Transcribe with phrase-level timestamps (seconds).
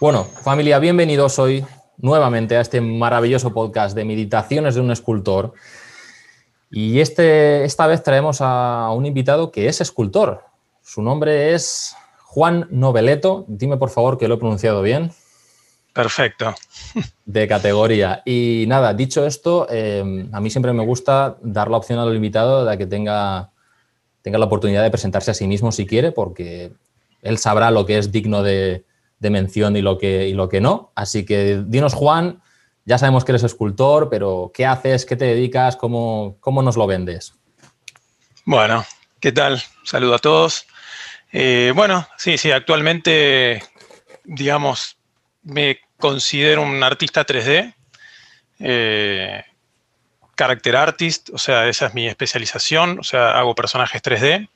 [0.00, 1.64] Bueno, familia, bienvenidos hoy
[1.98, 5.54] nuevamente a este maravilloso podcast de Meditaciones de un escultor.
[6.68, 10.42] Y este, esta vez traemos a un invitado que es escultor.
[10.82, 11.94] Su nombre es
[12.24, 13.44] Juan Noveleto.
[13.46, 15.12] Dime por favor que lo he pronunciado bien.
[15.92, 16.52] Perfecto.
[17.24, 18.20] De categoría.
[18.24, 22.64] Y nada, dicho esto, eh, a mí siempre me gusta dar la opción al invitado
[22.64, 23.52] de que tenga,
[24.22, 26.72] tenga la oportunidad de presentarse a sí mismo si quiere, porque
[27.22, 28.84] él sabrá lo que es digno de,
[29.18, 30.92] de mención y lo, que, y lo que no.
[30.94, 32.42] Así que dinos, Juan,
[32.84, 35.06] ya sabemos que eres escultor, pero ¿qué haces?
[35.06, 35.76] ¿Qué te dedicas?
[35.76, 37.34] ¿Cómo, cómo nos lo vendes?
[38.44, 38.84] Bueno,
[39.20, 39.62] ¿qué tal?
[39.84, 40.66] Saludo a todos.
[41.32, 43.62] Eh, bueno, sí, sí, actualmente,
[44.24, 44.98] digamos,
[45.42, 47.74] me considero un artista 3D,
[48.60, 49.44] eh,
[50.36, 54.48] character artist, o sea, esa es mi especialización, o sea, hago personajes 3D.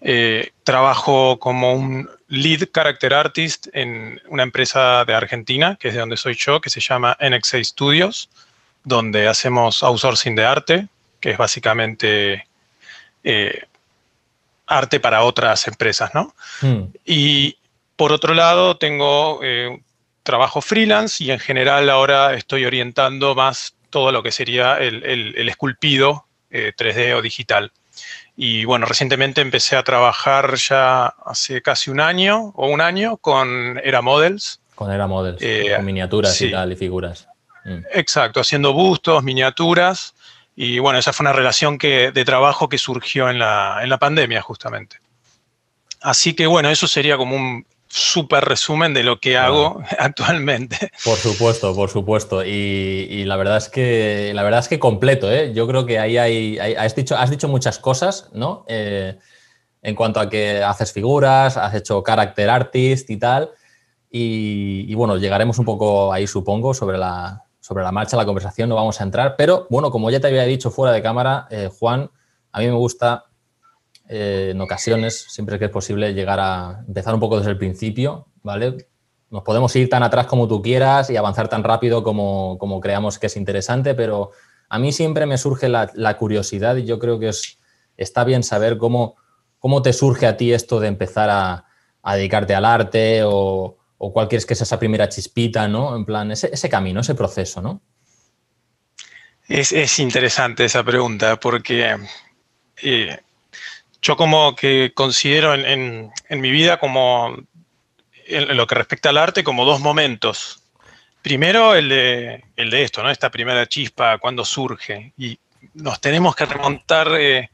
[0.00, 6.00] Eh, trabajo como un lead character artist en una empresa de Argentina, que es de
[6.00, 8.30] donde soy yo, que se llama NX6 Studios,
[8.84, 10.88] donde hacemos outsourcing de arte,
[11.20, 12.46] que es básicamente
[13.24, 13.62] eh,
[14.66, 16.32] arte para otras empresas, ¿no?
[16.60, 16.84] Hmm.
[17.04, 17.56] Y
[17.96, 19.80] por otro lado, tengo eh,
[20.22, 26.26] trabajo freelance y en general ahora estoy orientando más todo lo que sería el, esculpido
[26.50, 27.72] 3D o digital.
[28.40, 33.80] Y bueno, recientemente empecé a trabajar ya hace casi un año o un año con
[33.82, 34.60] Era Models.
[34.76, 37.26] Con Era Models, eh, con miniaturas y tal, y figuras.
[37.64, 37.80] Mm.
[37.92, 40.14] Exacto, haciendo bustos, miniaturas.
[40.54, 43.98] Y bueno, esa fue una relación que, de trabajo que surgió en la, en la
[43.98, 45.00] pandemia justamente.
[46.00, 50.90] Así que bueno, eso sería como un súper resumen de lo que hago actualmente.
[51.04, 52.44] Por supuesto, por supuesto.
[52.44, 55.52] Y, la verdad es que la verdad es que completo, ¿eh?
[55.54, 58.64] Yo creo que ahí hay, has, dicho, has dicho muchas cosas, ¿no?
[58.68, 59.18] Eh,
[59.82, 63.50] en cuanto a que haces figuras, has hecho character artist y tal.
[64.10, 68.74] Y, bueno, llegaremos un poco ahí, supongo, sobre la, sobre la marcha, la conversación, no
[68.74, 69.36] vamos a entrar.
[69.36, 72.10] Pero bueno, como ya te había dicho fuera de cámara, eh, Juan,
[72.52, 73.27] a mí me gusta
[74.08, 78.26] eh, en ocasiones, siempre que es posible, llegar a empezar un poco desde el principio,
[78.42, 78.88] ¿vale?
[79.30, 83.18] Nos podemos ir tan atrás como tú quieras y avanzar tan rápido como, como creamos
[83.18, 84.30] que es interesante, pero
[84.70, 87.58] a mí siempre me surge la, curiosidad y yo creo que es,
[87.98, 89.16] está bien saber cómo,
[89.58, 91.64] cómo te surge a ti esto de empezar a,
[92.14, 95.94] dedicarte al arte o, o cuál quieres que sea esa primera chispita, ¿no?
[95.94, 97.82] En plan, ese, camino, ese proceso, ¿no?
[99.46, 101.96] Es, es, interesante esa pregunta porque
[102.82, 103.18] eh,
[104.00, 107.36] yo como que considero en, mi vida como,
[108.26, 110.62] en, lo que respecta al arte, como dos momentos.
[111.22, 113.10] Primero el de, esto, ¿no?
[113.10, 115.12] Esta primera chispa, cuando surge.
[115.18, 115.38] Y
[115.74, 117.50] nos tenemos que remontar, eh,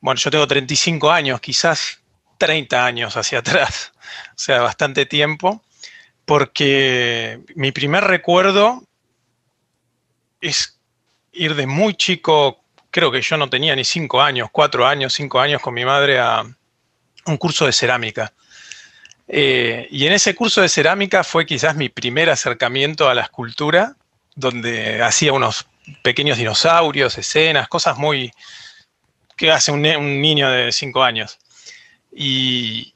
[0.00, 2.00] bueno, yo tengo 35 años, quizás
[2.36, 3.92] 30 años hacia atrás,
[4.30, 5.62] o sea, bastante tiempo,
[6.26, 8.84] porque mi primer recuerdo
[10.40, 10.78] es
[11.32, 12.62] ir de muy chico
[12.98, 16.18] creo que yo no tenía ni cinco años, cuatro años, cinco años con mi madre
[16.18, 16.44] a
[17.26, 18.32] un curso de cerámica.
[19.28, 23.94] Eh, y en ese curso de cerámica fue quizás mi primer acercamiento a la escultura,
[24.34, 25.68] donde hacía unos
[26.02, 28.32] pequeños dinosaurios, escenas, cosas muy
[29.36, 31.38] que hace un, niño de cinco años.
[32.12, 32.92] Y,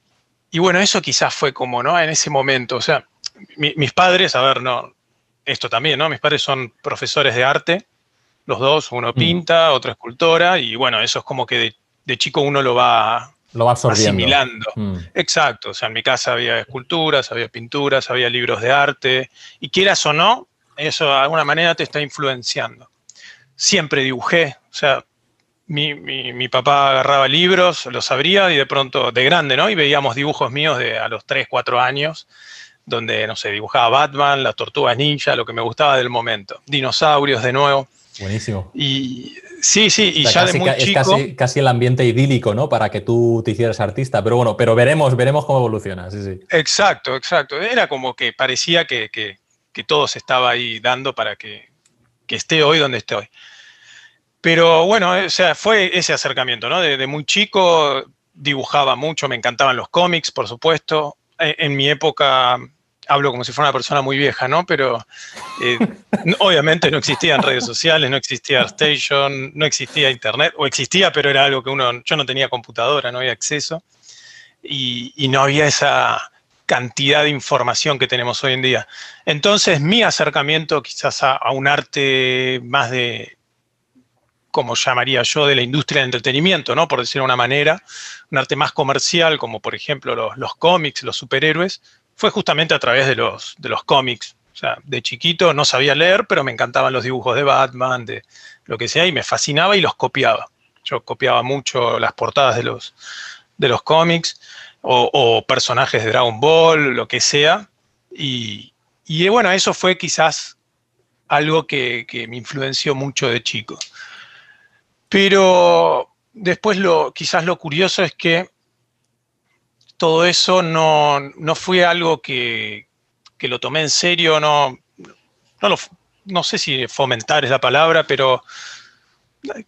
[0.52, 1.96] bueno, eso quizás fue como, ¿no?
[2.00, 3.06] En ese momento, o sea,
[3.56, 4.96] mis padres, a ver, no,
[5.44, 6.08] esto también, ¿no?
[6.08, 7.86] Mis padres son profesores de arte
[8.46, 9.14] los dos, uno mm.
[9.14, 13.66] pinta, otro escultora, y bueno, eso es como que de, chico uno lo va, lo
[13.66, 14.70] va asimilando.
[14.74, 14.96] Mm.
[15.14, 19.30] Exacto, o sea, en mi casa había esculturas, había pinturas, había libros de arte,
[19.60, 22.90] y quieras o no, eso de alguna manera te está influenciando.
[23.54, 25.04] Siempre dibujé, o sea,
[25.66, 29.70] mi, papá agarraba libros, los abría y de pronto, de grande, ¿no?
[29.70, 32.28] Y veíamos dibujos míos de a los 3, 4 años,
[32.84, 36.60] donde, no sé, dibujaba Batman, las tortugas ninja, lo que me gustaba del momento.
[36.66, 37.88] Dinosaurios de nuevo.
[38.20, 38.70] Buenísimo.
[38.74, 41.16] Y sí, sí, y ya de muy chico.
[41.16, 42.68] Es casi, el ambiente idílico, ¿no?
[42.68, 44.22] Para que tú te hicieras artista.
[44.22, 46.10] Pero bueno, pero veremos, veremos cómo evoluciona.
[46.10, 46.40] Sí, sí.
[46.50, 47.60] Exacto, exacto.
[47.60, 49.38] Era como que parecía que,
[49.86, 51.70] todo se estaba ahí dando para que,
[52.28, 53.28] esté hoy donde esté hoy.
[54.40, 56.80] Pero bueno, o sea, fue ese acercamiento, ¿no?
[56.80, 58.04] De, muy chico
[58.34, 61.16] dibujaba mucho, me encantaban los cómics, por supuesto.
[61.38, 62.58] E, en mi época
[63.08, 64.64] hablo como si fuera una persona muy vieja, ¿no?
[64.64, 65.04] Pero
[65.62, 65.78] eh,
[66.38, 71.44] obviamente no existían redes sociales, no existía Station, no existía Internet, o existía, pero era
[71.44, 73.82] algo que uno, yo no tenía computadora, no había acceso,
[74.62, 76.30] y, no había esa
[76.66, 78.88] cantidad de información que tenemos hoy en día.
[79.26, 83.36] Entonces, mi acercamiento quizás a, un arte más de,
[84.52, 86.86] como llamaría yo, de la industria del entretenimiento, ¿no?
[86.86, 87.82] Por decirlo de una manera,
[88.30, 91.82] un arte más comercial, como por ejemplo los, los cómics, los superhéroes,
[92.22, 94.36] fue justamente a través de los, de los cómics.
[94.52, 98.22] O sea, de chiquito no sabía leer, pero me encantaban los dibujos de Batman, de
[98.64, 100.46] lo que sea, y me fascinaba y los copiaba.
[100.84, 102.94] Yo copiaba mucho las portadas de los,
[103.56, 104.40] de los cómics
[104.82, 107.68] o, personajes de Dragon Ball, lo que sea.
[108.12, 108.72] Y,
[109.04, 110.56] y bueno, eso fue quizás
[111.26, 113.80] algo que, que, me influenció mucho de chico.
[115.08, 118.51] Pero después lo, quizás lo curioso es que
[120.02, 122.88] todo eso no, no fue algo que,
[123.38, 124.76] que, lo tomé en serio, no,
[125.60, 125.76] no, lo,
[126.24, 128.42] no sé si fomentar es la palabra, pero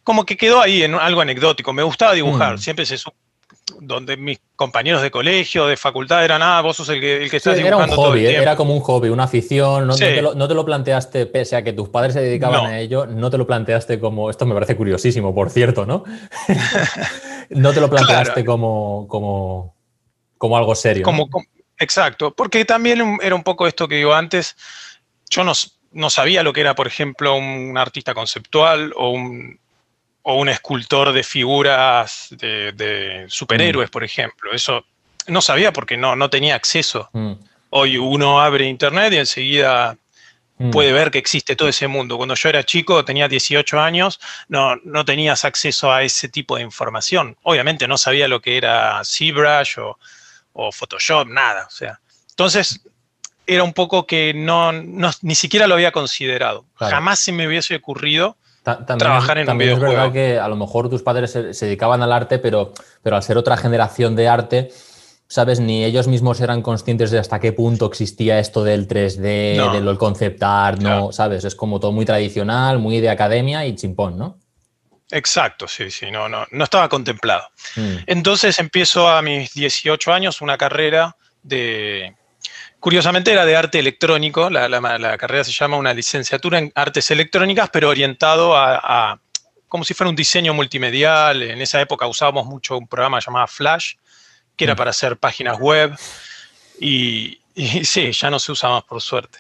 [0.03, 1.73] como que quedó ahí en algo anecdótico.
[1.73, 2.59] Me gustaba dibujar, mm.
[2.59, 2.97] siempre se
[3.81, 7.37] donde mis compañeros de colegio, de facultad eran, ah, vos sos el que, el que
[7.37, 7.85] estás dibujando.
[7.85, 9.87] Era un hobby, era como un hobby, una afición.
[9.87, 13.39] No, te lo, planteaste, pese a que tus padres se dedicaban a ello, no te
[13.39, 16.03] lo planteaste como, esto me parece curiosísimo, por cierto, ¿no?
[17.51, 19.74] no te lo planteaste como, como,
[20.39, 21.05] como algo serio.
[21.05, 21.29] Como,
[21.79, 24.57] exacto, porque también era un poco esto que digo antes,
[25.31, 25.53] yo no,
[25.93, 29.59] no sabía lo que era, por ejemplo, un artista conceptual o un,
[30.23, 33.93] o un escultor de figuras de, superhéroes, mm.
[33.93, 34.53] por ejemplo.
[34.53, 34.85] Eso
[35.29, 37.09] no sabía porque no, no tenía acceso.
[37.13, 37.33] Mm.
[37.71, 39.97] Hoy uno abre internet y enseguida
[40.59, 40.71] mm.
[40.71, 42.17] puede ver que existe todo ese mundo.
[42.17, 46.63] Cuando yo era chico, tenía 18 años, no, no tenías acceso a ese tipo de
[46.63, 47.37] información.
[47.43, 49.99] Obviamente no sabía lo que era ZBrush o,
[50.55, 51.67] o Photoshop, nada.
[51.67, 52.81] O sea, entonces
[53.47, 56.65] era un poco que no, ni siquiera lo había considerado.
[56.77, 59.93] Jamás se me hubiese ocurrido trabajar en también un videojuego.
[59.93, 62.73] Es verdad que a lo mejor tus padres se, dedicaban al arte, pero,
[63.03, 64.73] pero al ser otra generación de arte,
[65.29, 65.61] ¿sabes?
[65.61, 70.43] Ni ellos mismos eran conscientes de hasta qué punto existía esto del 3D, del concept
[70.43, 71.13] art, ¿no?
[71.13, 71.45] ¿Sabes?
[71.45, 74.39] Es como todo muy tradicional, muy de academia y chimpón, ¿no?
[75.15, 77.49] Exacto, sí, sí, no, no, no estaba contemplado.
[77.77, 77.97] Mm.
[78.07, 82.17] Entonces empiezo a mis 18 años una carrera de...
[82.81, 87.91] Curiosamente era de arte electrónico, la, carrera se llama una licenciatura en artes electrónicas, pero
[87.91, 89.21] orientado a,
[89.69, 91.43] como si fuera un diseño multimedial.
[91.43, 93.95] En esa época usábamos mucho un programa llamado Flash,
[94.57, 94.77] que era mm.
[94.77, 95.97] para hacer páginas web.
[96.81, 97.39] Y,
[97.85, 99.39] sí, ya no se usa más por suerte.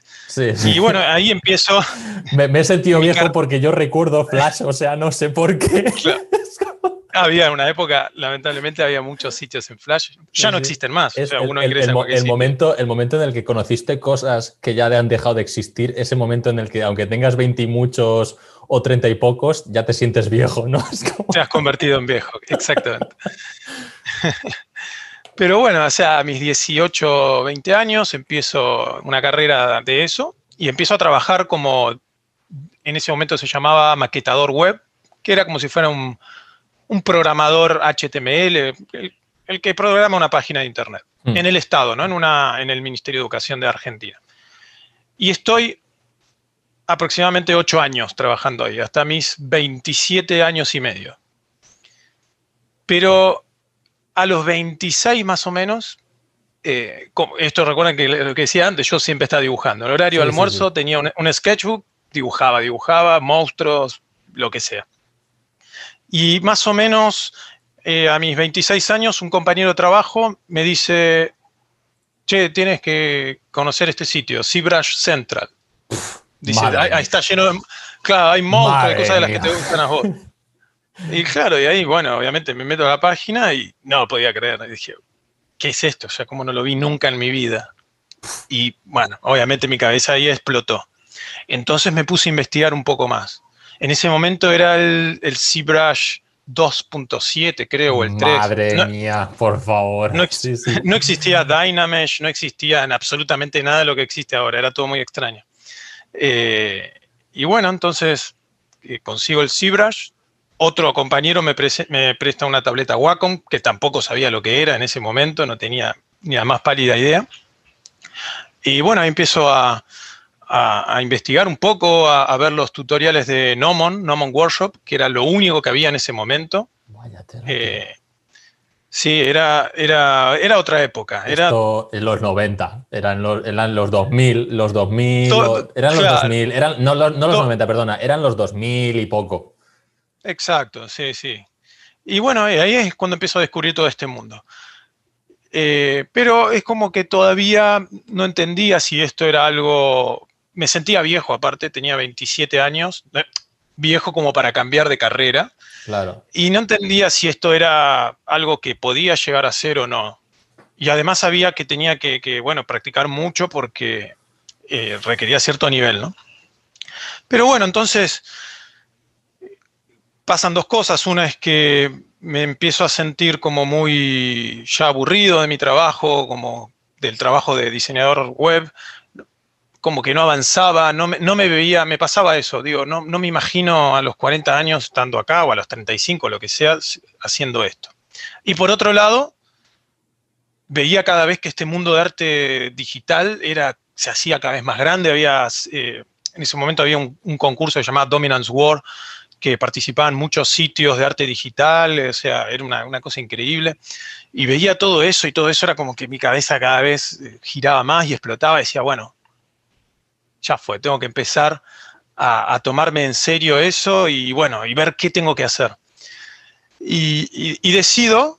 [0.65, 1.81] Y bueno, ahí empiezo.
[2.33, 5.85] Me, he sentido viejo porque yo recuerdo Flash, o sea, no sé por qué.
[7.17, 10.17] Había una época, lamentablemente, había muchos sitios en Flash.
[10.33, 11.17] Ya no existen más.
[11.17, 15.43] el, el, momento, el momento en el que conociste cosas que ya han dejado de
[15.43, 18.37] existir, ese momento en el que, aunque tengas 20 y muchos
[18.67, 20.85] o 30 y pocos, ya te sientes viejo, ¿no?
[21.33, 23.15] Te has convertido en viejo, exactamente.
[25.37, 30.69] Pero bueno, o sea, a mis 18, 20 años empiezo una carrera de eso y
[30.69, 32.01] empiezo a trabajar como,
[32.85, 34.81] en ese momento se llamaba maquetador web,
[35.23, 36.19] que era como si fuera un,
[37.03, 38.73] programador HTML,
[39.47, 41.37] el, que programa una página de Internet, mm.
[41.37, 42.05] en el Estado, ¿no?
[42.05, 44.21] en, una, en el Ministerio de Educación de Argentina.
[45.17, 45.81] Y estoy
[46.87, 51.19] aproximadamente 8 años trabajando ahí, hasta mis 27 años y medio.
[52.87, 53.44] Pero
[54.15, 55.99] a los 26 más o menos,
[56.63, 59.87] eh, esto recuerden que lo que decía antes, yo siempre estaba dibujando.
[59.87, 64.03] El horario de almuerzo tenía un, sketchbook, dibujaba, dibujaba, monstruos,
[64.33, 64.87] lo que sea.
[66.11, 67.35] Y más o menos
[67.85, 71.35] eh, a mis 26 años, un compañero de trabajo me dice,
[72.25, 75.51] che, tienes que conocer este sitio, ZBrush Central.
[76.41, 77.61] Dice, ahí, está lleno de...
[78.03, 80.07] Claro, hay monstruos de cosas de las que te gustan a vos.
[81.11, 84.61] Y claro, y ahí, bueno, obviamente me meto a la página y no podía creer.
[84.67, 84.95] Y dije,
[85.59, 86.07] ¿qué es esto?
[86.07, 87.75] O sea, como no lo vi nunca en mi vida.
[88.49, 90.85] Y bueno, obviamente mi cabeza ahí explotó.
[91.49, 93.43] Entonces me puse a investigar un poco más.
[93.81, 98.39] En ese momento era el, el ZBrush 2.7, creo, o el 3.
[98.39, 100.13] Madre mía, por favor.
[100.85, 104.87] No, existía Dynamesh, no existía en absolutamente nada de lo que existe ahora, era todo
[104.87, 105.45] muy extraño.
[106.13, 106.93] Eh,
[107.33, 108.37] y bueno, entonces
[108.83, 110.11] eh, consigo el ZBrush,
[110.57, 115.01] otro compañero me, presta una tableta Wacom, que tampoco sabía lo que era en ese
[115.01, 117.27] momento, no tenía ni la más pálida idea.
[118.63, 119.85] Y bueno, ahí empiezo a,
[121.03, 125.61] investigar un poco, a, ver los tutoriales de Nomon, Nomon Workshop, que era lo único
[125.61, 126.69] que había en ese momento.
[127.47, 127.89] Eh,
[128.89, 131.25] sí, era, era, era otra época.
[131.27, 135.33] Esto en los 90, eran los, eran los 2000, los 2000,
[135.75, 139.54] eran los 2000, eran, no, los 90, perdona, eran los 2000 y poco.
[140.25, 141.45] Exacto, sí, sí.
[142.05, 144.45] Y bueno, eh, ahí es cuando empiezo a descubrir todo este mundo.
[145.53, 150.29] Eh, pero es como que todavía no entendía si esto era algo...
[150.53, 153.25] Me sentía viejo, aparte, tenía 27 años, eh,
[153.77, 155.53] viejo como para cambiar de carrera.
[155.85, 156.25] Claro.
[156.33, 160.21] Y no entendía si esto era algo que podía llegar a ser o no.
[160.77, 164.15] y además sabía que tenía que, bueno, practicar mucho porque
[164.69, 166.17] eh, requería cierto nivel, ¿no?
[167.29, 168.25] Pero bueno, entonces
[170.25, 171.07] pasan dos cosas.
[171.07, 171.91] Una es que
[172.21, 177.71] me empiezo a sentir como muy ya aburrido de mi trabajo, como del trabajo de
[177.71, 178.73] diseñador web,
[179.81, 183.19] como que no avanzaba, no me, no me veía, me pasaba eso, digo, no, no,
[183.19, 186.79] me imagino a los 40 años estando acá o a los 35, lo que sea,
[187.21, 187.91] haciendo esto.
[188.45, 189.35] Y por otro lado,
[190.69, 194.79] veía cada vez que este mundo de arte digital era, se hacía cada vez más
[194.79, 198.83] grande, había, eh, en ese momento había un, un concurso llamado Dominance War,
[199.45, 203.77] que participaban muchos sitios de arte digital, o sea, era una, cosa increíble.
[204.33, 207.39] Y veía todo eso y todo eso era como que mi cabeza cada vez eh,
[207.43, 208.57] giraba más y explotaba.
[208.57, 209.15] Y decía, bueno,
[210.41, 211.63] ya fue, tengo que empezar
[212.17, 215.77] a, tomarme en serio eso y bueno, y ver qué tengo que hacer.
[216.81, 218.39] Y, decido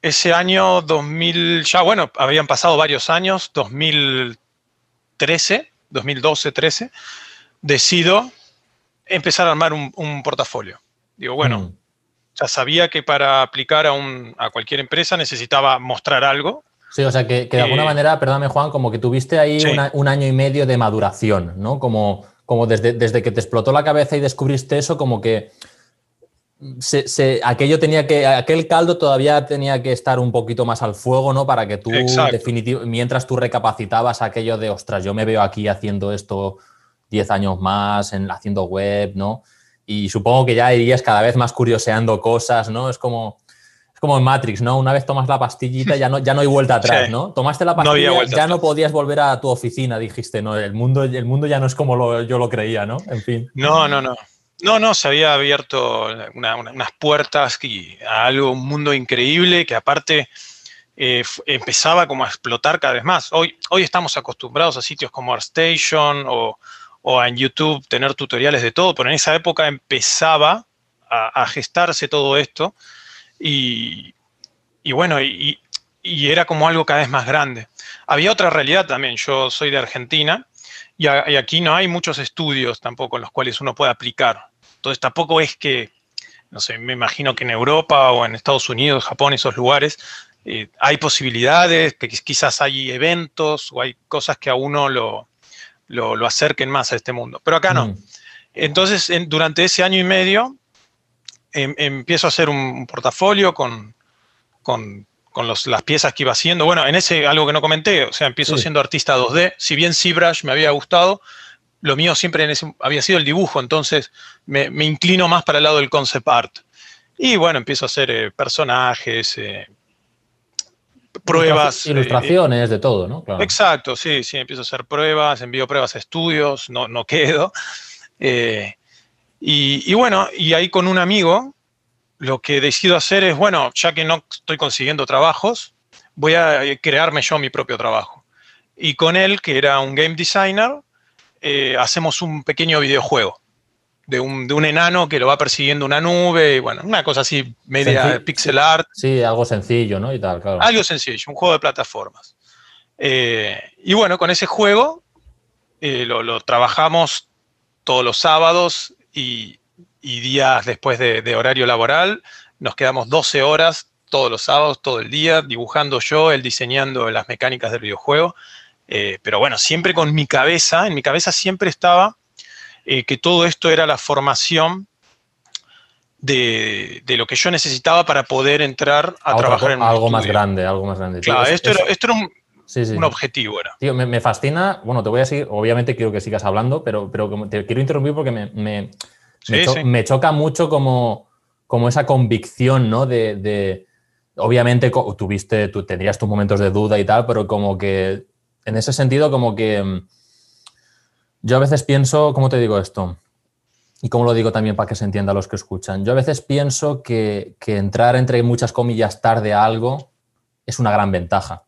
[0.00, 6.90] ese año 2000, ya bueno, habían pasado varios años, 2013, 2012, 13,
[7.60, 8.32] decido
[9.08, 10.78] empezar a armar un, portafolio.
[11.16, 11.72] Digo, bueno, mm.
[12.34, 16.64] ya sabía que para aplicar a, un, a, cualquier empresa necesitaba mostrar algo.
[16.90, 19.62] Sí, o sea, que, de alguna eh, manera, perdóname Juan, como que tuviste ahí
[19.92, 21.78] un año y medio de maduración, ¿no?
[21.78, 25.50] Como, como desde, desde que te explotó la cabeza y descubriste eso, como que
[26.80, 31.32] se, aquello tenía que, aquel caldo todavía tenía que estar un poquito más al fuego,
[31.32, 31.46] ¿no?
[31.46, 31.90] Para que tú,
[32.84, 36.58] mientras tú recapacitabas aquello de, ostras, yo me veo aquí haciendo esto
[37.10, 39.42] 10 años más en, haciendo web, ¿no?
[39.86, 42.90] Y supongo que ya irías cada vez más curioseando cosas, ¿no?
[42.90, 43.38] Es como,
[43.92, 44.78] es como en Matrix, ¿no?
[44.78, 47.32] Una vez tomas la pastillita ya no, ya no hay vuelta atrás, ¿no?
[47.32, 50.56] Tomaste la pastilla, ya no podías volver a tu oficina, dijiste, ¿no?
[50.56, 52.98] El mundo, el mundo ya no es como yo lo creía, ¿no?
[53.06, 53.50] En fin.
[53.54, 54.14] No, no, no.
[54.60, 60.28] No, no, se había abierto unas puertas y a algo, un mundo increíble que aparte
[60.96, 63.32] eh, empezaba como a explotar cada vez más.
[63.32, 66.58] Hoy, hoy estamos acostumbrados a sitios como ArtStation o,
[67.10, 70.66] o en YouTube tener tutoriales de todo, pero en esa época empezaba
[71.08, 72.74] a, gestarse todo esto
[73.40, 74.12] y,
[74.92, 75.58] bueno, y,
[76.02, 77.66] era como algo cada vez más grande.
[78.06, 80.46] Había otra realidad también, yo soy de Argentina
[80.98, 84.50] y, aquí no hay muchos estudios tampoco en los cuales uno puede aplicar.
[84.76, 85.90] Entonces tampoco es que,
[86.50, 89.96] no sé, me imagino que en Europa o en Estados Unidos, Japón, esos lugares,
[90.44, 95.26] eh, hay posibilidades, que quizás hay eventos o hay cosas que a uno lo,
[95.88, 97.40] lo, acerquen más a este mundo.
[97.42, 97.88] Pero acá no.
[97.88, 97.98] Mm.
[98.54, 100.56] Entonces, durante ese año y medio,
[101.52, 103.94] em, empiezo a hacer un portafolio con,
[104.62, 105.06] con,
[105.66, 106.64] las piezas que iba haciendo.
[106.64, 109.54] Bueno, en ese, algo que no comenté, o sea, empiezo siendo artista 2D.
[109.56, 111.20] Si bien ZBrush me había gustado,
[111.80, 114.10] lo mío siempre en ese, había sido el dibujo, entonces
[114.46, 116.58] me, inclino más para el lado del concept art.
[117.16, 119.68] Y bueno, empiezo a hacer eh, personajes, eh,
[121.24, 121.86] pruebas.
[121.86, 123.24] Eh, Ilustraciones, de todo, ¿no?
[123.40, 127.52] Exacto, sí, sí, empiezo a hacer pruebas, envío pruebas a estudios, no, no quedo.
[128.18, 128.74] Eh,
[129.40, 131.54] y, bueno, y ahí con un amigo,
[132.18, 135.74] lo que decido hacer es, bueno, ya que no estoy consiguiendo trabajos,
[136.14, 138.24] voy a eh, crearme yo mi propio trabajo.
[138.76, 140.80] Y con él, que era un game designer,
[141.78, 143.40] hacemos un pequeño videojuego
[144.08, 148.22] de un, enano que lo va persiguiendo una nube, y bueno, una cosa así media
[148.24, 148.88] pixel art.
[148.94, 150.14] Sí, algo sencillo, ¿no?
[150.14, 150.62] Y tal, claro.
[150.62, 152.34] Algo sencillo, un juego de plataformas.
[152.96, 155.02] Eh, y bueno, con ese juego
[155.82, 157.28] eh, lo, trabajamos
[157.84, 159.60] todos los sábados y,
[160.00, 162.22] días después de, horario laboral.
[162.60, 167.28] Nos quedamos 12 horas todos los sábados, todo el día, dibujando yo, él diseñando las
[167.28, 168.34] mecánicas del videojuego.
[168.86, 172.16] Eh, pero bueno, siempre con mi cabeza, en mi cabeza siempre estaba
[172.90, 174.86] eh, que todo esto era la formación
[176.16, 180.64] de, lo que yo necesitaba para poder entrar a, trabajar en un algo más grande,
[180.64, 181.20] algo más grande.
[181.20, 183.60] Claro, esto, era, un, objetivo.
[183.60, 183.76] Era.
[183.78, 187.46] Tío, me, fascina, bueno, te voy a seguir, obviamente quiero que sigas hablando, pero, pero
[187.50, 188.90] te quiero interrumpir porque me,
[189.84, 191.28] me, choca mucho como,
[191.66, 193.04] como esa convicción, ¿no?
[193.04, 193.86] De,
[194.36, 198.24] obviamente tuviste, tú tendrías tus momentos de duda y tal, pero como que
[198.64, 200.04] en ese sentido como que
[201.42, 203.16] yo a veces pienso, ¿cómo te digo esto?
[204.02, 206.04] Y cómo lo digo también para que se entienda a los que escuchan.
[206.04, 210.10] Yo a veces pienso que, entrar entre muchas comillas tarde a algo
[210.66, 211.64] es una gran ventaja,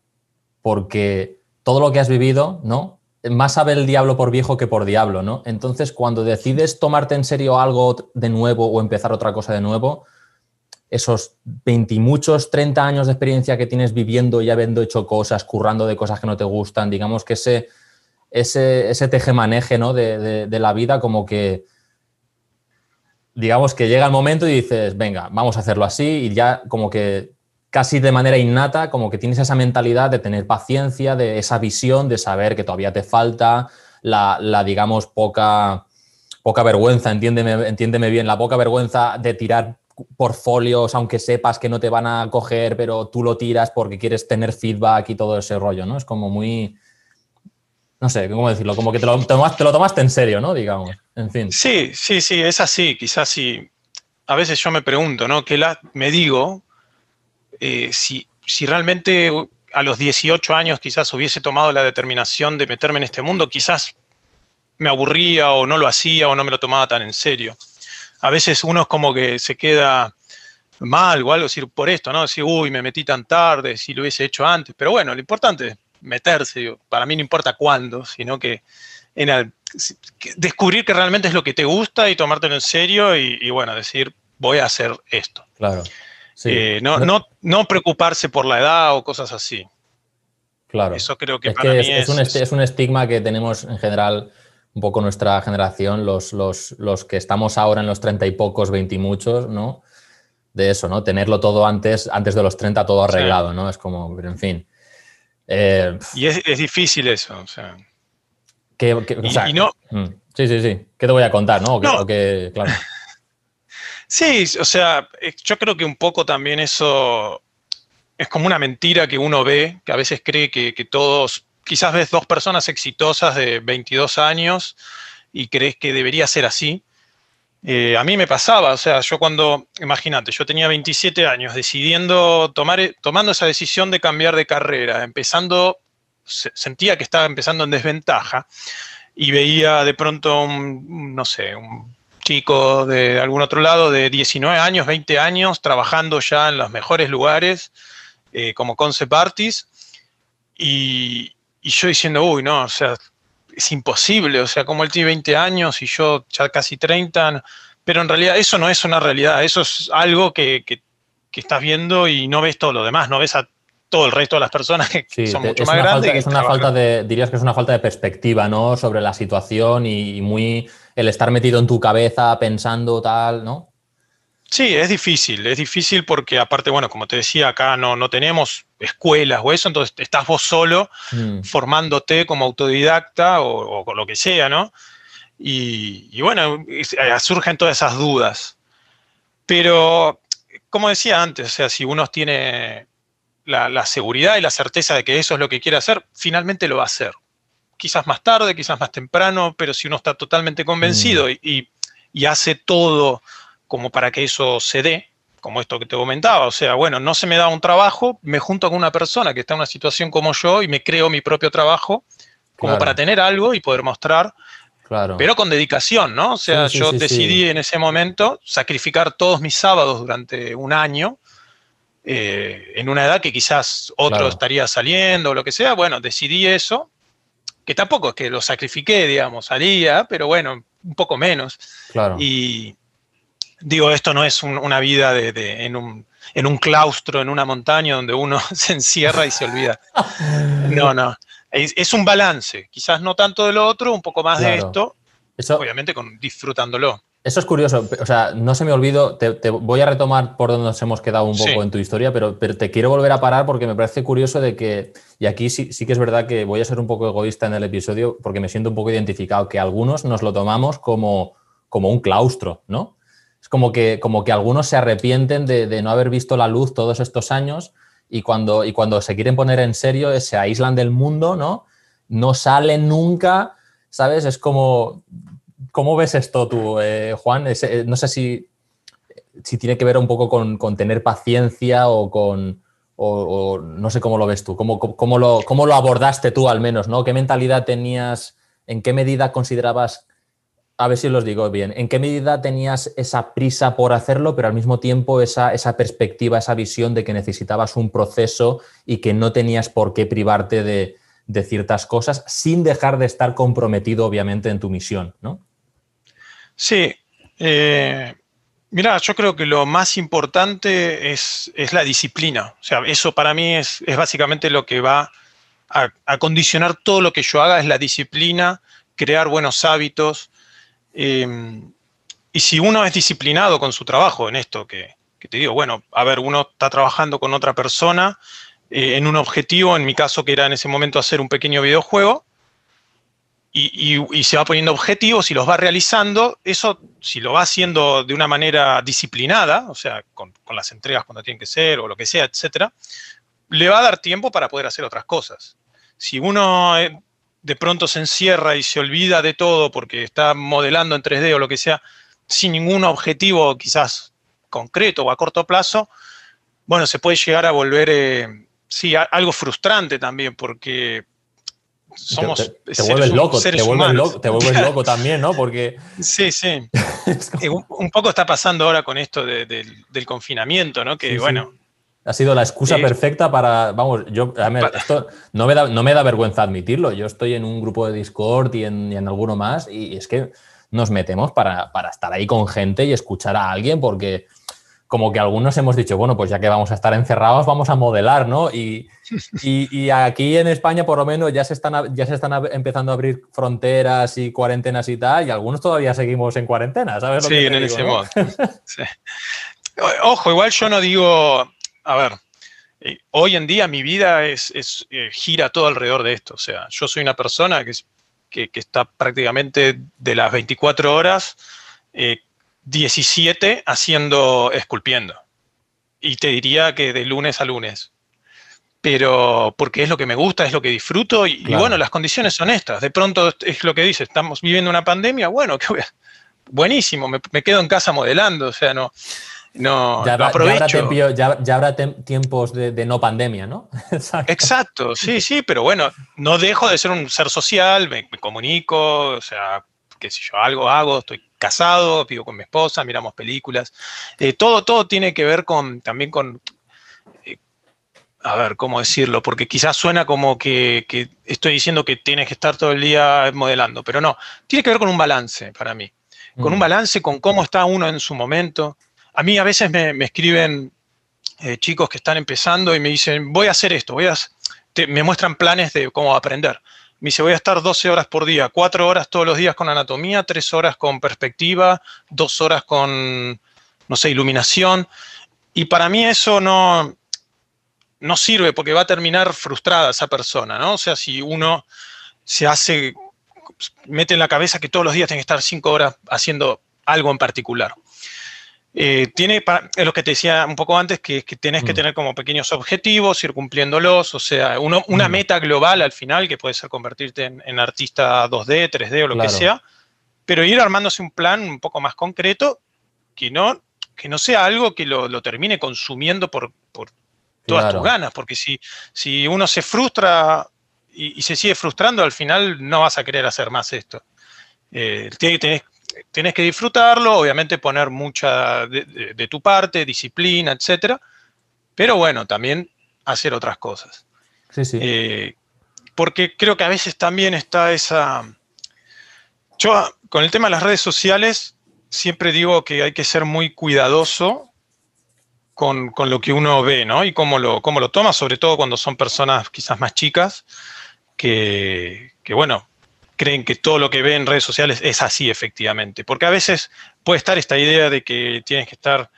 [0.61, 2.99] porque todo lo que has vivido, ¿no?
[3.29, 5.43] Más sabe el diablo por viejo que por diablo, ¿no?
[5.45, 10.05] Entonces, cuando decides tomarte en serio algo de nuevo o empezar otra cosa de nuevo,
[10.89, 15.43] esos 20 y muchos, 30 años de experiencia que tienes viviendo y habiendo hecho cosas,
[15.43, 17.69] currando de cosas que no te gustan, digamos que ese,
[18.31, 19.93] ese, ese tejemaneje ¿no?
[19.93, 21.65] de, la vida, como que,
[23.35, 26.89] digamos que llega el momento y dices, venga, vamos a hacerlo así y ya como
[26.89, 27.33] que
[27.69, 32.09] casi de manera innata, como que tienes esa mentalidad de tener paciencia, de esa visión,
[32.09, 33.69] de saber que todavía te falta
[34.01, 35.85] la, digamos, poca,
[36.41, 39.77] poca vergüenza, entiéndeme, entiéndeme bien, la poca vergüenza de tirar
[40.17, 44.27] portfolios, aunque sepas que no te van a coger, pero tú lo tiras porque quieres
[44.27, 45.97] tener feedback y todo ese rollo, ¿no?
[45.97, 46.75] Es como muy,
[48.01, 48.75] no sé, ¿cómo decirlo?
[48.75, 50.55] Como que te lo, tomaste, lo tomaste en serio, ¿no?
[50.55, 51.51] Digamos, en fin.
[51.51, 52.97] Sí, sí, sí, es así.
[52.97, 53.69] Quizás sí.
[54.25, 55.45] A veces yo me pregunto, ¿no?
[55.45, 56.63] Que la, me digo
[57.59, 59.31] eh, si, si realmente
[59.73, 63.95] a los 18 años quizás hubiese tomado la determinación de meterme en este mundo, quizás
[64.79, 67.55] me aburría o no lo hacía o no me lo tomaba tan en serio.
[68.21, 70.15] A veces uno es como que se queda
[70.79, 72.23] mal o algo, decir, por esto, ¿no?
[72.23, 74.73] Decir, uy, me metí tan tarde, si lo hubiese hecho antes.
[74.75, 78.61] Pero bueno, lo importante es meterse, para mí no importa cuándo, sino que
[79.15, 79.53] en
[80.37, 84.13] descubrir que realmente es lo que te gusta y tomártelo en serio y, bueno, decir,
[84.37, 85.45] voy a hacer esto.
[85.57, 85.83] Claro.
[86.45, 89.65] Eh, no, no, no, preocuparse por la edad o cosas así.
[90.67, 90.95] Claro.
[90.95, 94.31] Eso creo que para mí es, un es, un estigma que tenemos en general
[94.73, 98.71] un poco nuestra generación, los, los, los que estamos ahora en los treinta y pocos,
[98.71, 99.83] veinte y muchos, ¿no?
[100.53, 101.03] De eso, ¿no?
[101.03, 103.69] Tenerlo todo antes, antes de los 30 todo arreglado, ¿no?
[103.69, 104.67] Es como, pero en fin.
[105.47, 107.77] Eh, y es, difícil eso, o sea.
[109.53, 110.85] no, mm, sí, sí, sí.
[110.97, 111.79] ¿Qué te voy a contar, no?
[112.53, 112.71] claro.
[114.07, 115.07] sí, o sea,
[115.43, 117.41] yo creo que un poco también eso
[118.17, 121.93] es como una mentira que uno ve, que a veces cree que, que todos, quizás
[121.93, 124.77] ves dos personas exitosas de 22 años
[125.33, 126.83] y crees que debería ser así.
[127.63, 132.51] Eh, a mí me pasaba, o sea, yo cuando, imagínate, yo tenía 27 años decidiendo,
[132.53, 135.77] tomar, e, tomando esa decisión de cambiar de carrera, empezando,
[136.25, 138.47] sentía que estaba empezando en desventaja
[139.15, 144.57] y veía de pronto, un, no sé, un chico de algún otro lado de 19
[144.57, 147.71] años, 20 años, trabajando ya en los mejores lugares
[148.33, 149.67] eh, como concept artist
[150.57, 152.95] y, y yo diciendo, uy, no, o sea,
[153.55, 157.43] es imposible, o sea, como él tiene 20 años y yo ya casi 30,
[157.83, 160.63] pero en realidad eso no es una realidad, eso es algo que,
[161.33, 163.47] estás viendo y no ves todo lo demás, no ves a
[163.89, 166.15] todo el resto de las personas que son mucho más grandes.
[166.15, 168.77] es una falta de, dirías que es una falta de perspectiva, ¿no?
[168.77, 173.71] Sobre la situación y muy el estar metido en tu cabeza pensando tal, ¿no?
[174.51, 178.65] Sí, es difícil, es difícil porque aparte, bueno, como te decía, acá no, no tenemos
[178.81, 181.43] escuelas o eso, entonces estás vos solo mm.
[181.43, 184.73] formándote como autodidacta o, lo que sea, ¿no?
[185.37, 186.83] Y, bueno, eh,
[187.19, 188.57] surgen todas esas dudas.
[189.45, 190.21] Pero,
[190.69, 192.87] como decía antes, o sea, si uno tiene
[193.45, 196.77] la, seguridad y la certeza de que eso es lo que quiere hacer, finalmente lo
[196.77, 197.11] va a hacer.
[197.75, 201.37] Quizás más tarde, quizás más temprano, pero si uno está totalmente convencido mm.
[201.41, 201.69] y,
[202.13, 203.23] y hace todo
[203.67, 205.10] como para que eso se dé,
[205.41, 206.45] como esto que te comentaba.
[206.45, 209.41] O sea, bueno, no se me da un trabajo, me junto con una persona que
[209.41, 212.05] está en una situación como yo y me creo mi propio trabajo,
[212.57, 214.33] como para tener algo y poder mostrar.
[214.83, 215.17] Claro.
[215.17, 216.33] Pero con dedicación, ¿no?
[216.33, 221.17] O sea, yo decidí en ese momento sacrificar todos mis sábados durante un año,
[222.03, 225.73] eh, en una edad que quizás otro estaría saliendo o lo que sea.
[225.73, 226.91] Bueno, decidí eso,
[227.65, 231.57] que tampoco es que lo sacrifiqué, digamos, salía, pero bueno, un poco menos.
[231.91, 232.17] Claro.
[232.19, 232.75] Y,
[233.61, 237.95] digo, esto no es una vida de, en, un, en, un, claustro, en una montaña
[237.95, 239.79] donde uno se encierra y se olvida.
[240.69, 241.15] No, no.
[241.51, 244.95] Es, un balance, quizás no tanto de lo otro, un poco más de esto,
[245.49, 247.03] obviamente con, disfrutándolo.
[247.23, 250.65] Eso es curioso, o sea, no se me olvido, te, voy a retomar por donde
[250.65, 253.45] nos hemos quedado un poco en tu historia, pero, pero, te quiero volver a parar
[253.45, 256.61] porque me parece curioso de que, y aquí sí, sí que es verdad que voy
[256.61, 259.59] a ser un poco egoísta en el episodio porque me siento un poco identificado, que
[259.59, 261.33] algunos nos lo tomamos como,
[261.69, 262.97] como un claustro, ¿no?
[263.41, 266.99] Es como que, como que algunos se arrepienten de, no haber visto la luz todos
[266.99, 267.73] estos años
[268.07, 271.65] y cuando, y cuando se quieren poner en serio se aíslan del mundo, ¿no?
[272.07, 273.55] No salen nunca,
[273.89, 274.25] ¿sabes?
[274.25, 275.03] Es como,
[275.71, 277.47] ¿cómo ves esto tú, eh, Juan?
[277.47, 278.49] Eh, no sé si,
[279.43, 282.61] si tiene que ver un poco con, tener paciencia o con,
[282.95, 286.59] o, no sé cómo lo ves tú, cómo, cómo, lo, cómo lo abordaste tú al
[286.59, 287.03] menos, ¿no?
[287.03, 290.05] ¿Qué mentalidad tenías, en qué medida considerabas
[290.81, 294.47] a ver si los digo bien, ¿en qué medida tenías esa prisa por hacerlo, pero
[294.47, 299.13] al mismo tiempo esa, esa, perspectiva, esa visión de que necesitabas un proceso y que
[299.13, 300.97] no tenías por qué privarte de,
[301.47, 305.39] ciertas cosas sin dejar de estar comprometido, obviamente, en tu misión, ¿no?
[306.55, 306.93] Sí.
[307.37, 308.15] Eh,
[308.71, 312.55] mira, yo creo que lo más importante es, la disciplina.
[312.59, 315.11] O sea, eso para mí es, básicamente lo que va
[315.69, 318.61] a, a condicionar todo lo que yo haga, es la disciplina,
[318.95, 320.31] crear buenos hábitos,
[320.93, 321.71] Em,
[322.33, 325.83] y si uno es disciplinado con su trabajo en esto, que, que te digo, bueno,
[325.91, 328.19] a ver, uno está trabajando con otra persona
[328.69, 331.61] eh, en un objetivo, en mi caso que era en ese momento hacer un pequeño
[331.61, 332.25] videojuego,
[333.53, 338.13] y, se va poniendo objetivos y los va realizando, eso si lo va haciendo de
[338.13, 342.05] una manera disciplinada, o sea, con, las entregas cuando tienen que ser o lo que
[342.05, 342.73] sea, etcétera,
[343.49, 345.57] le va a dar tiempo para poder hacer otras cosas.
[345.97, 346.97] Si uno eh,
[347.41, 351.39] de pronto se encierra y se olvida de todo porque está modelando en 3D o
[351.39, 351.81] lo que sea,
[352.27, 354.13] sin ningún objetivo quizás
[354.49, 355.89] concreto o a corto plazo,
[356.65, 361.05] bueno, se puede llegar a volver, eh, sí, algo frustrante también, porque
[361.95, 365.33] somos te, vuelves loco, te vuelves loco, te vuelves loco también, ¿no?
[365.33, 366.69] Porque sí, sí.
[367.69, 370.97] un, poco está pasando ahora con esto del confinamiento, ¿no?
[370.97, 371.53] Que bueno.
[372.03, 374.33] Ha sido la excusa perfecta para, vamos, yo,
[374.75, 376.91] esto no me, da, no me da vergüenza admitirlo.
[376.91, 380.07] Yo estoy en un grupo de Discord y en, y en alguno más y es
[380.07, 380.31] que
[380.71, 384.25] nos metemos para, para estar ahí con gente y escuchar a alguien porque
[384.91, 387.75] como que algunos hemos dicho, bueno, pues ya que vamos a estar encerrados, vamos a
[387.75, 388.51] modelar, ¿no?
[388.51, 388.89] Y,
[389.41, 392.95] y, aquí en España, por lo menos, ya se, están, ya se están empezando a
[392.95, 397.25] abrir fronteras y cuarentenas y tal, y algunos todavía seguimos en cuarentena, ¿sabes?
[397.25, 398.03] sí, en ese modo.
[400.03, 401.49] Ojo, igual yo no digo,
[401.83, 402.13] a ver,
[402.79, 404.51] eh, hoy en día mi vida es,
[404.89, 407.71] eh, gira todo alrededor de esto, o sea, yo soy una persona que,
[408.29, 411.37] que, que está prácticamente de las 24 horas.
[411.93, 412.21] Eh,
[412.63, 415.15] 17 haciendo, esculpiendo.
[415.99, 417.91] Y te diría que de lunes a lunes.
[418.81, 422.33] Pero porque es lo que me gusta, es lo que disfruto y, bueno, las condiciones
[422.33, 422.81] son estas.
[422.81, 425.67] De pronto es lo que dice, estamos viviendo una pandemia, bueno, que
[426.49, 428.91] buenísimo, me, quedo en casa modelando, o sea, no,
[429.53, 430.89] no, ya, aprovecho.
[431.13, 433.69] Ya habrá, tiempos de, no pandemia, ¿no?
[434.27, 434.95] Exacto.
[434.95, 439.21] sí, sí, pero bueno, no dejo de ser un ser social, me, me comunico, o
[439.21, 439.63] sea,
[440.01, 443.73] qué sé yo, algo hago, estoy casado, vivo con mi esposa, miramos películas.
[444.19, 446.41] Eh, todo, todo tiene que ver con, también con,
[447.25, 447.37] eh,
[448.21, 449.21] a ver, ¿cómo decirlo?
[449.21, 450.85] Porque quizás suena como que,
[451.23, 454.79] estoy diciendo que tienes que estar todo el día modelando, pero no, tiene que ver
[454.79, 455.91] con un balance para mí,
[456.35, 456.61] con un mm.
[456.61, 458.77] balance con cómo está uno en su momento.
[459.13, 460.71] A mí a veces me, escriben
[461.39, 464.15] eh, chicos que están empezando y me dicen, voy a hacer esto, voy a...
[464.87, 466.61] me muestran planes de cómo aprender.
[466.99, 469.67] Me dice, voy a estar 12 horas por día, 4 horas todos los días con
[469.67, 473.41] anatomía, 3 horas con perspectiva, 2 horas con,
[473.87, 474.87] no sé, iluminación.
[475.53, 476.95] Y para mí eso no,
[477.99, 480.73] no sirve porque va a terminar frustrada esa persona, ¿no?
[480.73, 481.65] O sea, si uno
[482.23, 482.93] se hace,
[483.85, 487.09] mete en la cabeza que todos los días tiene que estar 5 horas haciendo algo
[487.11, 487.73] en particular.
[488.73, 489.43] Eh, tiene,
[489.75, 491.75] es lo que te decía un poco antes, que, que tienes que mm.
[491.75, 495.11] tener como pequeños objetivos, ir cumpliéndolos, o sea, una mm.
[495.11, 499.29] meta global al final, que puede ser convertirte en, artista 2D, 3D o lo que
[499.29, 499.61] sea,
[500.25, 502.61] pero ir armándose un plan un poco más concreto,
[503.13, 503.61] que no,
[503.95, 506.53] que no sea algo que lo, termine consumiendo por,
[507.45, 508.57] todas tus ganas, porque si,
[508.93, 510.47] si uno se frustra
[510.93, 514.01] y, se sigue frustrando, al final no vas a querer hacer más esto.
[514.71, 515.63] Eh, tienes,
[516.11, 520.99] tienes que disfrutarlo, obviamente poner mucha de, tu parte, disciplina, etcétera,
[521.75, 522.69] pero bueno, también
[523.05, 524.05] hacer otras cosas.
[524.49, 524.79] Sí, sí.
[524.81, 525.35] Eh,
[525.95, 528.23] porque creo que a veces también está esa...
[529.57, 531.55] Yo con el tema de las redes sociales
[531.89, 534.51] siempre digo que hay que ser muy cuidadoso
[535.53, 537.05] con, lo que uno ve, ¿no?
[537.05, 540.45] Y cómo lo, cómo lo toma, sobre todo cuando son personas quizás más chicas,
[541.15, 542.67] que, que bueno,
[543.21, 546.03] creen que todo lo que ven en redes sociales es así efectivamente.
[546.03, 546.71] Porque a veces
[547.03, 549.11] puede estar esta idea de que tienes que estar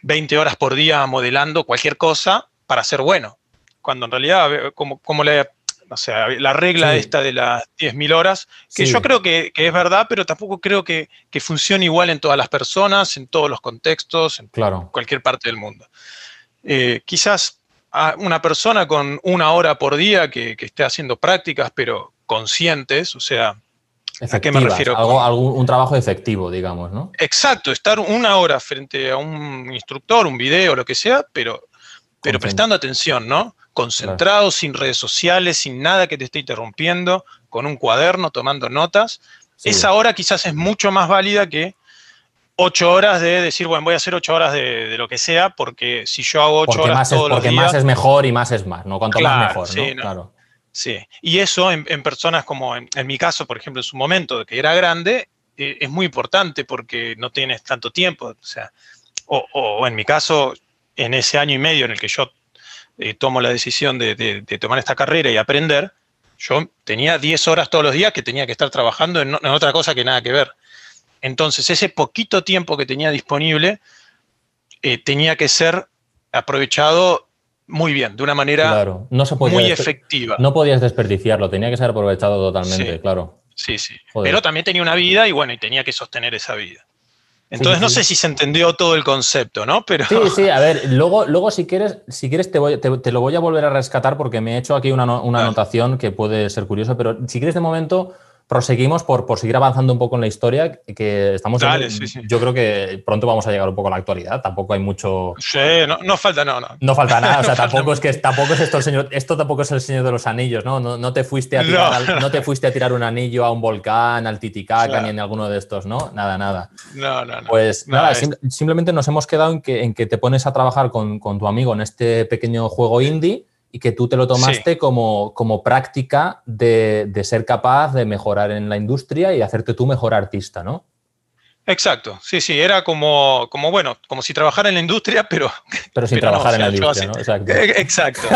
[0.00, 3.36] 20 horas por día modelando cualquier cosa para ser bueno.
[3.82, 5.50] Cuando en realidad, como, como la,
[6.38, 10.58] la regla esta de las 10.000 horas, que yo creo que, es verdad, pero tampoco
[10.58, 14.48] creo que, funcione igual en todas las personas, en todos los contextos, en
[14.90, 15.86] cualquier parte del mundo.
[16.64, 17.60] Eh, quizás
[18.16, 23.20] una persona con una hora por día que, que esté haciendo prácticas, pero conscientes, o
[23.20, 23.56] sea,
[24.20, 24.96] ¿a qué me refiero?
[24.96, 27.12] Algo, un trabajo efectivo, digamos, ¿no?
[27.18, 31.68] Exacto, estar una hora frente a un instructor, un video, lo que sea, pero,
[32.20, 33.54] pero prestando atención, ¿no?
[33.72, 39.20] Concentrado, sin redes sociales, sin nada que te esté interrumpiendo, con un cuaderno, tomando notas.
[39.64, 41.74] Esa hora quizás es mucho más válida que
[42.56, 46.06] ocho horas de decir, bueno, voy a hacer ocho horas de, lo que sea, porque
[46.06, 48.98] si yo hago ocho horas todos Porque más es mejor y más es más, ¿no?
[48.98, 50.02] Cuanto más mejor, ¿no?
[50.02, 50.32] Claro.
[50.76, 54.58] Sí, y eso en, personas como en, mi caso, por ejemplo, en su momento, que
[54.58, 58.26] era grande, eh, es muy importante porque no tienes tanto tiempo.
[58.26, 58.70] O sea,
[59.24, 60.52] o, en mi caso,
[60.94, 62.30] en ese año y medio en el que yo
[62.98, 65.94] eh, tomo la decisión de, tomar esta carrera y aprender,
[66.36, 69.94] yo tenía 10 horas todos los días que tenía que estar trabajando en, otra cosa
[69.94, 70.52] que nada que ver.
[71.22, 73.80] Entonces, ese poquito tiempo que tenía disponible,
[74.82, 75.88] eh, tenía que ser
[76.32, 77.25] aprovechado
[77.66, 80.36] muy bien, de una manera no muy efectiva.
[80.38, 83.40] No podías desperdiciarlo, tenía que ser aprovechado totalmente, claro.
[83.54, 83.96] Sí, sí.
[84.22, 86.86] Pero también tenía una vida y bueno, y tenía que sostener esa vida.
[87.48, 89.84] Entonces no sé si se entendió todo el concepto, ¿no?
[89.86, 90.04] Pero...
[90.06, 93.36] Sí, sí, a ver, luego, luego si quieres, si quieres te, voy, te, lo voy
[93.36, 96.66] a volver a rescatar porque me he hecho aquí una, una anotación que puede ser
[96.66, 98.14] curioso, pero si quieres de momento
[98.46, 101.62] proseguimos por, por seguir avanzando un poco en la historia, que estamos
[102.28, 104.40] Yo creo que pronto vamos a llegar un poco a la actualidad.
[104.40, 105.34] Tampoco hay mucho.
[105.38, 105.58] Sí,
[106.04, 106.60] no, falta nada.
[106.60, 106.68] No.
[106.80, 106.94] no.
[106.94, 107.40] falta nada.
[107.40, 109.08] O sea, tampoco es que tampoco es esto el señor.
[109.10, 110.78] Esto tampoco es el señor de los anillos, ¿no?
[110.80, 112.30] No, te fuiste a tirar no.
[112.30, 115.58] te fuiste a tirar un anillo a un volcán, al Titicaca, ni en alguno de
[115.58, 116.10] estos, ¿no?
[116.14, 116.70] Nada, nada.
[116.94, 117.48] No, no, no.
[117.48, 118.12] Pues nada,
[118.48, 121.48] simplemente nos hemos quedado en que, en que te pones a trabajar con, con tu
[121.48, 126.42] amigo en este pequeño juego indie y que tú te lo tomaste como, como práctica
[126.46, 130.84] de, ser capaz de mejorar en la industria y hacerte tú mejor artista, ¿no?
[131.68, 135.52] Exacto, sí, sí, era como, como bueno, como si trabajara en la industria, pero...
[135.92, 137.18] Pero sin trabajar en la industria, ¿no?
[137.18, 137.52] Exacto.
[137.56, 138.28] Exacto.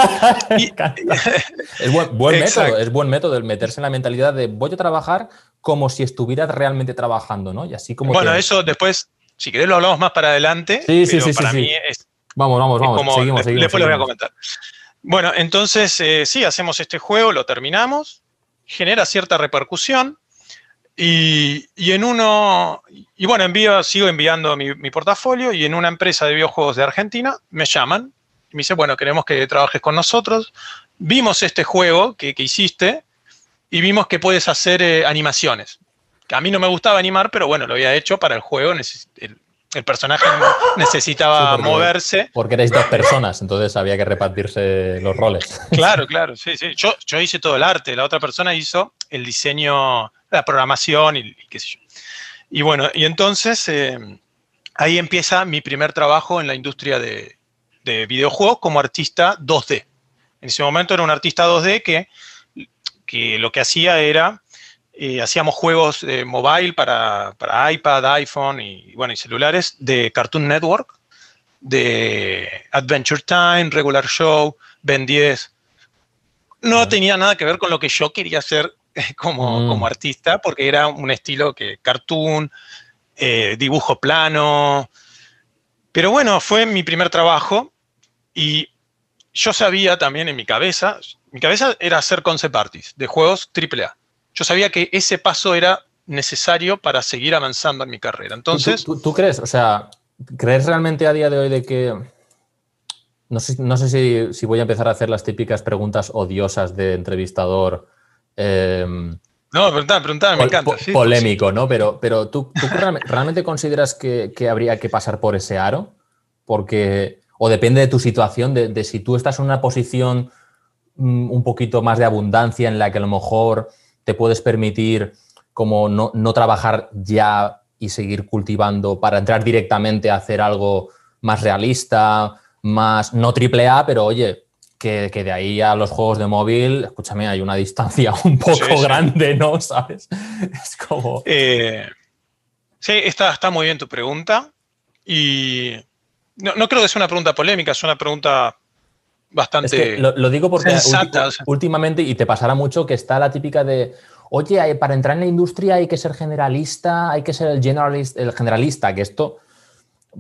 [1.79, 5.29] es buen, método, es buen método el meterse en la mentalidad de voy a trabajar
[5.61, 7.67] como si estuvieras realmente trabajando, ¿no?
[7.67, 8.13] Y así como...
[8.13, 11.71] Bueno, eso después, si querés lo hablamos más para adelante, sí, sí, sí, para mí
[11.89, 12.09] es...
[12.35, 13.63] Vamos, vamos, vamos, seguimos, seguimos.
[13.63, 14.33] Después lo voy a comentar.
[15.03, 18.23] Bueno, entonces eh, sí, hacemos este juego, lo terminamos,
[18.67, 20.19] genera cierta repercusión
[20.97, 22.83] y, en uno,
[23.17, 27.37] y bueno, envío, sigo enviando mi, portafolio y en una empresa de videojuegos de Argentina
[27.51, 28.13] me llaman
[28.53, 30.53] y me dice, bueno, queremos que trabajes con nosotros.
[30.99, 33.05] Vimos este juego que, hiciste
[33.71, 35.79] y vimos que puedes hacer eh, animaciones.
[36.31, 38.75] A mí no me gustaba animar, pero bueno, lo había hecho para el juego.
[39.75, 40.27] El, personaje
[40.77, 42.31] necesitaba moverse.
[42.33, 45.61] Porque erais dos personas, entonces había que repartirse los roles.
[45.71, 46.75] Claro, claro, sí, sí.
[46.77, 51.35] Yo, yo hice todo el arte, la otra persona hizo el diseño, la programación y,
[51.49, 51.79] qué sé yo.
[52.51, 53.99] Y bueno, y entonces eh,
[54.75, 57.39] ahí empieza mi primer trabajo en la industria de,
[57.85, 59.85] de videojuegos como artista 2D.
[60.41, 62.09] En ese momento era un artista 2D que,
[63.07, 64.43] que lo que hacía era
[65.21, 67.35] hacíamos juegos de mobile para,
[67.73, 70.99] iPad, iPhone y, bueno, y celulares de Cartoon Network,
[71.61, 75.55] de Adventure Time, Regular Show, Ben 10.
[76.63, 78.75] No tenía nada que ver con lo que yo quería hacer
[79.17, 79.69] como, mm.
[79.69, 82.51] como artista, porque era un estilo que cartoon,
[83.17, 84.91] eh, dibujo plano.
[85.93, 87.73] Pero bueno, fue mi primer trabajo
[88.35, 88.69] y
[89.33, 93.97] yo sabía también en mi cabeza, mi cabeza era hacer concept artists de juegos AAA
[94.35, 98.35] yo sabía que ese paso era necesario para seguir avanzando en mi carrera.
[98.35, 98.85] Entonces...
[98.85, 99.91] ¿Tú, crees, o sea,
[100.37, 101.95] crees realmente a día de hoy de que...
[103.29, 107.87] No sé, si, voy a empezar a hacer las típicas preguntas odiosas de entrevistador.
[108.35, 109.17] Em,
[109.53, 110.73] no, preguntar, preguntar, me encanta.
[110.93, 111.69] polémico, ¿no?
[111.69, 112.53] Pero, pero ¿tú,
[113.05, 115.95] realmente consideras que, habría que pasar por ese aro?
[116.45, 120.33] Porque, o depende de tu situación, de, de si tú estás en una posición
[120.97, 123.69] mm, un poquito más de abundancia en la que a lo mejor
[124.11, 125.13] te puedes permitir
[125.53, 130.89] como no, trabajar ya y seguir cultivando para entrar directamente a hacer algo
[131.21, 134.47] más realista, más no triple A, pero oye,
[134.77, 139.37] que, de ahí a los juegos de móvil, escúchame, hay una distancia un poco grande,
[139.37, 139.61] ¿no?
[139.61, 140.09] ¿Sabes?
[140.53, 141.23] Es como...
[141.25, 141.87] Eh,
[142.81, 144.51] sí, está, está muy bien tu pregunta
[145.05, 145.77] y
[146.35, 148.57] no, no, creo que sea una pregunta polémica, es una pregunta
[149.31, 149.99] bastante.
[149.99, 150.77] lo, digo porque
[151.47, 153.95] últimamente, y te pasará mucho, que está la típica de.
[154.31, 158.17] Oye, para entrar en la industria hay que ser generalista, hay que ser el, generalist,
[158.17, 159.39] el generalista, que esto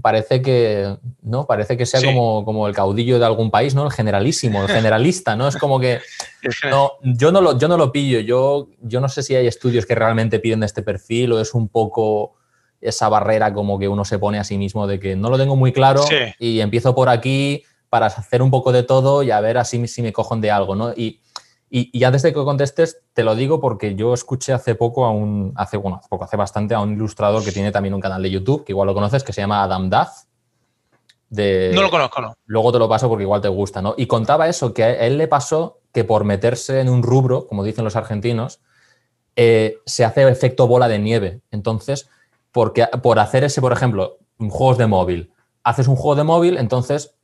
[0.02, 1.46] parece que, ¿no?
[1.46, 3.84] Parece que sea como, como el caudillo de algún país, ¿no?
[3.86, 5.48] El generalísimo, el generalista, ¿no?
[5.48, 6.00] Es como que
[6.70, 9.86] no, yo, no lo, yo no lo pillo, yo, yo no sé si hay estudios
[9.86, 12.36] que realmente piden este perfil o es un poco
[12.80, 15.54] esa barrera como que uno se pone a sí mismo de que no lo tengo
[15.54, 16.02] muy claro
[16.38, 20.00] y empiezo por aquí, para hacer un poco de todo y a ver así si
[20.00, 20.92] me cojon de algo, ¿no?
[20.92, 21.20] Y,
[21.72, 25.52] y, antes de que contestes, te lo digo porque yo escuché hace poco a un,
[25.54, 28.30] hace, bueno, hace poco, hace bastante, a un ilustrador que tiene también un canal de
[28.30, 30.08] YouTube, que igual lo conoces, que se llama Adam Duff.
[31.28, 32.34] De, no lo conozco, no.
[32.46, 33.94] Luego te lo paso porque igual te gusta, ¿no?
[33.96, 37.62] Y contaba eso, que a él le pasó que por meterse en un rubro, como
[37.62, 38.60] dicen los argentinos,
[39.36, 41.40] eh, se hace efecto bola de nieve.
[41.52, 42.08] Entonces,
[42.50, 47.14] porque, por hacer ese, por ejemplo, juegos de móvil, haces un juego de móvil, entonces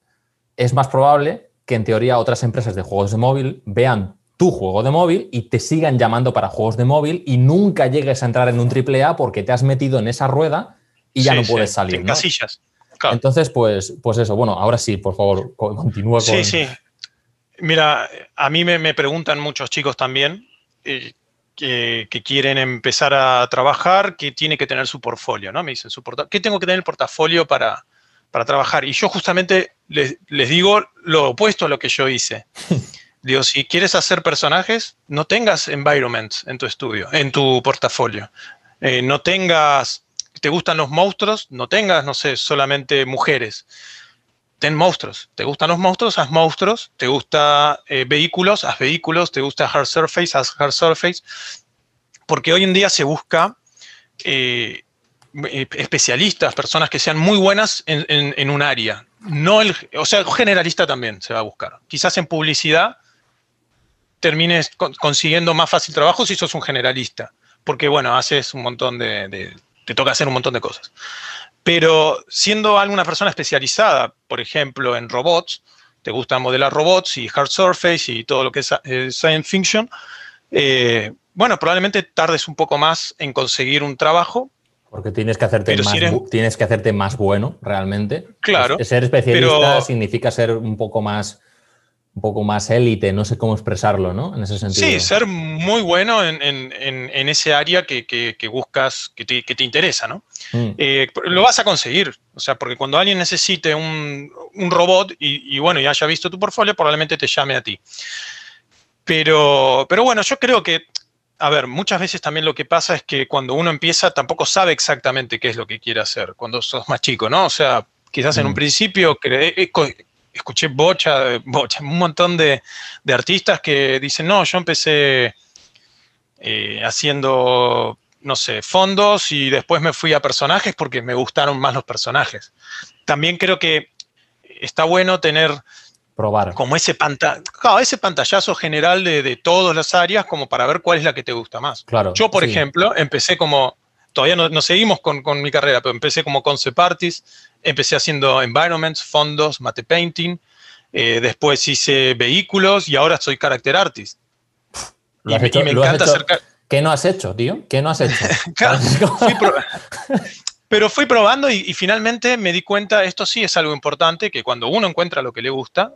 [0.57, 4.83] es más probable que en teoría otras empresas de juegos de móvil vean tu juego
[4.83, 8.49] de móvil y te sigan llamando para juegos de móvil y nunca llegues a entrar
[8.49, 10.79] en un AAA porque te has metido en esa rueda
[11.13, 11.97] y ya no puedes salir.
[11.97, 12.61] En casillas.
[13.11, 14.37] Entonces, pues, pues eso.
[14.37, 16.23] Bueno, ahora sí, por favor, continúa con.
[16.23, 16.67] Sí, sí.
[17.59, 20.47] Mira, a mí me, preguntan muchos chicos también
[20.85, 21.15] eh,
[21.55, 25.63] que, quieren empezar a trabajar, que tiene que tener su portfolio, ¿no?
[25.63, 27.87] Me dicen, su ¿qué tengo que tener el portafolio para,
[28.31, 28.85] para trabajar.
[28.85, 32.47] Y yo justamente les, les digo lo opuesto a lo que yo hice.
[33.27, 38.31] Digo, si quieres hacer personajes, no tengas environments en tu estudio, en tu portafolio.
[38.81, 40.05] Eh, no tengas,
[40.41, 43.67] te gustan los monstruos, no tengas, no sé, solamente mujeres.
[44.61, 45.29] Ten monstruos.
[45.35, 46.19] ¿Te gustan los monstruos?
[46.19, 46.93] Haz monstruos.
[46.97, 48.63] ¿Te gusta eh, vehículos?
[48.63, 49.33] Haz vehículos.
[49.33, 50.39] ¿Te gusta hard surface?
[50.39, 51.21] Haz hard surface.
[52.27, 53.57] Porque hoy en día se busca
[54.23, 54.85] eh,
[55.73, 59.07] especialistas, personas que sean muy buenas en, en un área.
[59.21, 61.79] No el, o sea, generalista también se va a buscar.
[61.89, 62.99] Quizás en publicidad
[64.21, 67.33] termines consiguiendo más fácil trabajo si sos un generalista,
[67.65, 70.93] porque bueno, haces un montón de, te toca hacer un montón de cosas.
[71.63, 75.63] Pero siendo alguna persona especializada, por ejemplo, en robots,
[76.03, 79.91] te gusta modelar robots y hard surface y todo lo que es eh, science fiction,
[80.51, 84.51] eh, bueno, probablemente tardes un poco más en conseguir un trabajo.
[84.97, 85.95] Porque tienes que hacerte, más,
[86.31, 88.27] tienes que hacerte más bueno, realmente.
[88.41, 88.77] Claro.
[88.83, 91.41] ser especialista significa ser un poco más
[92.17, 94.35] un poco más élite, no sé cómo expresarlo, ¿no?
[94.35, 94.87] En ese sentido.
[94.87, 100.25] Sí, ser muy bueno en, ese área que, buscas, que te, interesa, ¿no?
[100.53, 100.71] Mm.
[100.79, 104.33] Eh, lo vas a conseguir, o sea, porque cuando alguien necesite un,
[104.71, 107.79] robot y, bueno, ya haya visto tu portfolio, probablemente te llame a ti.
[109.05, 110.87] Pero, pero bueno, yo creo que,
[111.39, 114.73] a ver, muchas veces también lo que pasa es que cuando uno empieza tampoco sabe
[114.73, 117.47] exactamente qué es lo que quiere hacer cuando sos más chico, ¿no?
[117.47, 118.57] O sea, quizás en un mm.
[118.57, 119.19] principio
[120.33, 122.63] escuché bocha, bocha un montón de,
[123.13, 125.35] artistas que dicen, no, yo empecé
[126.39, 131.75] eh, haciendo, no sé, fondos y después me fui a personajes porque me gustaron más
[131.75, 132.53] los personajes.
[133.05, 133.91] También creo que
[134.43, 135.53] está bueno tener...
[136.17, 136.55] Probar.
[136.55, 136.97] Como ese,
[137.81, 141.33] ese pantallazo general de, todas las áreas como para ver cuál es la que te
[141.33, 141.85] gusta más.
[141.85, 143.77] Claro, yo, por ejemplo, empecé como
[144.15, 147.27] todavía no, seguimos con, mi carrera, pero empecé como concept artist,
[147.63, 150.39] empecé haciendo environments, fondos, mate painting,
[150.91, 154.19] eh, después hice vehículos y ahora soy character artist.
[155.27, 156.25] y, me encanta hacer...
[156.67, 157.61] ¿Qué no has hecho, tío?
[157.69, 158.25] ¿Qué no has hecho?
[160.69, 164.69] pero fui probando y, finalmente me di cuenta, esto sí es algo importante, que cuando
[164.69, 165.95] uno encuentra lo que le gusta,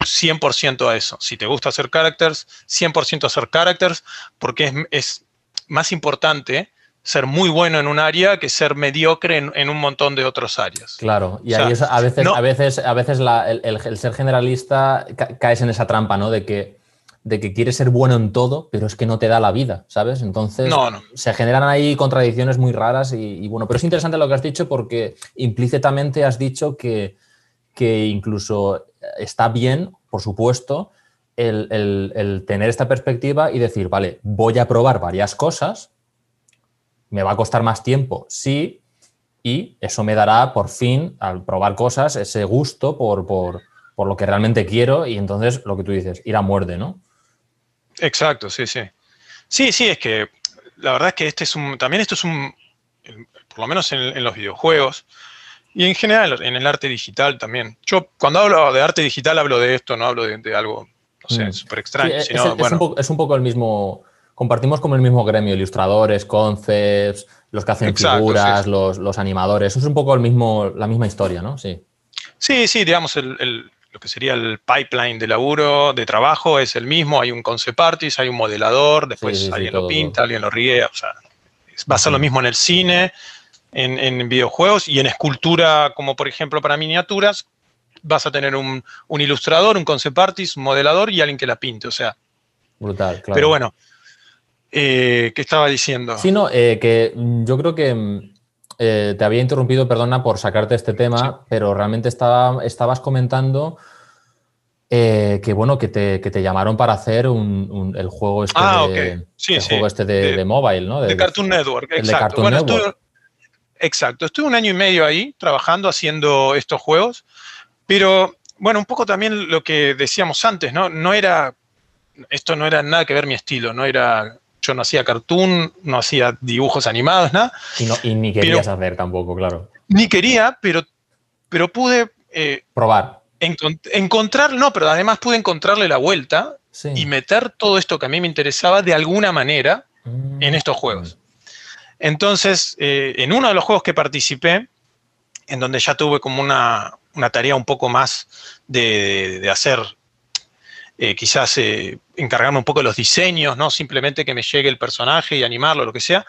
[0.00, 1.16] 100% a eso.
[1.20, 4.04] Si te gusta hacer characters, 100% hacer characters,
[4.38, 5.24] porque es, es
[5.68, 6.70] más importante
[7.02, 10.96] ser muy bueno en un área que ser mediocre en, un montón de otras áreas.
[10.98, 15.06] Claro, y ahí a veces, a veces, a veces el, ser generalista
[15.38, 16.30] caes en esa trampa, ¿no?
[16.30, 16.78] De que,
[17.24, 19.84] de que quieres ser bueno en todo, pero es que no te da la vida,
[19.88, 20.20] ¿sabes?
[20.20, 20.72] Entonces
[21.14, 24.68] se generan ahí contradicciones muy raras y, bueno, pero es interesante lo que has dicho
[24.68, 27.16] porque implícitamente has dicho que,
[27.80, 30.90] que incluso está bien, por supuesto,
[31.34, 35.90] el, tener esta perspectiva y decir, vale, voy a probar varias cosas
[37.08, 38.82] me va a costar más tiempo, sí,
[39.42, 43.62] y eso me dará por fin, al probar cosas, ese gusto por, por,
[43.96, 47.00] lo que realmente quiero y entonces lo que tú dices, ir a muerte, ¿no?
[47.98, 48.80] Exacto, sí, sí.
[49.48, 50.28] Sí, sí, es que
[50.76, 52.54] la verdad es que este es un, también esto es un,
[53.48, 55.06] por lo menos en, los videojuegos
[55.74, 57.76] y en general en el arte digital también.
[57.86, 60.88] Yo cuando hablo de arte digital hablo de esto, no hablo de, algo,
[61.22, 61.52] no sé, mm.
[61.52, 62.14] súper extraño.
[62.16, 64.02] es, un poco, el mismo,
[64.34, 69.72] compartimos como el mismo gremio, ilustradores, concepts, los que hacen figuras, Los, animadores.
[69.72, 71.58] Eso es un poco el mismo, la misma historia, ¿no?
[71.58, 71.82] Sí.
[72.38, 77.20] Sí, sí, digamos, lo que sería el pipeline de laburo, de trabajo, es el mismo.
[77.20, 80.84] Hay un concept artist, hay un modelador, después alguien lo pinta, alguien lo ríe.
[80.84, 81.10] O sea,
[81.90, 83.12] va a ser lo mismo en el cine,
[83.72, 87.46] en, videojuegos y en escultura, como por ejemplo para miniaturas,
[88.02, 91.56] vas a tener un, un ilustrador, un concept artist, un modelador y alguien que la
[91.56, 91.88] pinte.
[91.88, 92.16] O sea,
[92.78, 93.34] brutal, claro.
[93.34, 93.74] Pero bueno,
[94.72, 96.16] eh, ¿Qué estaba diciendo?
[96.18, 98.30] Sí, no, eh, que yo creo que
[98.78, 103.78] eh, te había interrumpido, perdona por sacarte este tema, pero realmente estaba, estabas comentando
[104.88, 109.24] que bueno, que te, llamaron para hacer el juego este, ah, de,
[109.60, 111.00] Juego este de, mobile, ¿no?
[111.00, 112.42] De, Cartoon Network, exacto.
[113.80, 117.24] Exacto, estuve un año y medio ahí trabajando, haciendo estos juegos,
[117.86, 120.88] pero bueno, un poco también lo que decíamos antes, ¿no?
[120.88, 121.54] No era,
[122.28, 125.98] esto no era nada que ver mi estilo, no era yo no hacía cartoon, no
[125.98, 127.52] hacía dibujos animados, nada.
[128.02, 129.70] Y, ni querías hacer tampoco, claro.
[129.88, 130.84] Ni quería, pero,
[131.48, 132.10] pero pude...
[132.30, 133.20] Eh, Probar.
[133.40, 136.58] encontrar, no, pero además pude encontrarle la vuelta
[136.94, 140.42] y meter todo esto que a mí me interesaba de alguna manera mm.
[140.42, 141.18] en estos juegos.
[142.00, 144.68] Entonces, eh, en uno de los juegos que participé,
[145.46, 146.98] en donde ya tuve como una,
[147.30, 149.80] tarea un poco más de, de hacer
[151.02, 154.78] eh, quizás eh, encargarme un poco de los diseños, no simplemente que me llegue el
[154.78, 156.26] personaje y animarlo, lo que sea.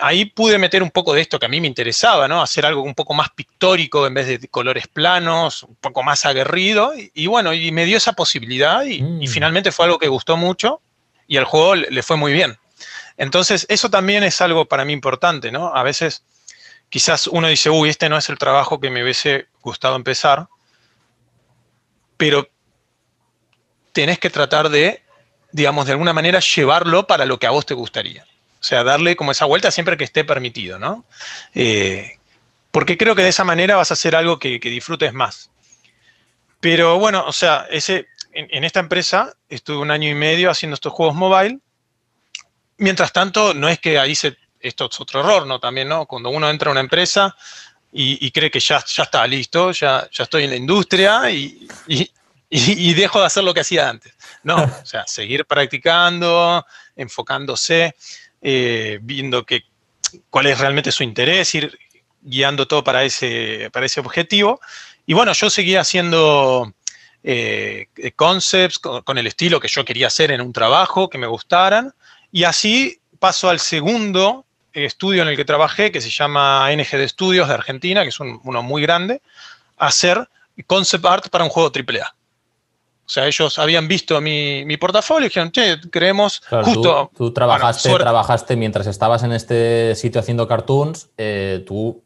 [0.00, 2.42] ahí pude meter un poco de esto que a mí me interesaba, ¿no?
[2.42, 6.92] Hacer algo un poco más pictórico en vez de colores planos, un poco más aguerrido.
[7.14, 9.28] Y, bueno, y me dio esa posibilidad y, y, mm.
[9.28, 10.80] finalmente fue algo que gustó mucho
[11.28, 12.56] y al juego le fue muy bien.
[13.16, 15.74] Entonces, eso también es algo para mí importante, ¿no?
[15.74, 16.22] A veces
[16.88, 20.48] quizás uno dice, uy, este no es el trabajo que me hubiese gustado empezar,
[22.16, 22.48] pero
[23.92, 25.02] tenés que tratar de,
[25.52, 28.24] digamos, de alguna manera llevarlo para lo que a vos te gustaría.
[28.60, 31.04] O sea, darle como esa vuelta siempre que esté permitido, ¿no?
[31.54, 32.18] Eh,
[32.70, 35.50] porque creo que de esa manera vas a hacer algo que, disfrutes más.
[36.60, 40.74] Pero bueno, o sea, ese, en, en, esta empresa estuve un año y medio haciendo
[40.74, 41.60] estos juegos mobile.
[42.78, 45.60] Mientras tanto, no es que ahí se esto es otro error, ¿no?
[45.60, 46.06] También, ¿no?
[46.06, 47.36] Cuando uno entra a una empresa
[47.92, 51.66] y, cree que ya, ya está listo, ya, ya estoy en la industria y,
[52.94, 54.14] dejo de hacer lo que hacía antes.
[54.42, 57.94] No, o sea, seguir practicando, enfocándose,
[58.42, 59.62] eh, viendo que,
[60.28, 61.78] cuál es realmente su interés, ir
[62.20, 64.60] guiando todo para ese, para ese objetivo.
[65.06, 66.74] Y bueno, yo seguía haciendo
[67.22, 71.26] eh, concepts con, con, el estilo que yo quería hacer en un trabajo, que me
[71.26, 71.94] gustaran.
[72.36, 77.04] Y así paso al segundo estudio en el que trabajé, que se llama NG de
[77.04, 79.22] Estudios de Argentina, que es uno muy grande,
[79.78, 80.28] hacer
[80.66, 82.14] concept art para un juego AAA.
[83.06, 87.10] O sea, ellos habían visto mi, mi portafolio y dijeron, che, creemos justo...
[87.16, 92.04] Tú, trabajaste, trabajaste mientras estabas en este sitio haciendo cartoons, eh, tú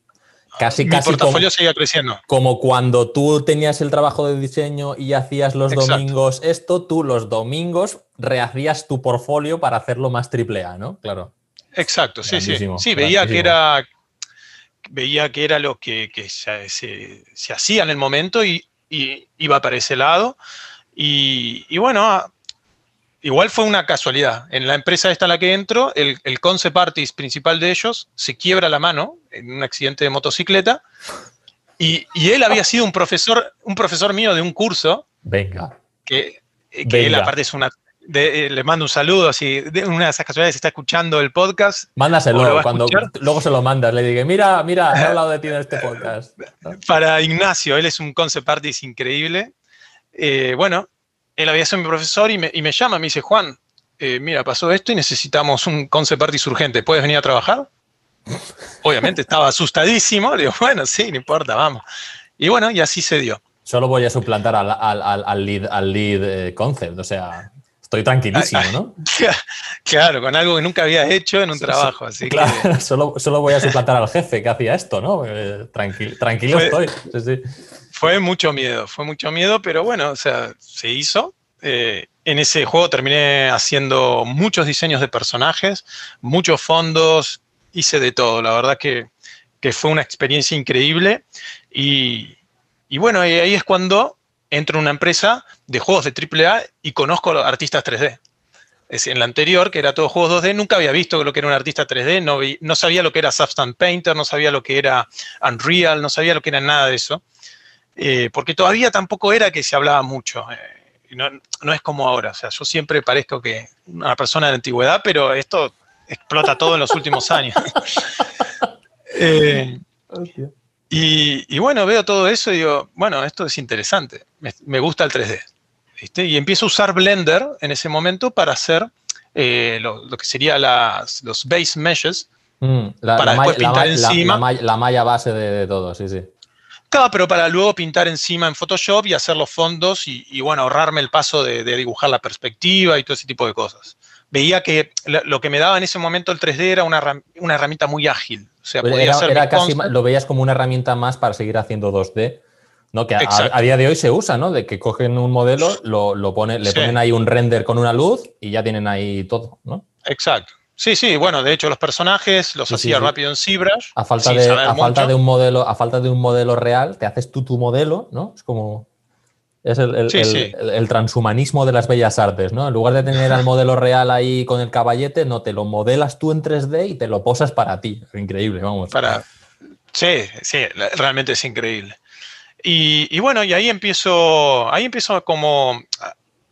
[0.58, 2.20] casi, mi portafolio seguía creciendo.
[2.26, 7.28] Como cuando tú tenías el trabajo de diseño y hacías los domingos esto, tú los
[7.28, 10.98] domingos rehacías tu portfolio para hacerlo más AAA, ¿no?
[11.00, 11.32] Claro.
[11.74, 12.56] Exacto, sí, sí.
[12.78, 13.86] Sí, veía que era
[14.90, 20.36] veía que era lo que, se, hacía en el momento y, iba para ese lado.
[20.94, 22.32] Y, bueno,
[23.22, 24.46] igual fue una casualidad.
[24.50, 28.08] En la empresa esta en la que entro, el, el concept artist principal de ellos
[28.14, 30.82] se quiebra la mano en un accidente de motocicleta.
[31.78, 35.06] Y, él había sido un profesor, un profesor mío de un curso.
[35.22, 35.78] Venga.
[36.04, 37.70] Que, que él aparte es una
[38.12, 41.90] eh, le mando un saludo, si de una de esas casualidades está escuchando el podcast.
[41.94, 42.86] Mándaselo, cuando
[43.20, 46.36] luego se lo mandas, le digo, mira, mira, he hablado de ti en este podcast.
[46.86, 49.52] Para Ignacio, él es un concept artist increíble.
[50.12, 50.88] Eh, bueno,
[51.42, 53.58] él había sido mi profesor y me, llama, me dice, Juan,
[53.98, 57.68] eh, mira, pasó esto y necesitamos un concept artist urgente, ¿puedes venir a trabajar?
[58.82, 61.82] Obviamente estaba asustadísimo, le digo, bueno, sí, no importa, vamos.
[62.38, 63.40] Y bueno, y así se dio.
[63.62, 67.52] Solo voy a suplantar al, al lead, al lead concept, o sea,
[67.90, 68.94] Estoy tranquilísimo, ¿no?
[69.82, 72.04] Claro, con algo que nunca había hecho en un trabajo.
[72.04, 75.24] Así claro, solo, solo, voy a suplantar al jefe que hacía esto, ¿no?
[75.72, 76.86] tranquilo estoy.
[78.00, 81.34] Fue mucho miedo, fue mucho miedo, pero bueno, o sea, se hizo.
[81.60, 85.84] Eh, en ese juego terminé haciendo muchos diseños de personajes,
[86.22, 87.42] muchos fondos,
[87.74, 88.40] hice de todo.
[88.40, 89.08] La verdad que,
[89.60, 91.24] que fue una experiencia increíble.
[91.70, 92.38] Y,
[92.88, 94.16] y bueno, ahí es cuando
[94.48, 98.18] entro en una empresa de juegos de AAA y conozco a los artistas 3D.
[98.88, 101.48] Es en la anterior, que era todo juegos 2D, nunca había visto lo que era
[101.48, 104.78] un artista 3D, no, no sabía lo que era Substance Painter, no sabía lo que
[104.78, 105.06] era
[105.42, 107.22] Unreal, no sabía lo que era nada de eso,
[108.02, 110.46] eh, porque todavía tampoco era que se hablaba mucho.
[110.50, 114.56] Eh, no, es como ahora, o sea, yo siempre parezco que una persona de la
[114.56, 115.74] antigüedad, pero esto
[116.08, 117.54] explota todo en los últimos años.
[119.18, 119.78] eh,
[120.88, 124.24] y, bueno, veo todo eso y digo, bueno, esto es interesante,
[124.64, 125.38] me, gusta el 3D.
[126.26, 128.86] Y empiezo a usar Blender en ese momento para hacer
[129.34, 132.30] lo, que sería las, los base meshes,
[132.60, 134.52] mm, la, para después pintar encima.
[134.52, 136.22] La, malla base de, todo, sí, sí.
[136.90, 141.00] Claro, pero para luego pintar encima en Photoshop y hacer los fondos y, bueno, ahorrarme
[141.00, 143.96] el paso de, dibujar la perspectiva y todo ese tipo de cosas.
[144.30, 147.86] Veía que lo que me daba en ese momento el 3D era una, una herramienta
[147.86, 148.50] muy ágil
[149.28, 152.40] era, casi, lo veías como una herramienta más para seguir haciendo 2D,
[152.92, 153.06] ¿no?
[153.06, 154.50] Que a, día de hoy se usa, ¿no?
[154.50, 157.92] De que cogen un modelo, lo, lo pone, le ponen ahí un render con una
[157.92, 159.86] luz y ya tienen ahí todo, ¿no?
[160.04, 160.54] Exacto.
[160.80, 163.90] Sí, sí, bueno, de hecho los personajes los hacía rápido en ZBrush.
[163.94, 167.04] A falta, de, a falta de un modelo, a falta de un modelo real, te
[167.04, 168.32] haces tú tu modelo, ¿no?
[168.34, 168.86] Es como
[169.62, 172.66] es el, transhumanismo de las bellas artes, ¿no?
[172.66, 176.18] En lugar de tener al modelo real ahí con el caballete, no, te lo modelas
[176.18, 178.02] tú en 3D y te lo posas para ti.
[178.14, 178.88] Increíble, vamos.
[178.88, 179.22] Para...
[179.92, 180.60] Sí, sí,
[180.96, 181.94] realmente es increíble.
[182.62, 185.78] Y, bueno, y ahí empiezo, ahí empiezo como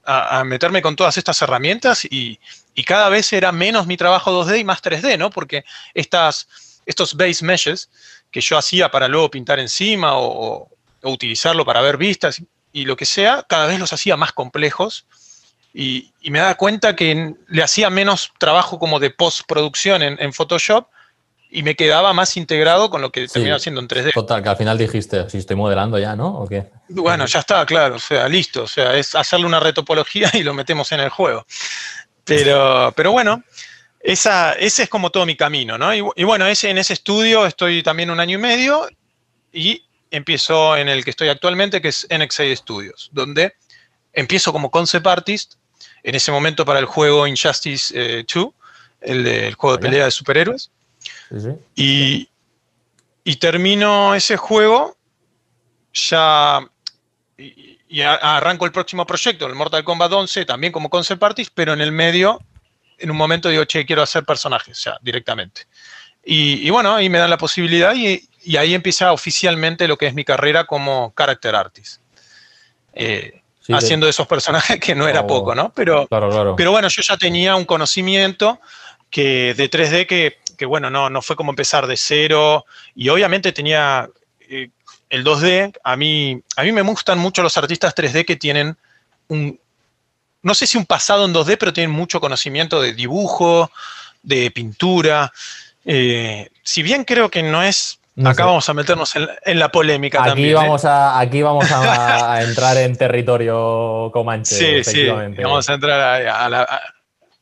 [0.09, 2.40] a, meterme con todas estas herramientas y,
[2.86, 5.30] cada vez era menos mi trabajo 2D y más 3D, ¿no?
[5.30, 6.48] Porque estas,
[6.86, 7.90] estos base meshes
[8.30, 10.68] que yo hacía para luego pintar encima o,
[11.02, 12.40] utilizarlo para ver vistas
[12.72, 15.06] y lo que sea, cada vez los hacía más complejos
[15.74, 20.88] y, me da cuenta que le hacía menos trabajo como de postproducción en, en Photoshop
[21.51, 24.12] y me quedaba más integrado con lo que terminaba haciendo en 3D.
[24.12, 26.28] Total, que al final dijiste, si estoy modelando ya, ¿no?
[26.40, 26.66] ¿O qué?
[26.88, 30.55] Bueno, ya está, claro, o sea, listo, o sea, es hacerle una retopología y lo
[30.55, 31.46] metemos en el juego.
[32.24, 33.42] Pero, pero bueno,
[34.01, 35.94] esa, ese es como todo mi camino, ¿no?
[35.94, 38.88] Y, bueno, ese, en ese estudio estoy también un año y medio
[39.53, 43.55] y empiezo en el que estoy actualmente, que es NXA Studios, donde
[44.12, 45.55] empiezo como concept artist,
[46.03, 48.44] en ese momento para el juego Injustice 2,
[49.03, 50.70] eh, el, juego de pelea de superhéroes.
[51.74, 52.28] Y,
[53.24, 54.96] y, termino ese juego
[55.92, 56.61] ya
[57.36, 61.80] y, arranco el próximo proyecto, el Mortal Kombat 11, también como concept artist, pero en
[61.80, 62.40] el medio,
[62.98, 65.62] en un momento digo, che, quiero hacer personajes, ya, directamente.
[66.24, 70.24] Y, bueno, ahí me dan la posibilidad y, ahí empieza oficialmente lo que es mi
[70.24, 72.02] carrera como character artist.
[72.92, 75.72] Eh, haciendo esos personajes que no era poco, ¿no?
[75.74, 78.61] Pero, pero bueno, yo ya tenía un conocimiento
[79.11, 83.52] que de 3D que, que, bueno, no, no fue como empezar de cero y obviamente
[83.52, 84.68] tenía eh,
[85.09, 88.76] el 2D, a mí, a mí me gustan mucho los artistas 3D que tienen
[89.28, 89.59] un,
[90.42, 93.70] no sé si un pasado en 2D, pero tienen mucho conocimiento de dibujo,
[94.22, 95.32] de pintura.
[95.86, 100.28] Eh, si bien creo que no es acá vamos a meternos en, la polémica aquí
[100.30, 100.50] también.
[100.50, 100.54] ¿eh?
[100.54, 104.82] Vamos a, aquí vamos a, entrar en territorio comanche.
[104.82, 106.82] Sí, sí, vamos a entrar a, la,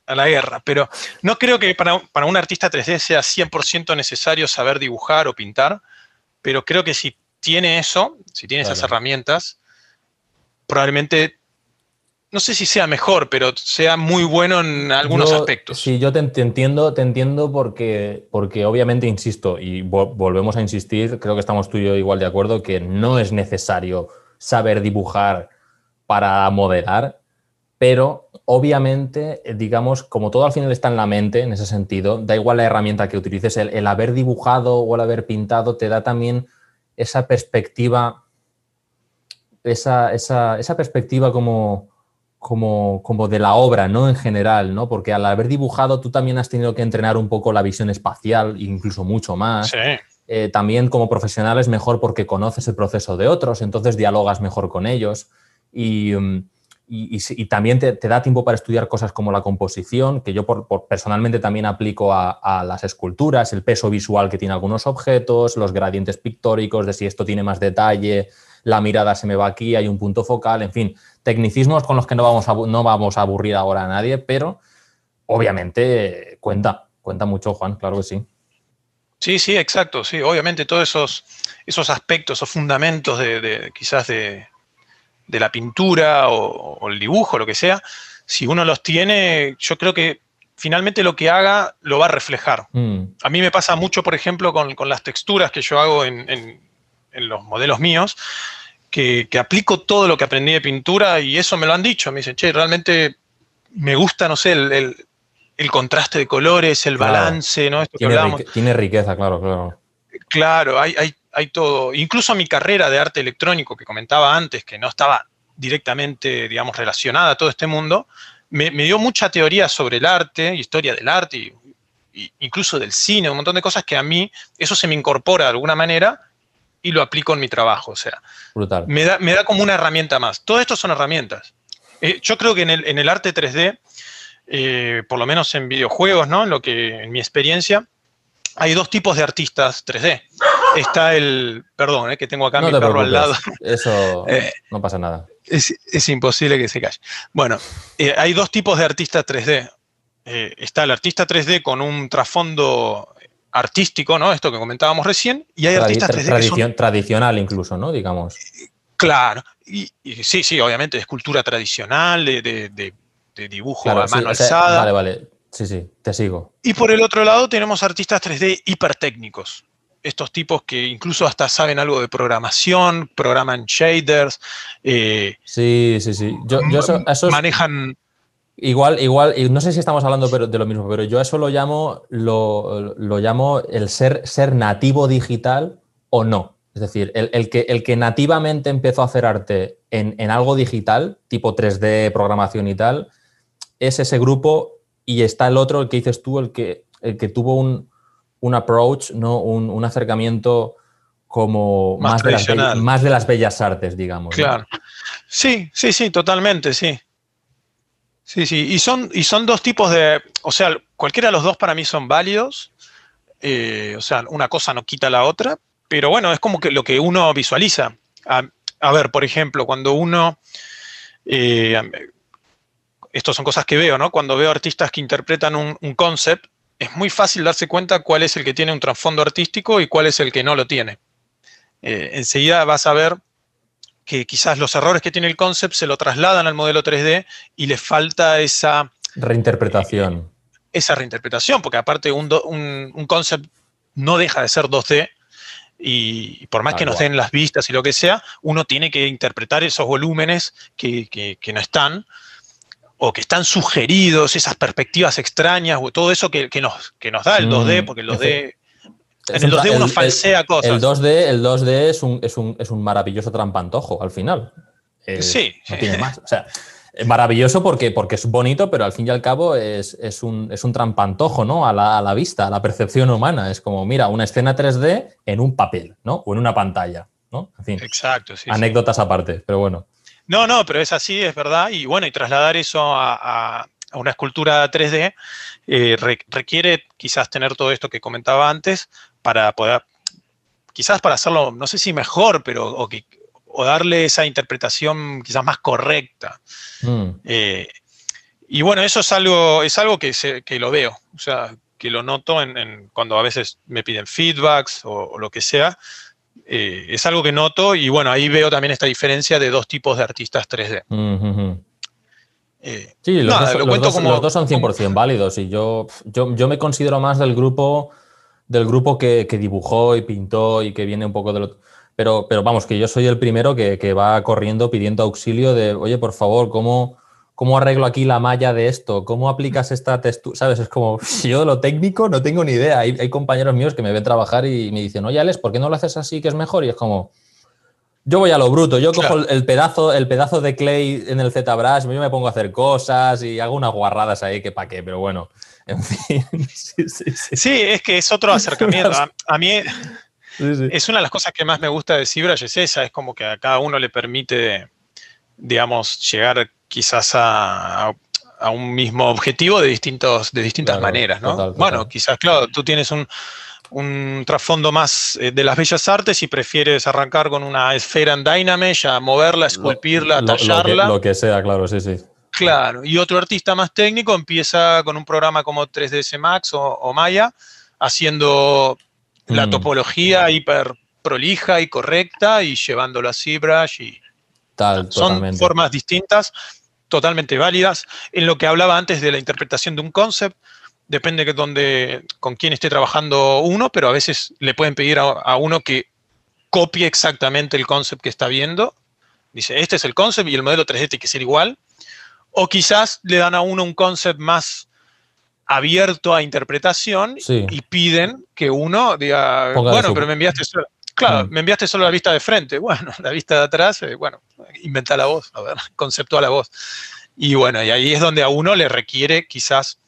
[0.06, 0.88] a la guerra, pero
[1.22, 1.94] no creo que para,
[2.26, 5.82] un artista 3D sea 100% necesario saber dibujar o pintar,
[6.42, 9.58] pero creo que si tiene eso, si tiene esas herramientas,
[10.66, 11.38] probablemente,
[12.30, 15.80] no sé si sea mejor, pero sea muy bueno en algunos aspectos.
[15.80, 21.34] Sí, yo te, entiendo, te entiendo porque, porque obviamente, insisto, y volvemos a insistir, creo
[21.34, 25.48] que estamos tú y yo igual de acuerdo, que no es necesario saber dibujar
[26.06, 27.20] para modelar,
[27.78, 32.18] pero obviamente, eh, digamos, como todo al final está en la mente, en ese sentido,
[32.18, 36.02] da igual la herramienta que utilices, el, haber dibujado o el haber pintado te da
[36.02, 36.46] también
[36.96, 38.24] esa perspectiva,
[39.62, 40.10] esa,
[40.76, 41.88] perspectiva como,
[42.38, 44.08] como, como, de la obra, ¿no?
[44.08, 44.88] En general, ¿no?
[44.88, 48.60] Porque al haber dibujado tú también has tenido que entrenar un poco la visión espacial,
[48.62, 49.74] incluso mucho más.
[50.28, 54.68] Eh, también como profesional es mejor porque conoces el proceso de otros, entonces dialogas mejor
[54.68, 55.28] con ellos.
[55.72, 56.48] Y, mm,
[56.88, 61.40] y, también te, da tiempo para estudiar cosas como la composición, que yo por, personalmente
[61.40, 66.86] también aplico a, las esculturas, el peso visual que tiene algunos objetos, los gradientes pictóricos,
[66.86, 68.28] de si esto tiene más detalle,
[68.62, 72.06] la mirada se me va aquí, hay un punto focal, en fin, tecnicismos con los
[72.06, 74.60] que no vamos a, no vamos a aburrir ahora a nadie, pero
[75.26, 78.26] obviamente cuenta, cuenta mucho, Juan, claro que sí.
[79.18, 81.24] Sí, sí, exacto, sí, obviamente todos esos,
[81.64, 84.46] esos aspectos, esos fundamentos de quizás de,
[85.26, 87.82] de la pintura o, el dibujo, lo que sea,
[88.24, 90.20] si uno los tiene, yo creo que
[90.56, 92.66] finalmente lo que haga lo va a reflejar.
[92.72, 93.02] Mm.
[93.22, 96.60] A mí me pasa mucho, por ejemplo, con, las texturas que yo hago en,
[97.12, 98.16] los modelos míos,
[98.90, 102.12] que, aplico todo lo que aprendí de pintura y eso me lo han dicho.
[102.12, 103.16] Me dicen, che, realmente
[103.74, 107.84] me gusta, no sé, el, contraste de colores, el balance, ¿no?
[107.86, 109.78] tiene, riqueza, claro, claro.
[110.28, 114.78] Claro, hay, hay hay todo, incluso mi carrera de arte electrónico que comentaba antes, que
[114.78, 118.08] no estaba directamente, digamos, relacionada a todo este mundo,
[118.48, 121.52] me, dio mucha teoría sobre el arte, historia del arte,
[122.14, 125.44] y, incluso del cine, un montón de cosas que a mí, eso se me incorpora
[125.44, 126.22] de alguna manera
[126.80, 128.22] y lo aplico en mi trabajo, o sea,
[128.54, 128.84] Brutal.
[128.86, 130.42] Me, da, me da como una herramienta más.
[130.42, 131.52] Todo esto son herramientas.
[132.00, 133.78] Eh, yo creo que en el, en el arte 3D,
[134.46, 136.44] eh, por lo menos en videojuegos, ¿no?
[136.44, 137.86] En, lo que, en mi experiencia,
[138.54, 140.22] hay dos tipos de artistas 3D
[140.76, 141.64] está el.
[141.74, 143.34] Perdón, eh, que tengo acá mi perro al lado.
[143.60, 145.26] Eso eh, no pasa nada.
[145.44, 146.98] Es, imposible que se calle.
[147.32, 147.58] Bueno,
[147.98, 149.70] eh, hay dos tipos de artistas 3D.
[150.24, 153.14] está el artista 3D con un trasfondo
[153.52, 154.32] artístico, ¿no?
[154.32, 157.92] Esto que comentábamos recién, y hay artistas 3D tradicional incluso, ¿no?
[157.92, 158.34] Digamos.
[158.96, 159.90] Claro, y,
[160.22, 162.92] sí, sí, obviamente, de escultura tradicional, de,
[163.48, 164.78] dibujo a mano alzada.
[164.78, 165.28] vale, vale.
[165.50, 166.54] Sí, sí, te sigo.
[166.62, 169.64] Y por el otro lado tenemos artistas 3D hipertécnicos
[170.06, 174.40] estos tipos que incluso hasta saben algo de programación, programan shaders.
[174.82, 176.36] Eh, sí, sí, sí.
[176.46, 176.60] Yo,
[177.30, 177.96] manejan.
[178.58, 182.02] Igual, igual, no sé si estamos hablando de lo mismo, pero yo eso lo llamo,
[182.08, 186.56] lo, llamo el ser, ser nativo digital o no.
[186.74, 191.18] Es decir, el, que, el que nativamente empezó a hacer arte en, en, algo digital,
[191.28, 193.08] tipo 3D, programación y tal,
[193.78, 194.72] es ese grupo
[195.04, 197.90] y está el otro, el que dices tú, el que, el que tuvo un,
[198.40, 199.38] un approach, ¿no?
[199.38, 200.76] un, acercamiento
[201.26, 204.34] como más, de las, más, de las, bellas artes, digamos.
[204.34, 204.66] Claro.
[205.26, 206.98] Sí, sí, sí, totalmente, sí.
[208.22, 211.56] Sí, sí, y son, y son dos tipos de, o sea, cualquiera de los dos
[211.56, 212.72] para mí son válidos,
[213.40, 215.58] eh, o sea, una cosa no quita la otra,
[215.88, 217.96] pero bueno, es como que lo que uno visualiza.
[218.26, 220.38] A, ver, por ejemplo, cuando uno,
[221.24, 221.80] eh,
[223.12, 224.10] estas son cosas que veo, ¿no?
[224.10, 226.46] Cuando veo artistas que interpretan un, un concept,
[226.78, 230.06] es muy fácil darse cuenta cuál es el que tiene un trasfondo artístico y cuál
[230.06, 230.98] es el que no lo tiene.
[231.82, 233.16] Eh, enseguida vas a ver
[234.04, 237.66] que quizás los errores que tiene el concept se lo trasladan al modelo 3D y
[237.66, 238.92] le falta esa...
[239.16, 240.30] Reinterpretación.
[240.72, 243.46] esa reinterpretación, porque aparte un, un, concept
[243.94, 245.08] no deja de ser 2D
[245.78, 249.06] y por más que nos den las vistas y lo que sea, uno tiene que
[249.06, 252.06] interpretar esos volúmenes que, no están
[252.98, 257.36] o que están sugeridos, esas perspectivas extrañas, o todo eso que, nos, que nos da
[257.38, 258.54] el 2D, mm, porque el 2D
[259.28, 260.70] en el 2D uno falsea cosas.
[260.70, 264.52] El 2D, el 2D es, un, es, un, es un maravilloso trampantojo al final.
[265.20, 265.54] sí.
[265.68, 266.18] No tiene más.
[266.18, 266.46] O sea,
[266.92, 270.48] es maravilloso porque, porque es bonito, pero al fin y al cabo es, es, un,
[270.52, 271.66] es un, trampantojo, ¿no?
[271.66, 273.50] A la, a la, vista, a la percepción humana.
[273.50, 276.22] Es como, mira, una escena 3D en un papel, ¿no?
[276.24, 277.52] O en una pantalla, ¿no?
[277.58, 277.78] En fin.
[277.82, 278.48] Exacto, sí.
[278.50, 279.86] Anécdotas aparte, pero bueno.
[280.26, 281.70] No, no, pero es así, es verdad.
[281.70, 285.14] Y bueno, y trasladar eso a, a, una escultura 3D
[285.66, 285.96] eh,
[286.28, 288.88] requiere quizás tener todo esto que comentaba antes,
[289.22, 289.84] para poder,
[290.72, 293.04] quizás para hacerlo, no sé si mejor, pero o, que,
[293.46, 296.40] o darle esa interpretación quizás más correcta.
[296.82, 297.10] Mm.
[297.24, 297.68] Eh,
[298.48, 302.02] y bueno, eso es algo, es algo que, que lo veo, o sea, que lo
[302.02, 305.78] noto en, cuando a veces me piden feedbacks o, lo que sea.
[306.44, 309.96] Eh, es algo que noto y bueno, ahí veo también esta diferencia de dos tipos
[309.96, 310.82] de artistas 3D.
[312.60, 313.38] Eh, sí, los,
[313.80, 317.92] dos, son 100% válidos y yo, yo, yo me considero más del grupo
[318.48, 321.56] del grupo que, dibujó y pintó y que viene un poco de lo...
[321.94, 325.96] Pero, pero vamos, que yo soy el primero que, va corriendo pidiendo auxilio de, oye,
[325.96, 326.98] por favor, ¿cómo,
[327.36, 329.04] ¿cómo arreglo aquí la malla de esto?
[329.04, 330.36] ¿Cómo aplicas esta textura?
[330.36, 330.58] ¿Sabes?
[330.58, 332.80] Es como, yo de lo técnico no tengo ni idea.
[332.80, 335.60] Hay, hay, compañeros míos que me ven trabajar y me dicen, oye, Alex, ¿por qué
[335.60, 336.64] no lo haces así que es mejor?
[336.64, 337.12] Y es como,
[338.08, 341.30] yo voy a lo bruto, yo cojo el, pedazo, el pedazo de clay en el
[341.30, 344.82] ZBrush, yo me pongo a hacer cosas y hago unas guarradas ahí que pa' qué,
[344.82, 345.28] pero bueno,
[345.66, 346.24] en fin.
[346.48, 348.92] Sí, es que es otro acercamiento.
[349.26, 349.50] A, mí
[350.38, 353.14] es una de las cosas que más me gusta de ZBrush, es esa, es como
[353.14, 354.68] que a cada uno le permite,
[355.36, 357.92] digamos, llegar quizás a,
[358.52, 361.52] un mismo objetivo de, distintos, de distintas maneras, ¿no?
[361.54, 363.08] Bueno, quizás, claro, tú tienes un
[363.70, 368.24] un trasfondo más eh, de las bellas artes y prefieres arrancar con una esfera en
[368.24, 370.86] Dynamesh a moverla, esculpirla, tallarla.
[370.86, 371.96] Lo que, sea, claro, sí, sí.
[372.30, 377.32] Claro, y otro artista más técnico empieza con un programa como 3ds Max o, Maya,
[377.78, 378.76] haciendo
[379.26, 379.50] la mm.
[379.50, 384.00] topología hiper prolija y correcta y llevándolo a ZBrush y
[384.54, 386.32] Tal, son formas distintas,
[386.88, 387.86] totalmente válidas.
[388.12, 390.36] En lo que hablaba antes de la interpretación de un concept,
[390.88, 395.36] depende de dónde, con quién esté trabajando uno, pero a veces le pueden pedir a,
[395.36, 395.88] uno que
[396.50, 398.74] copie exactamente el concept que está viendo.
[399.32, 401.58] Dice, este es el concept y el modelo 3D tiene que ser igual.
[402.30, 404.68] O quizás le dan a uno un concept más
[405.46, 410.66] abierto a interpretación y piden que uno diga, bueno, pero me enviaste solo,
[410.96, 411.30] claro, mm.
[411.30, 412.58] me enviaste solo la vista de frente.
[412.66, 414.20] Bueno, la vista de atrás, eh, bueno,
[414.62, 416.50] inventa la voz, a ver, conceptúa la voz.
[417.16, 419.78] Y bueno, y ahí es donde a uno le requiere quizás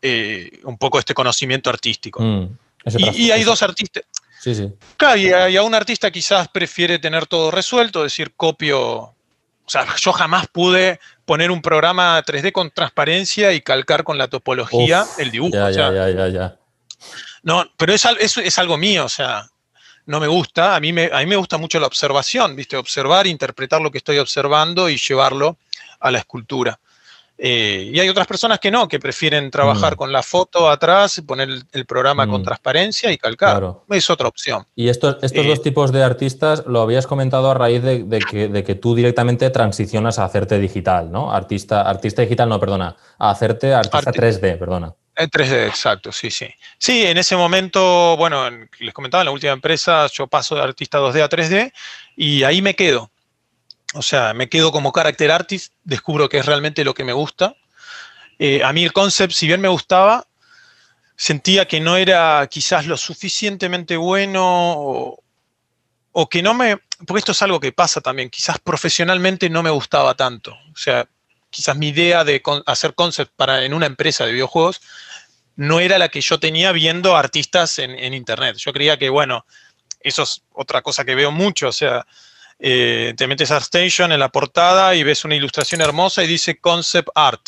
[0.00, 2.22] eh, un poco este conocimiento artístico.
[2.22, 2.56] Mm,
[2.96, 4.04] y, hay dos artistas.
[4.40, 4.72] Sí, sí.
[4.96, 8.80] Claro, y a, un artista quizás prefiere tener todo resuelto, es decir, copio.
[8.80, 14.28] O sea, yo jamás pude poner un programa 3D con transparencia y calcar con la
[14.28, 15.52] topología el dibujo.
[15.52, 16.56] Ya, ya, ya, ya,
[17.42, 18.06] No, pero es,
[18.38, 19.50] es, algo mío, o sea,
[20.08, 20.74] no me gusta.
[20.74, 22.76] A mí me, a mí me gusta mucho la observación, ¿viste?
[22.76, 25.58] Observar, interpretar lo que estoy observando y llevarlo
[26.00, 26.80] a la escultura.
[27.40, 29.96] Eh, y hay otras personas que no, que prefieren trabajar mm.
[29.96, 32.44] con la foto atrás, poner el, programa con mm.
[32.44, 33.76] transparencia y calcar.
[33.90, 34.66] Es otra opción.
[34.74, 38.48] Y estos, estos dos eh, tipos de artistas lo habías comentado a raíz de, que,
[38.48, 41.30] de, que, tú directamente transicionas a hacerte digital, ¿no?
[41.30, 44.94] Artista, artista digital, no, perdona, a hacerte artista 3D, perdona.
[45.18, 46.46] En 3D, exacto, sí, sí.
[46.78, 48.48] Sí, en ese momento, bueno,
[48.78, 51.72] les comentaba, en la última empresa yo paso de artista 2D a 3D
[52.14, 53.10] y ahí me quedo.
[53.94, 57.56] O sea, me quedo como character artist, descubro que es realmente lo que me gusta.
[58.38, 60.24] Eh, a mí el concept, si bien me gustaba,
[61.16, 64.44] sentía que no era quizás lo suficientemente bueno
[66.12, 66.76] o, que no me...
[67.04, 70.52] Porque esto es algo que pasa también, quizás profesionalmente no me gustaba tanto.
[70.52, 71.08] O sea,
[71.50, 74.80] quizás mi idea de hacer concept para, en una empresa de videojuegos
[75.58, 78.56] no era la que yo tenía viendo artistas en, en Internet.
[78.58, 79.44] Yo creía que, bueno,
[80.00, 82.06] eso es otra cosa que veo mucho, o sea,
[82.60, 86.60] eh, te metes a Station en la portada y ves una ilustración hermosa y dice
[86.60, 87.40] concept art.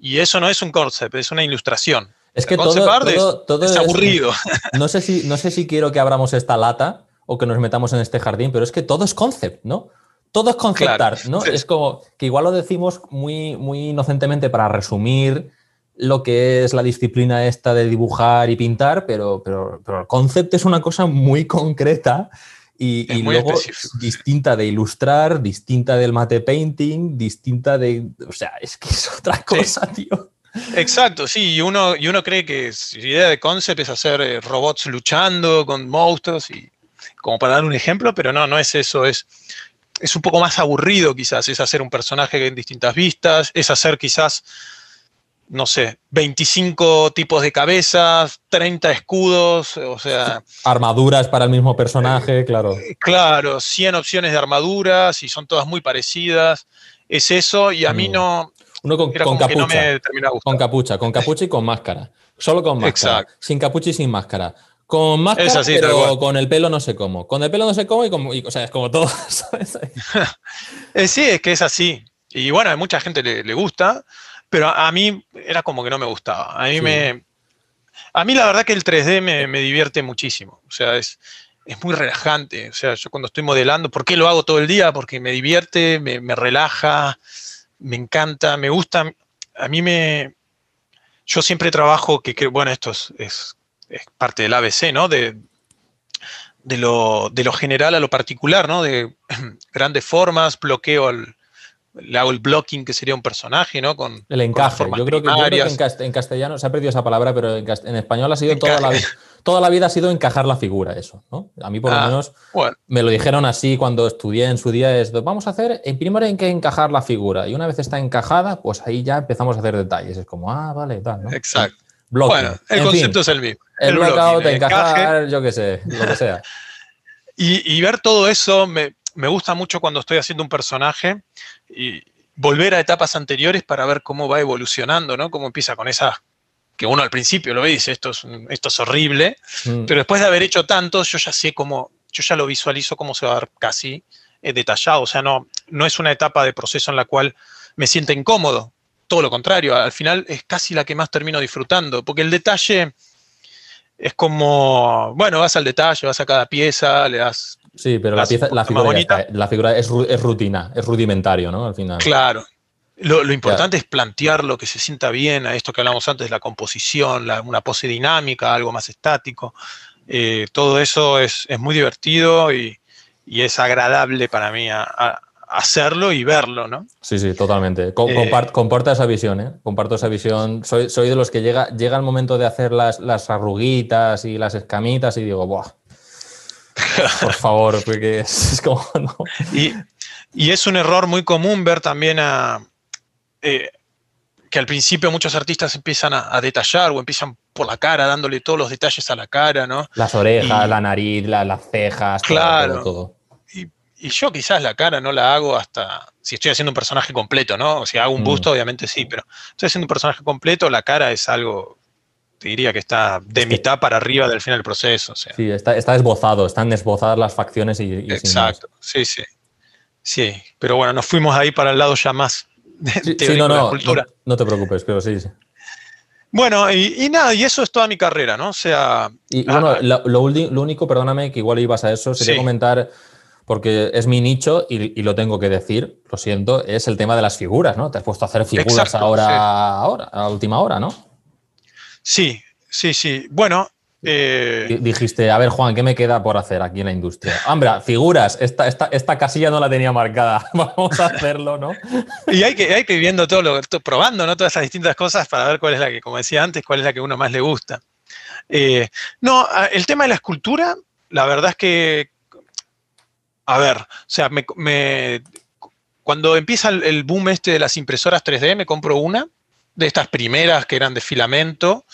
[0.00, 2.12] Y eso no es un concept, es una ilustración.
[2.34, 4.32] Es que todo, es, aburrido.
[4.72, 7.92] no, sé si, no sé si quiero que abramos esta lata o que nos metamos
[7.92, 9.88] en este jardín, pero es que todo es concept, ¿no?
[10.32, 11.44] Todo es conceptar, ¿no?
[11.44, 15.52] Es como que igual lo decimos muy, muy inocentemente para resumir
[15.96, 20.54] lo que es la disciplina esta de dibujar y pintar, pero, pero, pero el concept
[20.54, 22.30] es una cosa muy concreta
[22.78, 23.54] y, luego
[23.98, 28.06] distinta de ilustrar, distinta del mate painting, distinta de...
[28.28, 30.30] O sea, es que es otra cosa, tío.
[30.74, 34.40] Exacto, sí, y uno, y uno cree que su idea de concept es hacer eh,
[34.40, 36.70] robots luchando con monstruos, y
[37.16, 39.26] como para dar un ejemplo, pero no, no es eso, es,
[40.00, 43.98] es un poco más aburrido quizás, es hacer un personaje en distintas vistas, es hacer
[43.98, 44.44] quizás
[45.48, 50.42] no sé, 25 tipos de cabezas, 30 escudos, o sea...
[50.64, 52.72] Armaduras para el mismo personaje, claro.
[52.72, 56.66] Eh, claro, 100 opciones de armaduras y son todas muy parecidas.
[57.08, 58.52] Es eso y a mí no...
[58.82, 59.48] Uno con, capucha.
[60.42, 62.10] con capucha, con capucha y con máscara.
[62.38, 63.20] Solo con máscara.
[63.20, 63.34] Exacto.
[63.40, 64.54] Sin capucha y sin máscara.
[64.86, 67.26] Con máscara, pero con el pelo no sé cómo.
[67.26, 69.10] Con el pelo no sé cómo y, como, o sea, es como todo.
[70.94, 72.04] Eh, sí, es que es así.
[72.30, 74.04] Y bueno, a mucha gente le gusta.
[74.48, 76.52] Pero a mí era como que no me gustaba.
[76.54, 77.24] A mí me.
[78.12, 80.62] A mí la verdad que el 3D me, divierte muchísimo.
[80.66, 81.18] O sea, es,
[81.64, 82.68] es, muy relajante.
[82.68, 84.92] O sea, yo cuando estoy modelando, ¿por qué lo hago todo el día?
[84.92, 87.18] Porque me divierte, me, relaja,
[87.78, 89.12] me encanta, me gusta.
[89.56, 90.34] A mí me.
[91.26, 93.56] Yo siempre trabajo, que, bueno, esto es, es,
[94.16, 95.08] parte del ABC, ¿no?
[95.08, 95.36] De,
[96.62, 98.82] de lo, de lo, general a lo particular, ¿no?
[98.82, 99.16] De
[99.72, 101.35] grandes formas, bloqueo al,
[101.98, 103.96] le hago el blocking, que sería un personaje, ¿no?
[103.96, 104.84] Con, el encaje.
[104.96, 105.30] yo, creo que,
[106.04, 108.92] en, castellano se ha perdido esa palabra, pero en, español ha sido toda la,
[109.42, 111.50] toda la, vida ha sido encajar la figura, eso, ¿no?
[111.62, 112.32] A mí por lo ah, menos
[112.86, 116.26] me lo dijeron así cuando estudié en su día, es, vamos a hacer, en primero
[116.26, 119.60] hay que encajar la figura y una vez está encajada, pues ahí ya empezamos a
[119.60, 120.18] hacer detalles.
[120.18, 121.32] Es como, ah, vale, tal, ¿no?
[121.32, 121.82] Exacto.
[122.10, 123.64] Bueno, el concepto es el mismo.
[123.78, 126.42] El, el encajar, yo qué sé, lo que sea.
[127.36, 131.22] y, y ver todo eso me, me gusta mucho cuando estoy haciendo un personaje
[131.68, 132.02] y
[132.36, 135.30] volver a etapas anteriores para ver cómo va evolucionando, ¿no?
[135.30, 136.22] Cómo empieza con esa
[136.76, 139.86] que uno al principio lo ve y dice, esto es, esto es horrible, mm.
[139.86, 143.14] pero después de haber hecho tantos, yo ya sé cómo, yo ya lo visualizo cómo
[143.14, 144.04] se va a ver casi
[144.42, 147.34] eh, detallado, o sea, no, no es una etapa de proceso en la cual
[147.76, 148.74] me siento incómodo,
[149.06, 152.94] todo lo contrario, al final es casi la que más termino disfrutando, porque el detalle
[153.96, 158.26] es como, bueno, vas al detalle, vas a cada pieza, le das Sí, pero la,
[158.26, 161.66] pieza, la figura, la figura es, es, rutina, es rudimentario, ¿no?
[161.66, 161.98] Al final.
[161.98, 162.44] Claro.
[162.98, 166.40] Lo, importante es plantear lo que se sienta bien a esto que hablamos antes, la
[166.40, 169.54] composición, una pose dinámica, algo más estático.
[170.08, 172.78] Eh, todo eso es, muy divertido y,
[173.26, 174.68] es agradable para mí
[175.48, 176.86] hacerlo y verlo, ¿no?
[177.02, 177.88] Sí, sí, totalmente.
[177.88, 179.52] Eh, comparto esa visión, ¿eh?
[179.62, 180.64] Comparto esa visión.
[180.64, 184.38] Soy, soy de los que llega, llega el momento de hacer las, las arruguitas y
[184.38, 185.66] las escamitas y digo, ¡buah!
[187.20, 188.84] Por favor, porque es, como.
[189.52, 192.60] Y, es un error muy común ver también a.
[193.42, 193.70] Eh,
[194.50, 198.58] que al principio muchos artistas empiezan a, detallar o empiezan por la cara, dándole todos
[198.58, 199.86] los detalles a la cara, ¿no?
[199.94, 202.82] Las orejas, la nariz, las cejas, claro.
[202.82, 203.16] todo.
[203.52, 203.66] Y,
[204.08, 207.80] yo quizás la cara no la hago hasta si estoy haciendo un personaje completo, ¿no?
[207.80, 208.24] O si hago un mm.
[208.24, 211.78] busto, obviamente sí, pero estoy haciendo un personaje completo, la cara es algo
[212.38, 215.14] te diría que está de mitad para arriba del final del proceso.
[215.14, 217.94] Sí, está, está esbozado, están esbozadas las facciones y...
[218.10, 219.22] Exacto, sí, sí.
[220.02, 222.46] Sí, pero bueno, nos fuimos ahí para el lado ya más
[222.78, 224.06] de, sí, no, no, cultura.
[224.24, 225.28] No, te preocupes, pero sí, sí.
[226.30, 228.50] Bueno, y, nada, y eso es toda mi carrera, ¿no?
[228.50, 229.10] O sea...
[229.30, 232.90] Y, bueno, ah, lo, lo, único, perdóname, que igual ibas a eso, sería comentar
[233.46, 237.22] porque es mi nicho y, lo tengo que decir, lo siento, es el tema de
[237.22, 237.90] las figuras, ¿no?
[237.90, 240.92] Te has puesto a hacer figuras ahora, ahora, a última hora, ¿no?
[242.06, 243.26] Sí, sí, sí.
[243.30, 243.68] Bueno.
[244.00, 247.34] Eh, dijiste, a ver, Juan, ¿qué me queda por hacer aquí en la industria?
[247.48, 250.48] Hombre, figuras, esta, esta, esta casilla no la tenía marcada.
[250.54, 251.72] Vamos a hacerlo, ¿no?
[252.28, 254.36] y hay que, hay que ir viendo todo lo probando, ¿no?
[254.36, 256.84] Todas esas distintas cosas para ver cuál es la que, como decía antes, cuál es
[256.84, 257.80] la que a uno más le gusta.
[258.48, 258.88] Eh,
[259.20, 260.76] no, el tema de la escultura,
[261.10, 262.10] la verdad es que.
[263.46, 264.44] A ver, o sea, me,
[266.04, 269.26] cuando empieza el boom este de las impresoras 3D, me compro una
[269.76, 271.84] de estas primeras que eran de filamento.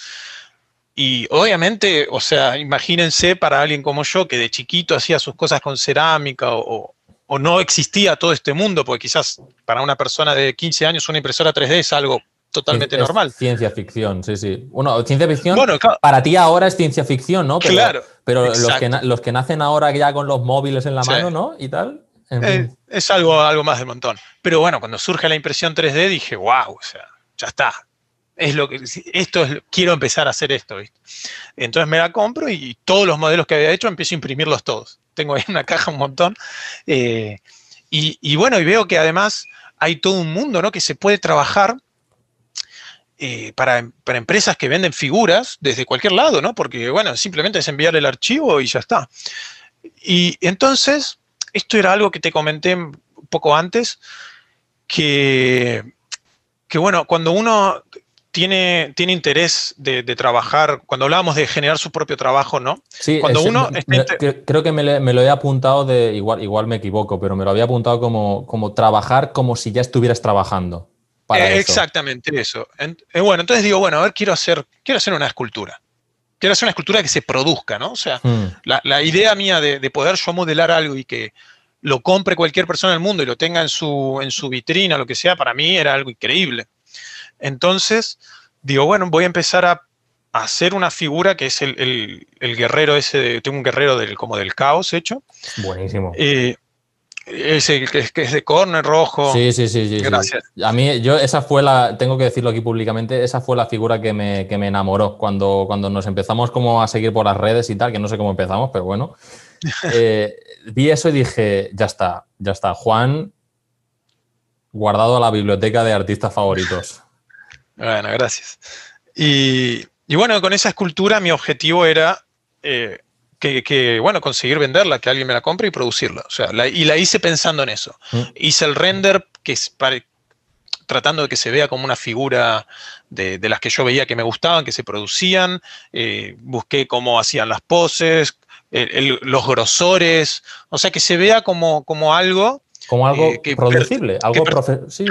[0.94, 5.60] Y obviamente, o sea, imagínense para alguien como yo que de chiquito hacía sus cosas
[5.60, 6.94] con cerámica o,
[7.38, 11.50] no existía todo este mundo, porque quizás para una persona de 15 años una impresora
[11.54, 12.20] 3D es algo
[12.50, 13.32] totalmente normal.
[13.32, 14.68] Ciencia ficción, sí, sí.
[14.68, 15.58] Bueno, ciencia ficción
[16.02, 17.58] para ti ahora es ciencia ficción, ¿no?
[17.58, 18.04] Pero, claro.
[18.24, 21.54] Pero los que, los que, nacen ahora ya con los móviles en la mano, ¿no?
[21.58, 22.04] Y tal.
[22.28, 24.18] Eh, es algo, algo más del montón.
[24.42, 27.08] Pero bueno, cuando surge la impresión 3D dije, wow, o sea,
[27.42, 27.74] ya está.
[28.36, 28.80] Es lo que,
[29.12, 30.76] esto es, quiero empezar a hacer esto.
[31.56, 35.00] Entonces me la compro y todos los modelos que había hecho empiezo a imprimirlos todos.
[35.14, 36.34] Tengo ahí una caja un montón.
[36.86, 37.38] Eh,
[37.90, 40.72] y, bueno, y veo que además hay todo un mundo ¿no?
[40.72, 41.76] que se puede trabajar
[43.18, 46.54] eh, para, para, empresas que venden figuras desde cualquier lado, ¿no?
[46.54, 49.10] Porque, bueno, simplemente es enviar el archivo y ya está.
[50.00, 51.18] Y entonces,
[51.52, 52.96] esto era algo que te comenté un
[53.28, 54.00] poco antes,
[54.86, 55.84] que,
[56.72, 57.82] que bueno, cuando uno
[58.30, 62.82] tiene, tiene interés de, trabajar, cuando hablábamos de generar su propio trabajo, ¿no?
[62.88, 63.68] Sí, cuando uno
[64.46, 67.64] creo que me, lo he apuntado de, igual, igual me equivoco, pero me lo había
[67.64, 70.88] apuntado como, como trabajar como si ya estuvieras trabajando.
[71.26, 72.66] Para Exactamente eso.
[72.78, 75.78] Eh, bueno, entonces digo, bueno, a ver, quiero hacer, quiero hacer una escultura.
[76.38, 77.92] Quiero hacer una escultura que se produzca, ¿no?
[77.92, 78.46] O sea, hmm.
[78.64, 81.34] la, idea mía de, de, poder yo modelar algo y que
[81.82, 85.06] lo compre cualquier persona del mundo y lo tenga en su, en su vitrina, lo
[85.06, 86.66] que sea, para mí era algo increíble.
[87.38, 88.18] Entonces,
[88.62, 89.82] digo, bueno, voy a empezar a
[90.32, 94.92] hacer una figura que es el, guerrero ese, tengo un guerrero del, como del caos
[94.92, 95.22] hecho.
[95.58, 96.12] Buenísimo.
[96.16, 96.56] Eh,
[97.26, 99.32] es el que, es de corner rojo.
[99.32, 99.98] Sí, sí, sí, sí.
[100.00, 100.44] Gracias.
[100.62, 104.00] A mí, yo, esa fue la, tengo que decirlo aquí públicamente, esa fue la figura
[104.00, 107.70] que me, que me enamoró cuando, cuando nos empezamos como a seguir por las redes
[107.70, 109.16] y tal, que no sé cómo empezamos, pero bueno.
[109.92, 110.36] Eh,
[110.72, 112.74] vi eso y dije, ya está, ya está.
[112.74, 113.32] Juan,
[114.72, 117.02] guardado a la biblioteca de artistas favoritos.
[117.76, 118.58] Bueno, gracias.
[119.14, 122.24] Y, bueno, con esa escultura mi objetivo era
[122.62, 122.98] eh,
[123.38, 126.22] que, bueno, conseguir venderla, que alguien me la compre y producirla.
[126.26, 127.96] O sea, y la hice pensando en eso.
[128.12, 128.22] Mm.
[128.36, 129.70] Hice el render que es
[130.92, 132.66] tratando de que se vea como una figura
[133.10, 135.60] de, las que yo veía que me gustaban, que se producían.
[135.92, 138.38] Eh, busqué cómo hacían las poses,
[138.70, 140.42] los grosores.
[140.68, 142.62] O sea, que se vea como, como algo.
[142.88, 144.44] Como algo eh, producible, algo
[144.88, 145.06] sí,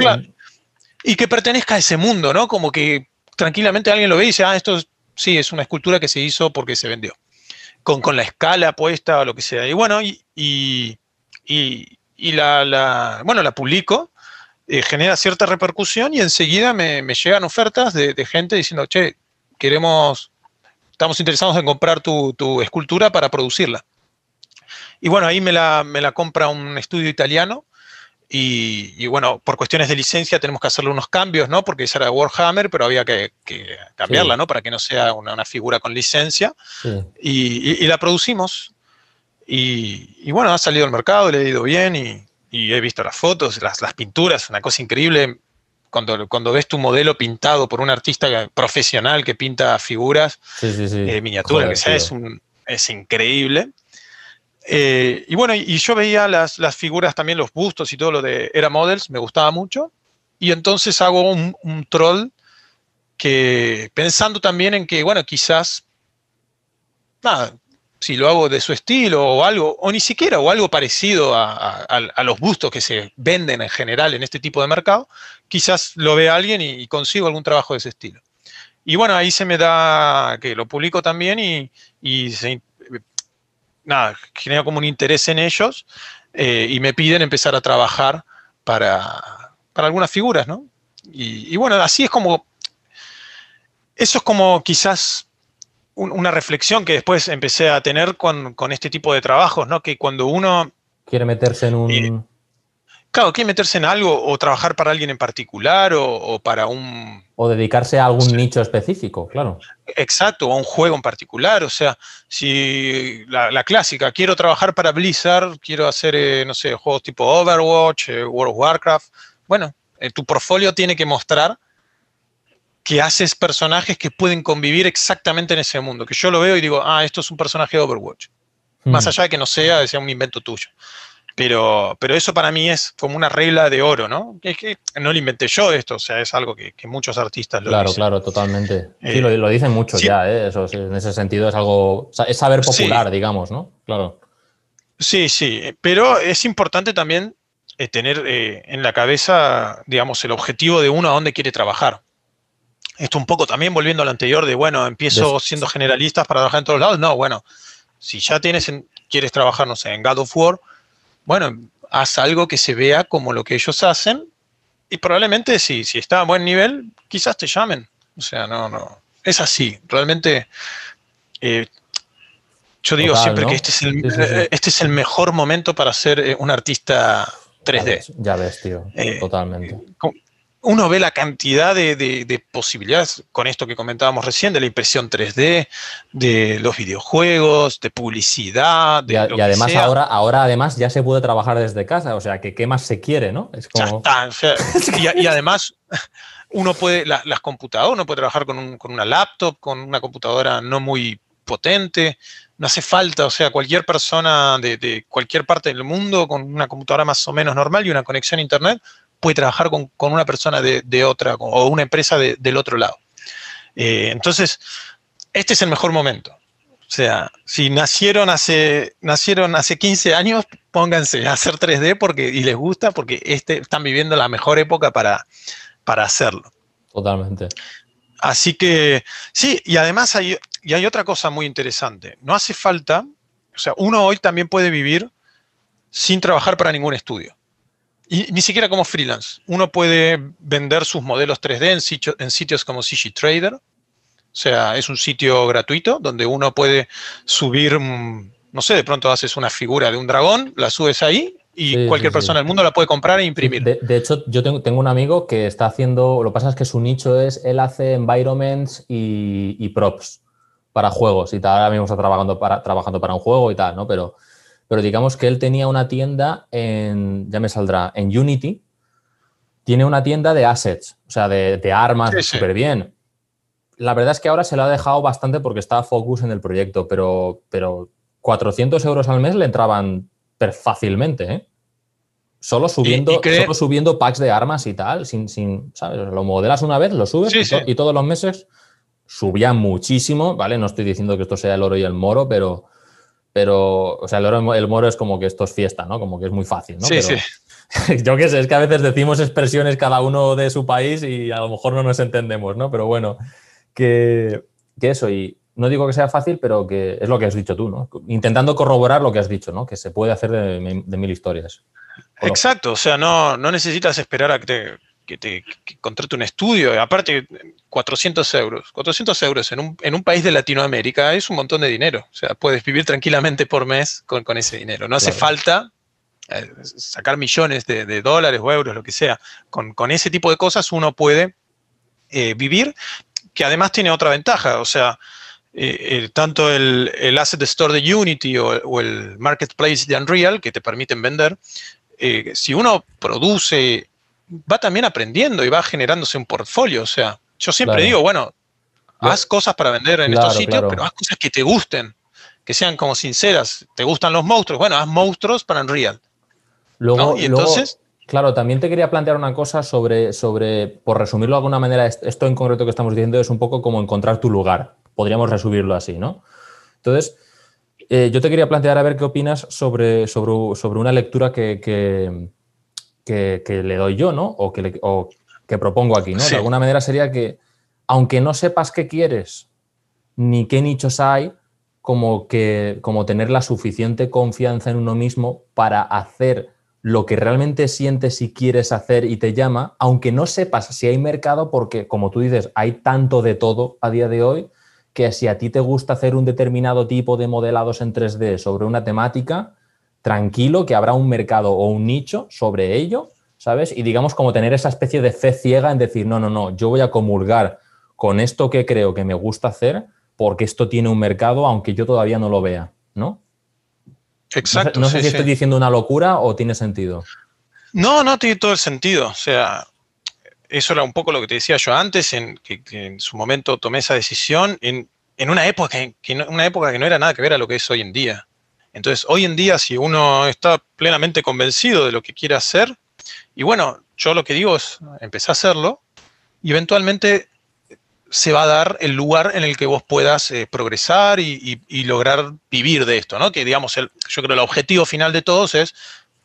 [1.03, 2.47] y que pertenezca a ese mundo, ¿no?
[2.47, 4.79] Como que tranquilamente alguien lo ve y dice, ah, esto
[5.15, 7.13] sí, es una escultura que se hizo porque se vendió.
[7.83, 9.67] Con, con la escala puesta o lo que sea.
[9.67, 10.97] Y bueno, y, y,
[12.15, 14.10] y, la, bueno, la publico,
[14.73, 19.17] eh, genera cierta repercusión y enseguida me, me llegan ofertas de, de, gente diciendo, che,
[19.57, 20.31] queremos,
[20.89, 23.83] estamos interesados en comprar tu, tu escultura para producirla.
[25.01, 27.65] Y bueno, ahí me la, me la compra un estudio italiano
[28.29, 31.65] y, bueno, por cuestiones de licencia tenemos que hacerle unos cambios, ¿no?
[31.65, 33.33] Porque esa era Warhammer, pero había que,
[33.95, 34.47] cambiarla, ¿no?
[34.47, 36.53] Para que no sea una, figura con licencia.
[37.21, 38.73] Y, la producimos.
[39.45, 43.61] Y, bueno, ha salido al mercado, le ha ido bien y, he visto las fotos,
[43.61, 45.39] las, las pinturas, una cosa increíble.
[45.89, 51.69] Cuando, cuando, ves tu modelo pintado por un artista profesional que pinta figuras, eh, miniaturas,
[51.69, 53.71] que sea, es, un, es increíble.
[54.67, 58.51] Eh, y bueno, y yo veía las, figuras también, los bustos y todo lo de
[58.53, 59.91] Era Models, me gustaba mucho.
[60.39, 62.29] Y entonces hago un, troll
[63.17, 65.83] que pensando también en que, bueno, quizás,
[67.21, 67.53] nada,
[68.01, 72.23] si lo hago de su estilo o algo, o ni siquiera, o algo parecido a,
[72.23, 75.07] los bustos que se venden en general en este tipo de mercado,
[75.47, 78.19] quizás lo vea alguien y, consigo algún trabajo de ese estilo.
[78.83, 81.71] Y bueno, ahí se me da que lo publico también y,
[82.01, 82.59] y se,
[84.33, 85.85] genera como un interés en ellos
[86.33, 88.23] eh, y me piden empezar a trabajar
[88.63, 89.21] para,
[89.75, 90.65] algunas figuras, ¿no?
[91.11, 92.45] Y, bueno, así es como,
[93.95, 95.27] eso es como quizás
[96.09, 99.81] una reflexión que después empecé a tener con, este tipo de trabajos, ¿no?
[99.81, 100.71] Que cuando uno...
[101.05, 101.91] Quiere meterse en un...
[101.91, 102.21] Eh,
[103.11, 107.21] Claro, quiere meterse en algo o trabajar para alguien en particular o, para un...
[107.35, 109.59] O dedicarse a algún nicho específico, claro.
[109.85, 111.61] Exacto, o a un juego en particular.
[111.65, 111.97] O sea,
[112.29, 118.09] si la, clásica, quiero trabajar para Blizzard, quiero hacer, eh, no sé, juegos tipo Overwatch,
[118.09, 119.07] eh, World of Warcraft.
[119.45, 119.73] Bueno,
[120.13, 121.59] tu portfolio tiene que mostrar
[122.83, 126.05] que haces personajes que pueden convivir exactamente en ese mundo.
[126.05, 128.27] Que yo lo veo y digo, ah, esto es un personaje de Overwatch.
[128.83, 129.09] Más hmm.
[129.09, 130.67] allá de que no sea, sea un invento tuyo.
[131.35, 134.37] Pero, pero eso para mí es como una regla de oro, ¿no?
[134.41, 137.69] Es que no lo inventé yo esto, o sea, es algo que, muchos artistas lo
[137.69, 137.95] claro, dicen.
[137.95, 138.89] Claro, claro, totalmente.
[139.01, 140.47] Sí, lo, lo, dicen muchos ya, ¿eh?
[140.47, 143.71] Eso, en ese sentido es algo, es saber popular, digamos, ¿no?
[143.85, 144.19] Claro.
[144.99, 147.35] Sí, sí, pero es importante también
[147.77, 152.03] eh, tener eh, en la cabeza, digamos, el objetivo de uno a dónde quiere trabajar.
[152.97, 156.59] Esto un poco también volviendo a lo anterior de, bueno, empiezo siendo generalistas para trabajar
[156.59, 156.99] en todos lados.
[156.99, 157.43] No, bueno,
[157.97, 158.71] si ya tienes,
[159.09, 160.59] quieres trabajar, no sé, en God of War,
[161.25, 161.57] bueno,
[161.89, 164.25] haz algo que se vea como lo que ellos hacen
[164.89, 167.87] y probablemente si, si está a buen nivel, quizás te llamen.
[168.17, 169.01] O sea, no, no.
[169.23, 169.79] Es así.
[169.87, 170.47] Realmente,
[171.39, 171.67] eh,
[172.83, 176.19] yo digo siempre que este es, el, eh, este es el mejor momento para ser
[176.19, 177.31] eh, un artista
[177.63, 178.13] 3D.
[178.17, 178.85] Ya ves, tío.
[179.19, 179.77] Totalmente
[180.63, 185.67] uno ve la cantidad de, posibilidades con esto que comentábamos recién, de la impresión 3D,
[186.11, 189.03] de los videojuegos, de publicidad.
[189.03, 192.53] De y, además ahora, ahora además ya se puede trabajar desde casa, o sea que
[192.53, 193.49] qué más se quiere, ¿no?
[193.53, 194.03] Es como...
[194.03, 195.73] Ya está, y, además
[196.49, 200.79] uno puede, las computadoras, uno puede trabajar con, con una laptop, con una computadora no
[200.79, 202.19] muy potente,
[202.57, 206.67] no hace falta, o sea, cualquier persona de, de, cualquier parte del mundo con una
[206.67, 208.81] computadora más o menos normal y una conexión a internet
[209.21, 212.97] puede trabajar con, una persona de, otra o una empresa del otro lado.
[213.75, 214.59] Eh, entonces,
[215.31, 216.31] este es el mejor momento.
[216.31, 222.43] O sea, si nacieron hace, nacieron hace 15 años, pónganse a hacer 3D porque, y
[222.43, 225.25] les gusta porque este, están viviendo la mejor época para,
[225.85, 226.51] para hacerlo.
[226.91, 227.47] Totalmente.
[228.19, 232.17] Así que, sí, y además hay, y hay otra cosa muy interesante.
[232.21, 233.05] No hace falta,
[233.55, 235.09] o sea, uno hoy también puede vivir
[235.91, 237.37] sin trabajar para ningún estudio.
[238.11, 239.39] Y ni siquiera como freelance.
[239.47, 243.53] Uno puede vender sus modelos 3D en, sitios como CG Trader.
[243.53, 243.59] O
[244.33, 246.89] sea, es un sitio gratuito donde uno puede
[247.23, 251.37] subir, mm, no sé, de pronto haces una figura de un dragón, la subes ahí
[251.55, 253.63] y cualquier persona del mundo la puede comprar e imprimir.
[253.63, 256.65] De, hecho, yo tengo, tengo, un amigo que está haciendo, lo que pasa es que
[256.65, 260.19] su nicho es, él hace environments y, props
[260.73, 261.59] para juegos y tal.
[261.59, 263.87] Ahora mismo está trabajando para, trabajando para un juego y tal, ¿no?
[263.87, 264.17] Pero
[264.71, 268.63] pero digamos que él tenía una tienda en, ya me saldrá, en Unity,
[269.65, 272.95] tiene una tienda de assets, o sea, de, armas, súper bien.
[273.75, 276.39] La verdad es que ahora se lo ha dejado bastante porque estaba focus en el
[276.39, 277.89] proyecto, pero, pero
[278.21, 280.09] 400 euros al mes le entraban
[280.53, 281.47] fácilmente, ¿eh?
[282.39, 285.99] Solo subiendo, solo subiendo packs de armas y tal, sin, sin, ¿sabes?
[285.99, 287.33] Lo modelas una vez, lo subes
[287.67, 288.47] y, todos los meses
[289.05, 290.57] subía muchísimo, ¿vale?
[290.57, 292.67] No estoy diciendo que esto sea el oro y el moro, pero,
[293.33, 295.99] pero, o sea, el, el moro es como que esto es fiesta, ¿no?
[295.99, 296.87] Como que es muy fácil, ¿no?
[296.87, 297.15] Sí, sí.
[298.03, 301.31] Yo qué sé, es que a veces decimos expresiones cada uno de su país y
[301.31, 302.69] a lo mejor no nos entendemos, ¿no?
[302.69, 303.17] Pero bueno,
[303.73, 304.43] que,
[304.81, 307.69] eso, y no digo que sea fácil, pero que es lo que has dicho tú,
[307.69, 307.89] ¿no?
[308.07, 309.65] Intentando corroborar lo que has dicho, ¿no?
[309.65, 311.63] Que se puede hacer de, mil historias.
[312.21, 314.77] Exacto, o sea, no, no necesitas esperar a que te
[315.11, 315.43] que te
[315.81, 317.27] contrate un estudio, aparte
[317.67, 318.71] 400 euros.
[318.71, 322.07] 400 euros en un, en un, país de Latinoamérica es un montón de dinero.
[322.09, 324.87] O sea, puedes vivir tranquilamente por mes con, con ese dinero.
[324.87, 325.69] No hace falta
[326.29, 329.19] eh, sacar millones de, dólares o euros, lo que sea.
[329.49, 331.35] Con, con ese tipo de cosas uno puede
[332.09, 332.73] eh, vivir,
[333.33, 334.61] que además tiene otra ventaja.
[334.61, 334.97] O sea,
[335.53, 340.53] eh, tanto el, el, Asset Store de Unity o, o, el Marketplace de Unreal, que
[340.53, 341.37] te permiten vender,
[342.33, 343.90] si uno produce
[344.51, 346.83] va también aprendiendo y va generándose un portfolio.
[346.83, 348.33] O sea, yo siempre digo, bueno,
[348.99, 351.95] haz cosas para vender en estos sitios, pero haz cosas que te gusten,
[352.43, 353.65] que sean como sinceras.
[353.75, 354.59] ¿Te gustan los monstruos?
[354.59, 355.99] Bueno, haz monstruos para Unreal.
[356.79, 357.79] Luego, Y entonces...
[358.07, 362.25] claro, también te quería plantear una cosa sobre, sobre, por resumirlo de alguna manera, esto
[362.25, 364.75] en concreto que estamos diciendo es un poco como encontrar tu lugar.
[364.95, 366.23] Podríamos resumirlo así, ¿no?
[366.77, 367.17] Entonces,
[367.89, 371.59] eh, yo te quería plantear a ver qué opinas sobre, sobre, sobre una lectura que,
[371.63, 372.29] que,
[373.05, 374.27] le doy yo, ¿no?
[374.27, 374.79] O que,
[375.47, 376.23] que propongo aquí, ¿no?
[376.23, 377.39] De alguna manera sería que,
[377.87, 379.49] aunque no sepas qué quieres
[380.15, 381.33] ni qué nichos hay,
[381.81, 386.49] como que como tener la suficiente confianza en uno mismo para hacer
[386.81, 390.97] lo que realmente sientes y quieres hacer y te llama, aunque no sepas si hay
[390.97, 394.49] mercado, porque como tú dices, hay tanto de todo a día de hoy,
[394.93, 398.65] que si a ti te gusta hacer un determinado tipo de modelados en 3D sobre
[398.65, 399.55] una temática,
[400.01, 403.75] tranquilo que habrá un mercado o un nicho sobre ello, ¿sabes?
[403.75, 406.69] Y digamos como tener esa especie de fe ciega en decir, no, no, no, yo
[406.69, 407.59] voy a comulgar
[407.95, 409.85] con esto que creo que me gusta hacer
[410.15, 413.21] porque esto tiene un mercado aunque yo todavía no lo vea, ¿no?
[414.33, 414.79] Exacto.
[414.79, 417.03] No sé, si estoy diciendo una locura o tiene sentido.
[417.73, 419.09] No, no tiene todo el sentido.
[419.09, 419.67] O sea,
[420.47, 423.57] eso era un poco lo que te decía yo antes, en que, en su momento
[423.57, 427.33] tomé esa decisión en, una, época que, una época que no era nada que ver
[427.33, 428.27] a lo que es hoy en día.
[428.73, 432.77] Entonces, hoy en día, si uno está plenamente convencido de lo que quiere hacer,
[433.35, 435.81] y bueno, yo lo que digo es empezar a hacerlo
[436.41, 437.29] y eventualmente
[438.09, 442.33] se va a dar el lugar en el que vos puedas eh, progresar y, lograr
[442.51, 443.31] vivir de esto, ¿no?
[443.31, 445.73] Que digamos, el, yo creo que el objetivo final de todos es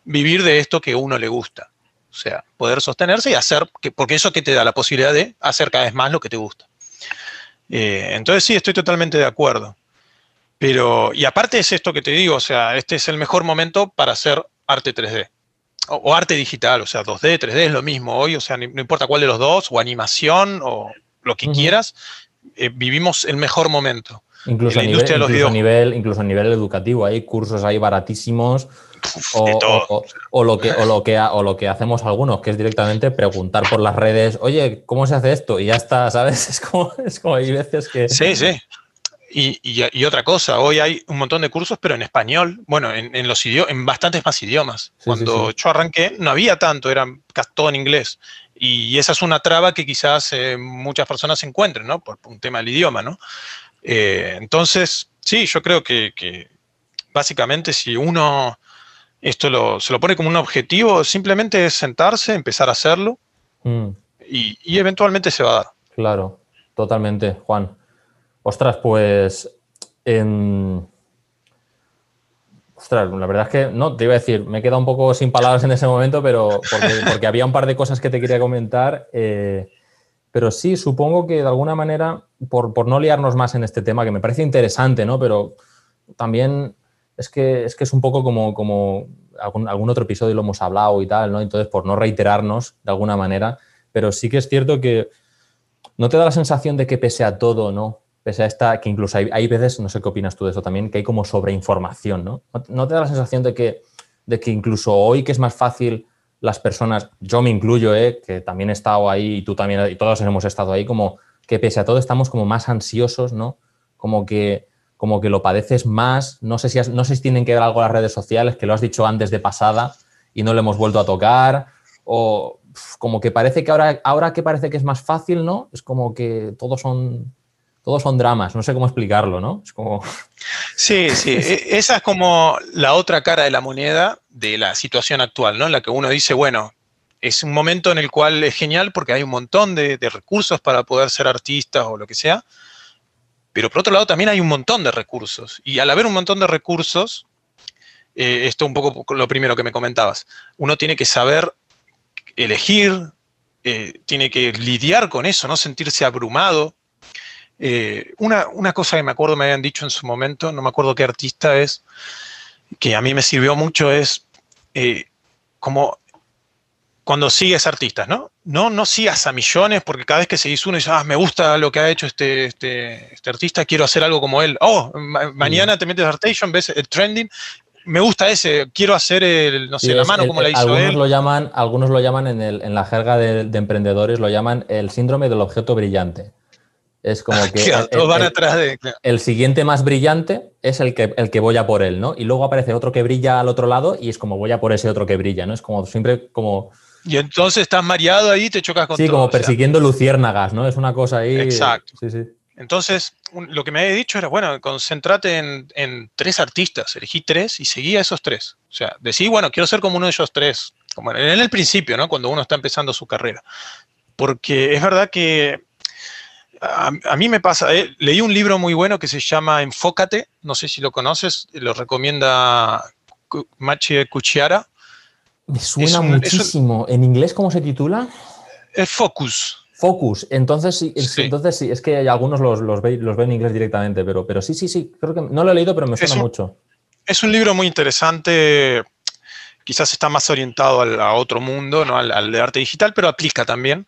[0.04, 1.70] vivir de esto que uno le gusta.
[2.10, 5.34] O sea, poder sostenerse y hacer, que, porque eso que te da la posibilidad de
[5.38, 6.66] hacer cada vez más lo que te gusta.
[7.68, 9.76] Eh, entonces sí, estoy totalmente de acuerdo.
[10.58, 13.92] Pero, y aparte es esto que te digo, o sea, este es el mejor momento
[13.94, 15.28] para hacer arte 3D.
[15.88, 19.06] o, arte digital, o sea, 2D, 3D es lo mismo hoy, o sea, no, importa
[19.06, 20.90] cuál de los dos, o animación, o
[21.22, 21.94] lo que quieras,
[22.56, 24.22] eh, vivimos el mejor momento.
[24.46, 28.68] Incluso, a nivel, incluso, a nivel, incluso a nivel educativo, hay cursos ahí baratísimos.
[29.34, 33.64] o, lo que, o, lo que, o lo que hacemos algunos, que es directamente preguntar
[33.68, 35.60] por las redes, oye, ¿cómo se hace esto?
[35.60, 36.48] Y ya está, ¿sabes?
[36.50, 38.08] Es como, es como hay veces que...
[38.08, 38.58] Sí, sí.
[39.38, 43.44] Y, otra cosa, hoy hay un montón de cursos, pero en español, bueno, en, los
[43.44, 44.94] en bastantes más idiomas.
[45.04, 47.04] Cuando yo arranqué no había tanto, era
[47.52, 48.18] todo en inglés.
[48.54, 52.00] Y esa es una traba que quizás eh, muchas personas encuentren, ¿no?
[52.00, 53.18] Por, un tema del idioma, ¿no?
[53.82, 56.48] Eh, entonces, sí, yo creo que,
[57.12, 58.58] básicamente si uno
[59.20, 63.18] esto se lo pone como un objetivo, simplemente es sentarse, empezar a hacerlo
[63.64, 63.88] mm.
[64.30, 65.66] y, y eventualmente se va a dar.
[65.94, 66.40] Claro,
[66.74, 67.76] totalmente, Juan.
[68.48, 69.58] Ostras, pues.
[72.76, 75.14] Ostras, la verdad es que no, te iba a decir, me he quedado un poco
[75.14, 78.38] sin palabras en ese momento, pero porque, había un par de cosas que te quería
[78.38, 79.08] comentar.
[79.12, 79.68] Eh,
[80.30, 84.12] pero sí, supongo que de alguna manera, por, no liarnos más en este tema, que
[84.12, 85.18] me parece interesante, ¿no?
[85.18, 85.56] Pero
[86.14, 86.76] también
[87.16, 89.08] es que es, que es un poco como, como
[89.40, 91.40] algún, algún, otro episodio lo hemos hablado y tal, ¿no?
[91.40, 93.58] Entonces, por no reiterarnos de alguna manera,
[93.90, 95.08] pero sí que es cierto que
[95.96, 98.05] no te da la sensación de que pese a todo, ¿no?
[98.26, 100.90] Pese a esta, que incluso hay, veces, no sé qué opinas tú de eso también,
[100.90, 102.42] que hay como sobreinformación, ¿no?
[102.68, 103.82] ¿No te da la sensación de que,
[104.26, 106.08] de que incluso hoy que es más fácil
[106.40, 108.20] las personas, yo me incluyo, ¿eh?
[108.26, 111.60] que también he estado ahí y tú también, y todos hemos estado ahí, como que
[111.60, 113.58] pese a todo estamos como más ansiosos, ¿no?
[113.96, 114.66] Como que,
[114.96, 117.80] como que lo padeces más, no sé, si no sé si tienen que ver algo
[117.80, 119.94] las redes sociales, que lo has dicho antes de pasada
[120.34, 121.66] y no lo hemos vuelto a tocar,
[122.02, 122.58] o
[122.98, 125.68] como que parece que ahora, ahora que parece que es más fácil, ¿no?
[125.72, 127.32] Es como que todos son
[127.86, 129.62] todos son dramas, no sé cómo explicarlo, ¿no?
[129.64, 130.02] Es como...
[130.74, 135.20] Sí, sí, e, esa es como la otra cara de la moneda de la situación
[135.20, 135.66] actual, ¿no?
[135.66, 136.74] En la que uno dice, bueno,
[137.20, 140.82] es un momento en el cual es genial porque hay un montón de, recursos para
[140.82, 142.44] poder ser artista o lo que sea,
[143.52, 145.62] pero por otro lado también hay un montón de recursos.
[145.62, 147.24] Y al haber un montón de recursos,
[148.16, 150.26] eh, esto un poco lo primero que me comentabas,
[150.56, 151.54] uno tiene que saber
[152.34, 153.12] elegir,
[153.62, 156.74] eh, tiene que lidiar con eso, no sentirse abrumado,
[157.58, 160.94] eh, una, cosa que me acuerdo me habían dicho en su momento, no me acuerdo
[160.94, 161.82] qué artista es,
[162.78, 164.26] que a mí me sirvió mucho, es
[164.74, 165.06] eh,
[165.58, 165.98] como
[167.04, 168.32] cuando sigues artistas, ¿no?
[168.44, 168.68] ¿no?
[168.68, 171.70] No sigas a millones porque cada vez que seguís uno dices, ah, me gusta lo
[171.70, 174.58] que ha hecho este, este, este artista, quiero hacer algo como él.
[174.60, 174.92] Oh,
[175.34, 177.28] mañana te metes a Artation, ves el trending,
[177.84, 180.94] me gusta ese, quiero hacer el, no sé, la mano como la hizo algunos él.
[180.96, 184.64] Lo llaman, algunos lo llaman en, el, en la jerga de, de, emprendedores, lo llaman
[184.68, 186.32] el síndrome del objeto brillante.
[187.06, 187.72] Es como que
[189.02, 192.16] el, siguiente más brillante es el que, el que voy a por él, ¿no?
[192.18, 194.72] Y luego aparece otro que brilla al otro lado y es como voy a por
[194.72, 195.54] ese otro que brilla, ¿no?
[195.54, 196.72] Es como siempre como...
[197.04, 200.66] Y entonces estás mareado ahí y te chocas con Sí, como persiguiendo luciérnagas, ¿no?
[200.66, 201.36] Es una cosa ahí...
[201.36, 201.92] Exacto.
[202.00, 202.24] Sí, sí.
[202.56, 207.66] Entonces, lo que me había dicho era, bueno, concéntrate en, tres artistas, elegí tres y
[207.66, 208.56] seguí a esos tres.
[208.68, 211.96] O sea, decí, bueno, quiero ser como uno de esos tres, como en el principio,
[211.96, 212.08] ¿no?
[212.08, 213.44] Cuando uno está empezando su carrera.
[214.16, 215.65] Porque es verdad que
[216.60, 220.54] a, mí me pasa, eh, leí un libro muy bueno que se llama Enfócate, no
[220.54, 222.84] sé si lo conoces, lo recomienda
[223.58, 224.68] Machi Cuchiara.
[225.46, 226.86] Me suena muchísimo.
[226.88, 228.08] ¿En inglés cómo se titula?
[228.74, 229.66] Es Focus.
[229.74, 234.04] Focus, entonces sí, entonces sí, es que algunos los, los, ve, los en inglés directamente,
[234.04, 236.56] pero, pero sí, sí, sí, creo que no lo he leído, pero me suena mucho.
[237.04, 238.82] Es un libro muy interesante,
[239.64, 241.98] quizás está más orientado a otro mundo, ¿no?
[241.98, 243.86] al, al de arte digital, pero aplica también.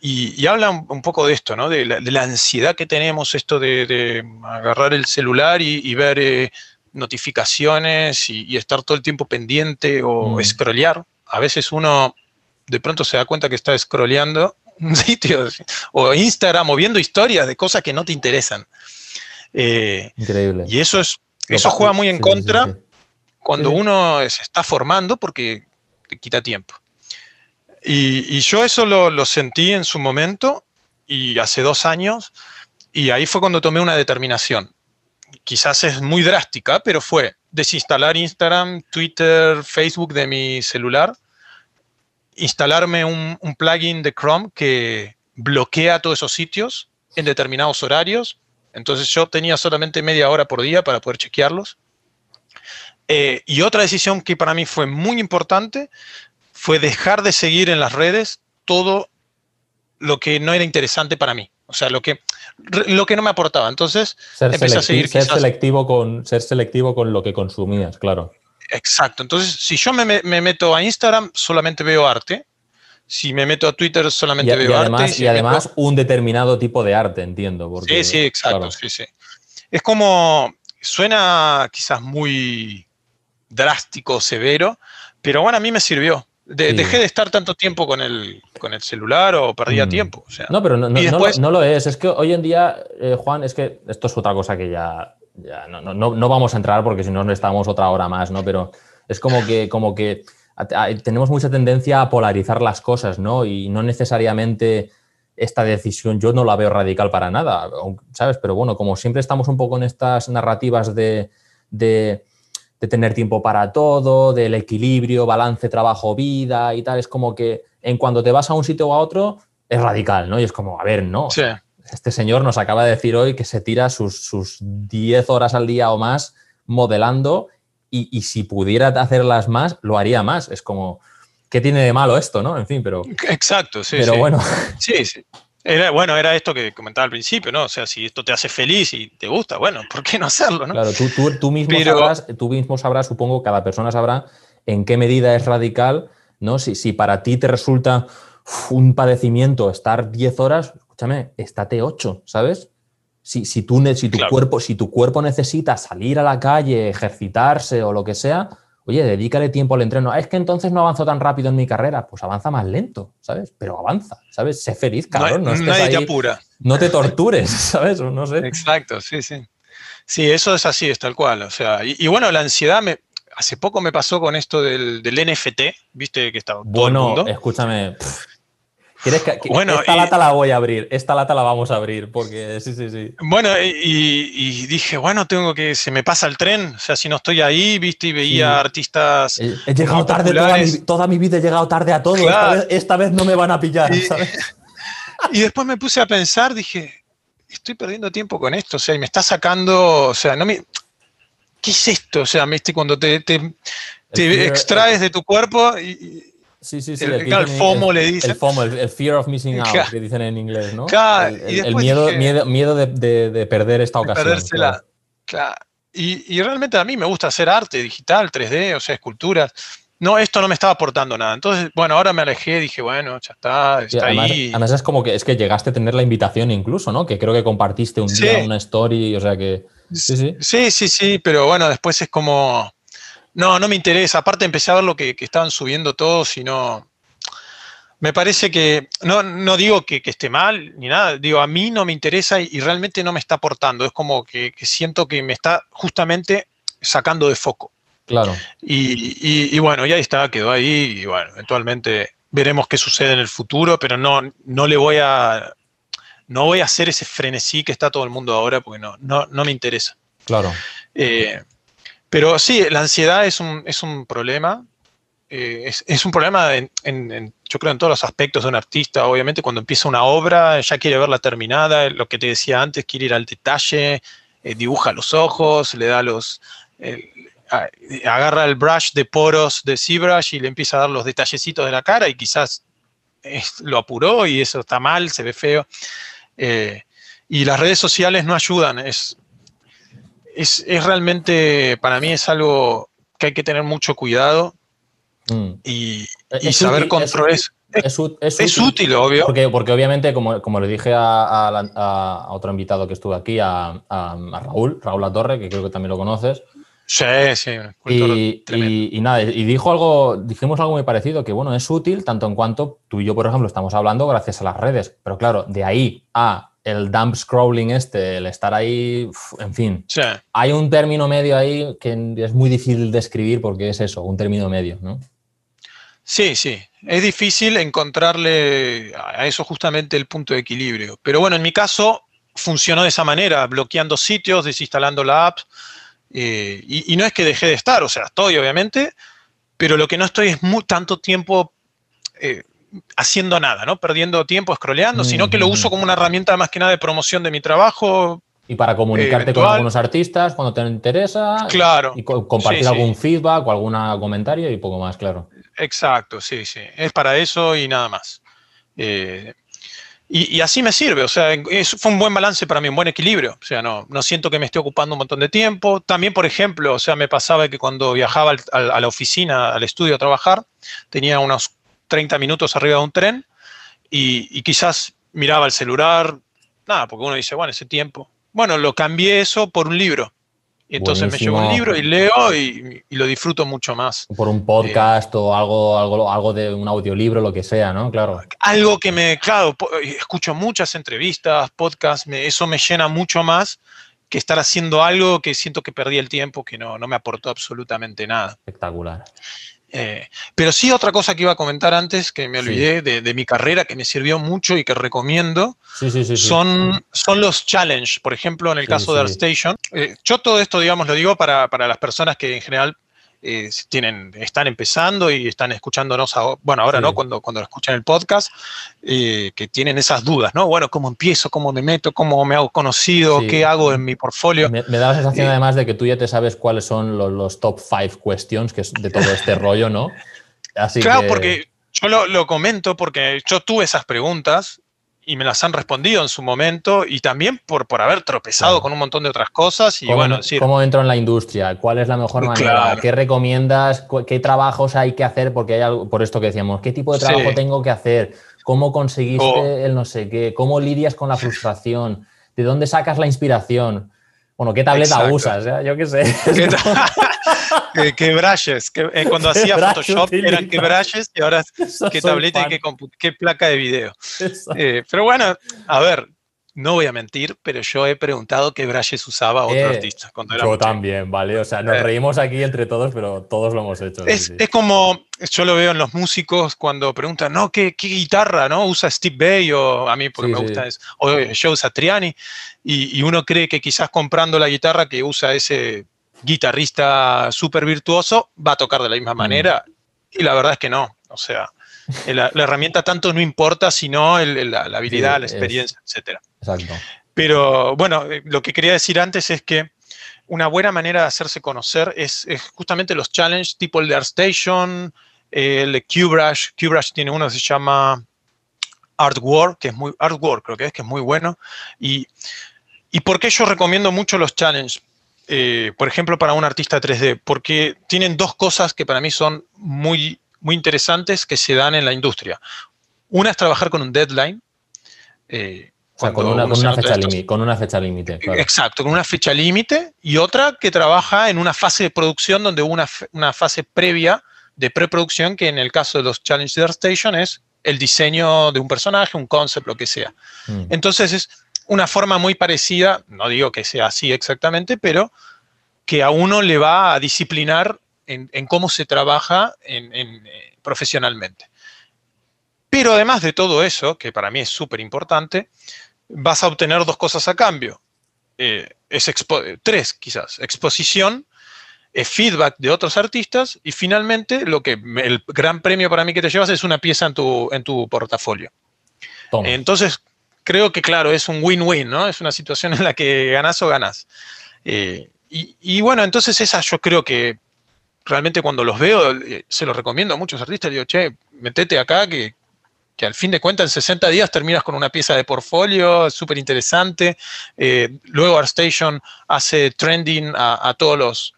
[0.00, 1.68] Y, habla un, poco de esto, ¿no?
[1.68, 6.52] De la, ansiedad que tenemos, esto de, agarrar el celular y, ver eh,
[6.92, 10.44] notificaciones y, estar todo el tiempo pendiente o mm.
[10.44, 11.04] scrollear.
[11.26, 12.14] A veces uno
[12.66, 15.48] de pronto se da cuenta que está scrolleando un sitio
[15.92, 18.66] o Instagram o viendo historias de cosas que no te interesan.
[19.52, 20.64] Eh, Increíble.
[20.68, 21.18] Y eso es
[21.48, 22.76] eso juega muy en contra
[23.38, 25.64] cuando uno se está formando porque
[26.08, 26.74] te quita tiempo.
[27.88, 30.64] Y, yo eso lo, sentí en su momento
[31.06, 32.32] y hace dos años,
[32.92, 34.74] y ahí fue cuando tomé una determinación.
[35.44, 41.16] Quizás es muy drástica, pero fue desinstalar Instagram, Twitter, Facebook de mi celular,
[42.34, 48.40] instalarme un, plugin de Chrome que bloquea todos esos sitios en determinados horarios.
[48.72, 51.78] Entonces yo tenía solamente media hora por día para poder chequearlos.
[53.06, 55.88] Eh, y otra decisión que para mí fue muy importante
[56.66, 59.08] fue dejar de seguir en las redes todo
[60.00, 61.48] lo que no era interesante para mí.
[61.66, 62.18] O sea, lo que,
[62.88, 63.68] lo que no me aportaba.
[63.68, 65.06] Entonces, ser empecé a seguir.
[65.06, 68.32] Ser selectivo, con, ser selectivo con lo que consumías, claro.
[68.70, 69.22] Exacto.
[69.22, 72.46] Entonces, si yo me, meto a Instagram, solamente veo arte.
[73.06, 75.22] Si me meto a Twitter, solamente veo arte.
[75.22, 77.72] Y, además un determinado tipo de arte, entiendo.
[77.86, 78.72] sí, sí, exacto.
[78.72, 79.04] Sí, sí.
[79.70, 82.88] Es como, suena quizás muy
[83.48, 84.80] drástico, severo,
[85.22, 86.26] pero bueno, a mí me sirvió.
[86.46, 89.88] Dejé de estar tanto tiempo con el, con el celular o perdía mm.
[89.88, 90.24] tiempo.
[90.48, 91.86] no, pero no, no, lo es.
[91.86, 95.16] Es que hoy en día, eh, Juan, es que esto es otra cosa que ya,
[95.34, 98.44] ya no, vamos a entrar porque si no estamos otra hora más, ¿no?
[98.44, 98.70] Pero
[99.08, 100.24] es como que, como que
[101.02, 103.44] tenemos mucha tendencia a polarizar las cosas, ¿no?
[103.44, 104.90] Y no necesariamente
[105.36, 107.68] esta decisión yo no la veo radical para nada,
[108.14, 108.38] ¿sabes?
[108.38, 111.28] Pero bueno, como siempre estamos un poco en estas narrativas de
[111.70, 112.24] de
[112.78, 116.98] tener tiempo para todo, del equilibrio, balance trabajo-vida y tal.
[116.98, 119.38] Es como que en cuando te vas a un sitio o a otro,
[119.68, 120.38] es radical, ¿no?
[120.38, 121.28] Y es como, a ver, no.
[121.90, 125.90] Este señor nos acaba de decir hoy que se tira sus, 10 horas al día
[125.90, 126.34] o más
[126.66, 127.48] modelando
[127.88, 130.50] y, si pudiera hacerlas más, lo haría más.
[130.50, 131.00] Es como,
[131.48, 132.58] ¿qué tiene de malo esto, no?
[132.58, 133.02] En fin, pero...
[133.28, 133.96] Exacto, sí.
[134.00, 134.38] Pero bueno.
[134.78, 135.24] Sí, sí.
[135.68, 137.64] Era, bueno, era esto que comentaba al principio, ¿no?
[137.64, 140.64] O sea, si esto te hace feliz y te gusta, bueno, ¿por qué no hacerlo,
[140.64, 140.72] no?
[140.72, 140.90] Claro,
[141.40, 144.26] tú, mismo, sabrás, tú mismo sabrás, supongo, cada persona sabrá
[144.64, 146.60] en qué medida es radical, ¿no?
[146.60, 148.06] Si, si para ti te resulta
[148.70, 152.70] un padecimiento estar 10 horas, escúchame, estate 8, ¿sabes?
[153.22, 157.82] Si, si, tú, si, tu cuerpo, si tu cuerpo necesita salir a la calle, ejercitarse
[157.82, 158.50] o lo que sea,
[158.88, 160.12] Oye, dedícale tiempo al entreno.
[160.12, 162.06] Ah, es que entonces no avanzo tan rápido en mi carrera.
[162.06, 163.52] Pues avanza más lento, ¿sabes?
[163.58, 164.62] Pero avanza, ¿sabes?
[164.62, 165.42] Sé feliz, cabrón.
[165.42, 166.40] No, no nadie te apura.
[166.60, 168.00] No te tortures, ¿sabes?
[168.00, 168.38] No sé.
[168.38, 169.44] Exacto, sí, sí.
[170.06, 171.42] Sí, eso es así, es tal cual.
[171.42, 173.00] O sea, y, bueno, la ansiedad me,
[173.34, 177.26] hace poco me pasó con esto del, NFT, viste que estaba todo el mundo.
[177.26, 177.96] escúchame.
[179.06, 182.10] ¿Quieres que, bueno, esta lata la voy a abrir, esta lata la vamos a abrir,
[182.10, 183.14] porque sí, sí, sí.
[183.20, 187.14] Bueno, y, dije, bueno, tengo que, se me pasa el tren, o sea, si no
[187.14, 189.38] estoy ahí, viste, y veía artistas.
[189.38, 190.34] He, llegado tarde,
[190.84, 192.16] toda mi, vida he llegado tarde a todo,
[192.68, 194.56] esta, vez, no me van a pillar, y, ¿sabes?
[195.32, 197.04] Y después me puse a pensar, dije,
[197.48, 200.64] estoy perdiendo tiempo con esto, o sea, y me está sacando, o sea, no me...
[201.60, 202.22] ¿Qué es esto?
[202.22, 203.54] O sea, viste, cuando te, te,
[204.46, 206.25] extraes de tu cuerpo y
[206.66, 207.04] Sí, sí, sí.
[207.04, 208.32] El, FOMO le dicen.
[208.32, 210.86] El FOMO, el, Fear of Missing Out, que dicen en inglés, ¿no?
[210.86, 214.26] Claro, el, miedo, miedo, miedo de, de, perder esta ocasión.
[214.26, 214.82] Perdérsela.
[215.24, 215.54] Claro.
[215.92, 219.52] Y, y, realmente a mí me gusta hacer arte digital, 3D, o sea, esculturas.
[220.00, 221.34] No, esto no me estaba aportando nada.
[221.34, 224.50] Entonces, bueno, ahora me alejé, dije, bueno, ya está, está ahí.
[224.50, 227.06] Además es como que es que llegaste a tener la invitación incluso, ¿no?
[227.06, 229.66] Que creo que compartiste un día una story, o sea que.
[229.92, 230.36] Sí, sí.
[230.40, 232.72] Sí, sí, sí, pero bueno, después es como
[233.36, 234.18] no, no me interesa.
[234.18, 236.88] Aparte empecé a ver lo que, estaban subiendo todos y no...
[238.00, 241.86] Me parece que, no, no digo que, esté mal ni nada, digo, a mí no
[241.86, 243.84] me interesa y, realmente no me está aportando.
[243.84, 246.48] Es como que, siento que me está justamente
[246.80, 247.72] sacando de foco.
[248.06, 248.34] Claro.
[248.60, 253.78] Y, bueno, ya está, quedó ahí y bueno, eventualmente veremos qué sucede en el futuro,
[253.78, 255.52] pero no, no le voy a,
[256.28, 259.26] no voy a hacer ese frenesí que está todo el mundo ahora porque no, no,
[259.26, 259.96] no me interesa.
[260.24, 260.52] Claro.
[260.94, 261.42] Eh,
[262.16, 264.64] pero sí, la ansiedad es un, es un problema.
[265.28, 269.06] Eh, es, un problema, en, yo creo, en todos los aspectos de un artista.
[269.06, 271.90] Obviamente, cuando empieza una obra, ya quiere verla terminada.
[271.90, 274.02] Lo que te decía antes, quiere ir al detalle,
[274.42, 276.40] eh, dibuja los ojos, le da los.
[278.06, 281.72] agarra el brush de poros de ZBrush y le empieza a dar los detallecitos de
[281.72, 282.64] la cara y quizás
[283.60, 285.66] lo apuró y eso está mal, se ve feo.
[286.38, 286.82] Eh,
[287.28, 288.78] y las redes sociales no ayudan.
[288.78, 289.18] Es,
[290.36, 294.54] es, realmente, para mí es algo que hay que tener mucho cuidado
[295.28, 295.52] mm.
[295.64, 296.06] y,
[296.52, 297.32] saber controlar.
[297.32, 297.52] Es,
[298.40, 299.26] es, útil, obvio.
[299.26, 304.80] Porque, porque obviamente, como, como le dije a, otro invitado que estuvo aquí, a, Raúl,
[304.82, 306.42] Raúl La Torre, que creo que también lo conoces.
[306.86, 307.04] Sí,
[307.34, 307.56] sí.
[307.86, 308.44] Y,
[308.96, 312.36] y, nada, y dijo algo, dijimos algo muy parecido, que bueno, es útil tanto en
[312.36, 315.64] cuanto tú y yo, por ejemplo, estamos hablando gracias a las redes, pero claro, de
[315.64, 319.86] ahí a el dump scrolling este, el estar ahí, en fin.
[320.32, 324.16] Hay un término medio ahí que es muy difícil de escribir porque es eso, un
[324.16, 324.98] término medio, ¿no?
[326.02, 326.60] Sí, sí.
[326.84, 330.98] Es difícil encontrarle a eso justamente el punto de equilibrio.
[331.02, 332.02] Pero bueno, en mi caso
[332.34, 335.38] funcionó de esa manera, bloqueando sitios, desinstalando la app.
[336.10, 338.92] Eh, y, no es que dejé de estar, o sea, estoy obviamente,
[339.56, 341.52] pero lo que no estoy es muy, tanto tiempo
[342.20, 342.42] eh,
[342.96, 343.76] haciendo nada, ¿no?
[343.76, 347.22] Perdiendo tiempo scrolleando, sino que lo uso como una herramienta más que nada de promoción
[347.22, 348.22] de mi trabajo.
[348.48, 351.46] Y para comunicarte con algunos artistas cuando te interesa.
[351.48, 351.92] Claro.
[351.96, 355.28] Y compartir algún feedback o algún comentario y poco más, claro.
[355.58, 356.60] Exacto, sí, sí.
[356.76, 358.22] Es para eso y nada más.
[358.76, 359.32] Eh,
[360.08, 361.34] Y, así me sirve, o sea,
[361.78, 363.32] fue un buen balance para mí, un buen equilibrio.
[363.32, 365.80] O sea, no, no siento que me esté ocupando un montón de tiempo.
[365.80, 369.96] También, por ejemplo, o sea, me pasaba que cuando viajaba a la oficina, al estudio
[369.96, 370.46] a trabajar,
[370.90, 371.55] tenía unos
[371.88, 373.26] 30 minutos arriba de un tren
[373.90, 376.16] y, quizás miraba el celular,
[376.66, 378.10] nada, porque uno dice, bueno, ese tiempo.
[378.32, 380.12] Bueno, lo cambié eso por un libro.
[380.68, 384.06] Y entonces me llevo un libro y leo y, lo disfruto mucho más.
[384.16, 387.90] Por un podcast o algo, algo, algo de un audiolibro, lo que sea, ¿no?
[387.90, 388.20] Claro.
[388.40, 393.60] Algo que me, claro, escucho muchas entrevistas, podcasts, eso me llena mucho más
[394.08, 397.30] que estar haciendo algo que siento que perdí el tiempo, que no, no me aportó
[397.30, 398.32] absolutamente nada.
[398.32, 399.04] Espectacular.
[399.78, 403.26] Eh, pero sí, otra cosa que iba a comentar antes, que me olvidé de, mi
[403.26, 405.58] carrera, que me sirvió mucho y que recomiendo,
[406.16, 408.00] son, son los challenge.
[408.00, 411.48] Por ejemplo, en el caso de ArtStation, eh, yo todo esto, digamos, lo digo para,
[411.48, 412.76] para las personas que en general
[413.28, 418.30] eh, tienen, están empezando y están escuchándonos, bueno, ahora no, cuando, cuando escuchan el podcast,
[418.82, 420.46] eh, que tienen esas dudas, ¿no?
[420.46, 421.28] Bueno, ¿cómo empiezo?
[421.28, 421.90] ¿Cómo me meto?
[421.90, 423.20] ¿Cómo me hago conocido?
[423.28, 424.48] ¿Qué hago en mi portfolio?
[424.48, 427.58] Me, da la sensación además de que tú ya te sabes cuáles son los, top
[427.58, 429.90] five questions que es de todo este rollo, ¿no?
[430.54, 434.60] Así claro, porque yo lo, lo, comento porque yo tuve esas preguntas
[435.08, 438.72] y me las han respondido en su momento y también por, por haber tropezado con
[438.72, 439.80] un montón de otras cosas.
[439.80, 441.56] Y ¿Cómo, bueno, ¿Cómo entro en la industria?
[441.60, 442.76] ¿Cuál es la mejor manera?
[442.82, 443.86] ¿Qué recomiendas?
[444.04, 445.32] ¿Qué trabajos hay que hacer?
[445.32, 448.14] Porque hay algo, por esto que decíamos, ¿qué tipo de trabajo tengo que hacer?
[448.42, 449.46] ¿Cómo conseguiste oh.
[449.46, 450.34] el no sé qué?
[450.34, 452.04] ¿Cómo lidias con la frustración?
[452.36, 453.92] ¿De dónde sacas la inspiración?
[454.36, 455.44] Bueno, ¿qué tableta usas?
[455.64, 456.04] Yo qué sé.
[457.96, 458.70] ¿Qué, brushes?
[458.74, 461.42] Eh, cuando hacía Photoshop eran qué brushes y ahora
[461.90, 462.60] qué tableta y
[462.98, 463.92] qué, placa de video.
[464.56, 465.34] Eh, pero bueno,
[465.66, 466.06] a ver,
[466.56, 470.10] no voy a mentir, pero yo he preguntado qué brushes usaba otro eh, artista.
[470.42, 471.38] yo también, ¿vale?
[471.38, 474.06] O sea, nos reímos aquí entre todos, pero todos lo hemos hecho.
[474.06, 478.90] Es, como, yo lo veo en los músicos cuando preguntan, no, ¿qué, guitarra no usa
[478.90, 479.52] Steve Bay?
[479.52, 482.16] O a mí, porque me gusta, es, o Joe Satriani.
[482.64, 485.84] Y, y uno cree que quizás comprando la guitarra que usa ese
[486.22, 489.18] guitarrista súper virtuoso va a tocar de la misma mm.
[489.18, 489.64] manera.
[490.10, 490.96] Y la verdad es que no.
[491.08, 491.50] O sea,
[492.06, 496.18] la, herramienta tanto no importa, sino la, habilidad, la experiencia, etc.
[496.40, 496.74] Exacto.
[497.14, 499.70] Pero bueno, eh, lo que quería decir antes es que
[500.26, 504.92] una buena manera de hacerse conocer es, justamente los challenges tipo el de ArtStation,
[505.30, 506.50] el de QBrush.
[506.56, 508.04] QBrush tiene uno que se llama
[508.96, 511.38] Artwork, que es muy, Artwork creo que es, que es muy bueno.
[511.78, 512.06] Y,
[512.90, 514.82] y por qué yo recomiendo mucho los challenges?
[515.28, 519.44] Eh, por ejemplo, para un artista 3D, porque tienen dos cosas que para mí son
[519.56, 522.40] muy muy interesantes que se dan en la industria.
[523.08, 524.40] Una es trabajar con un deadline.
[525.28, 526.46] Eh, con, una,
[527.56, 528.18] fecha límite.
[528.38, 529.94] Exacto, con una fecha límite.
[530.02, 534.22] Y otra que trabaja en una fase de producción donde hubo una, una fase previa
[534.54, 538.68] de preproducción, que en el caso de los Challenger Station es el diseño de un
[538.68, 540.14] personaje, un concept, lo que sea.
[540.46, 540.66] Mm.
[540.70, 541.28] Entonces es
[541.66, 545.10] una forma muy parecida, no digo que sea así exactamente, pero
[545.84, 551.50] que a uno le va a disciplinar en, cómo se trabaja eh, profesionalmente.
[552.70, 555.50] Pero además de todo eso, que para mí es súper importante,
[556.08, 557.80] vas a obtener dos cosas a cambio.
[558.38, 559.12] Eh, es
[559.62, 561.26] tres quizás, exposición,
[562.04, 566.28] feedback de otros artistas y finalmente lo que el gran premio para mí que te
[566.28, 568.52] llevas es una pieza en tu, en tu portafolio.
[569.44, 570.00] Entonces,
[570.44, 572.06] creo que claro, es un win-win, ¿no?
[572.06, 574.06] Es una situación en la que ganas o ganas.
[574.64, 577.38] Eh, y, y, bueno, entonces esa yo creo que
[578.06, 582.06] realmente cuando los veo, eh, se los recomiendo a muchos artistas, digo, che, metete acá
[582.06, 582.34] que,
[583.02, 587.18] al fin de cuentas en 60 días terminas con una pieza de portfolio súper interesante.
[587.56, 591.32] Eh, luego ArtStation hace trending a, todos los...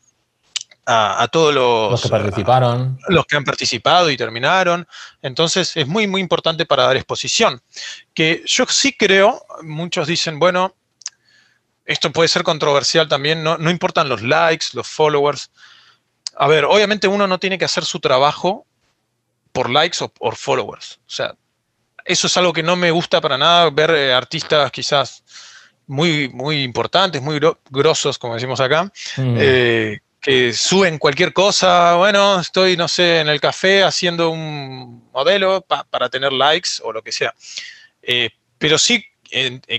[0.90, 2.98] A, todos los, los que participaron.
[3.08, 4.86] los que han participado y terminaron.
[5.20, 7.60] Entonces es muy, muy importante para dar exposición.
[8.14, 10.74] Que yo sí creo, muchos dicen, bueno,
[11.84, 15.50] esto puede ser controversial también, no, no importan los likes, los followers,
[16.38, 18.64] a ver, obviamente uno no tiene que hacer su trabajo
[19.52, 21.00] por likes o por followers.
[21.06, 21.34] O sea,
[22.04, 25.24] eso es algo que no me gusta para nada, ver eh, artistas quizás
[25.88, 27.40] muy, muy importantes, muy
[27.70, 28.84] grosos, como decimos acá,
[29.16, 29.36] mm.
[29.36, 31.96] eh, que suben cualquier cosa.
[31.96, 37.02] Bueno, estoy, no sé, en el café haciendo un modelo para tener likes o lo
[37.02, 37.34] que sea.
[38.00, 39.04] Eh, pero sí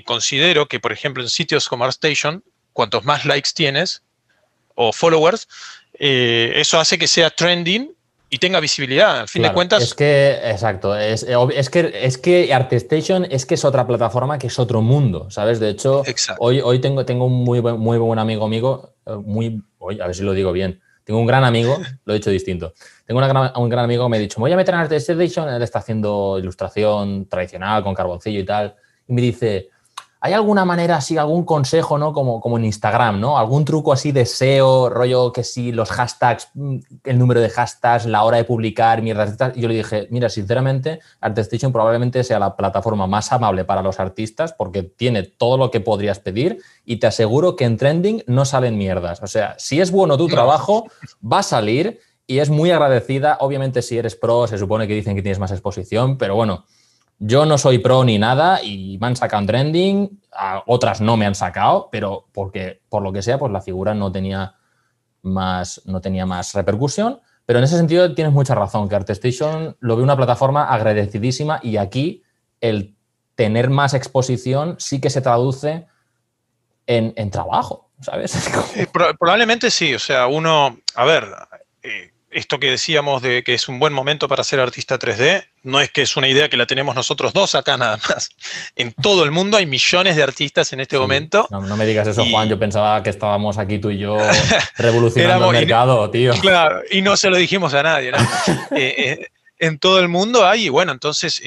[0.06, 4.03] considero que, por ejemplo, en sitios como ArtStation, cuantos más likes tienes
[4.76, 5.48] o followers,
[5.99, 7.91] eh, eso hace que sea trending
[8.30, 9.21] y tenga visibilidad.
[9.21, 9.84] Al fin de cuentas.
[9.84, 14.47] Es que, exacto, es, es, que, es que ArtStation es que es otra plataforma que
[14.47, 15.59] es otro mundo, ¿sabes?
[15.59, 16.03] De hecho,
[16.38, 19.61] hoy, hoy tengo, tengo un muy, muy buen amigo amigo, eh, muy,
[19.99, 22.73] a ver si lo digo bien, Tengo un gran amigo, lo he dicho distinto.
[23.05, 25.80] Tengo un gran amigo que me ha dicho, voy a meter en ArtStation, él está
[25.80, 28.76] haciendo ilustración tradicional con carboncillo y tal,
[29.07, 29.69] y me dice,
[30.21, 32.11] ¿Hay alguna manera así, algún consejo, ¿no?
[32.11, 33.37] Como, como en Instagram, ¿no?
[33.37, 38.05] Algún truco así de SEO, rollo que si los hashtags, mm, el número de hashtags,
[38.05, 42.57] la hora de publicar, mierdas Y yo le dije, mira, sinceramente, ArtStation probablemente sea la
[42.57, 47.07] plataforma más amable para los artistas porque tiene todo lo que podrías pedir y te
[47.07, 49.23] aseguro que en trending no salen mierdas.
[49.23, 50.85] O sea, si es bueno tu trabajo,
[51.23, 53.37] va a salir y es muy agradecida.
[53.39, 56.65] Obviamente, si eres pro, se supone que dicen que tienes más exposición, pero bueno
[57.19, 60.21] yo no soy pro ni nada y me han sacado en trending,
[60.65, 64.11] otras no me han sacado, pero porque por lo que sea, pues la figura no
[64.11, 64.55] tenía
[65.21, 67.19] más, no tenía más repercusión.
[67.45, 71.77] Pero en ese sentido tienes mucha razón, que ArtStation lo ve una plataforma agradecidísima y
[71.77, 72.23] aquí
[72.61, 72.95] el
[73.35, 75.87] tener más exposición sí que se traduce
[76.85, 78.35] en, trabajo, ¿sabes?
[78.75, 81.27] Eh, probablemente sí, o sea, uno, a ver,
[81.83, 85.80] eh, esto que decíamos de que es un buen momento para ser artista 3D, no
[85.80, 88.30] es que es una idea que la tenemos nosotros dos acá nada más.
[88.76, 91.48] En todo el mundo hay millones de artistas en este momento.
[91.49, 92.49] No, me digas eso, Juan.
[92.49, 94.18] Yo pensaba que estábamos aquí tú y yo
[94.77, 96.34] revolucionando el mercado, tío.
[96.41, 98.11] Claro, y no se lo dijimos a nadie.
[98.72, 99.27] Eh, eh,
[99.57, 101.41] en todo el mundo hay, y bueno, entonces,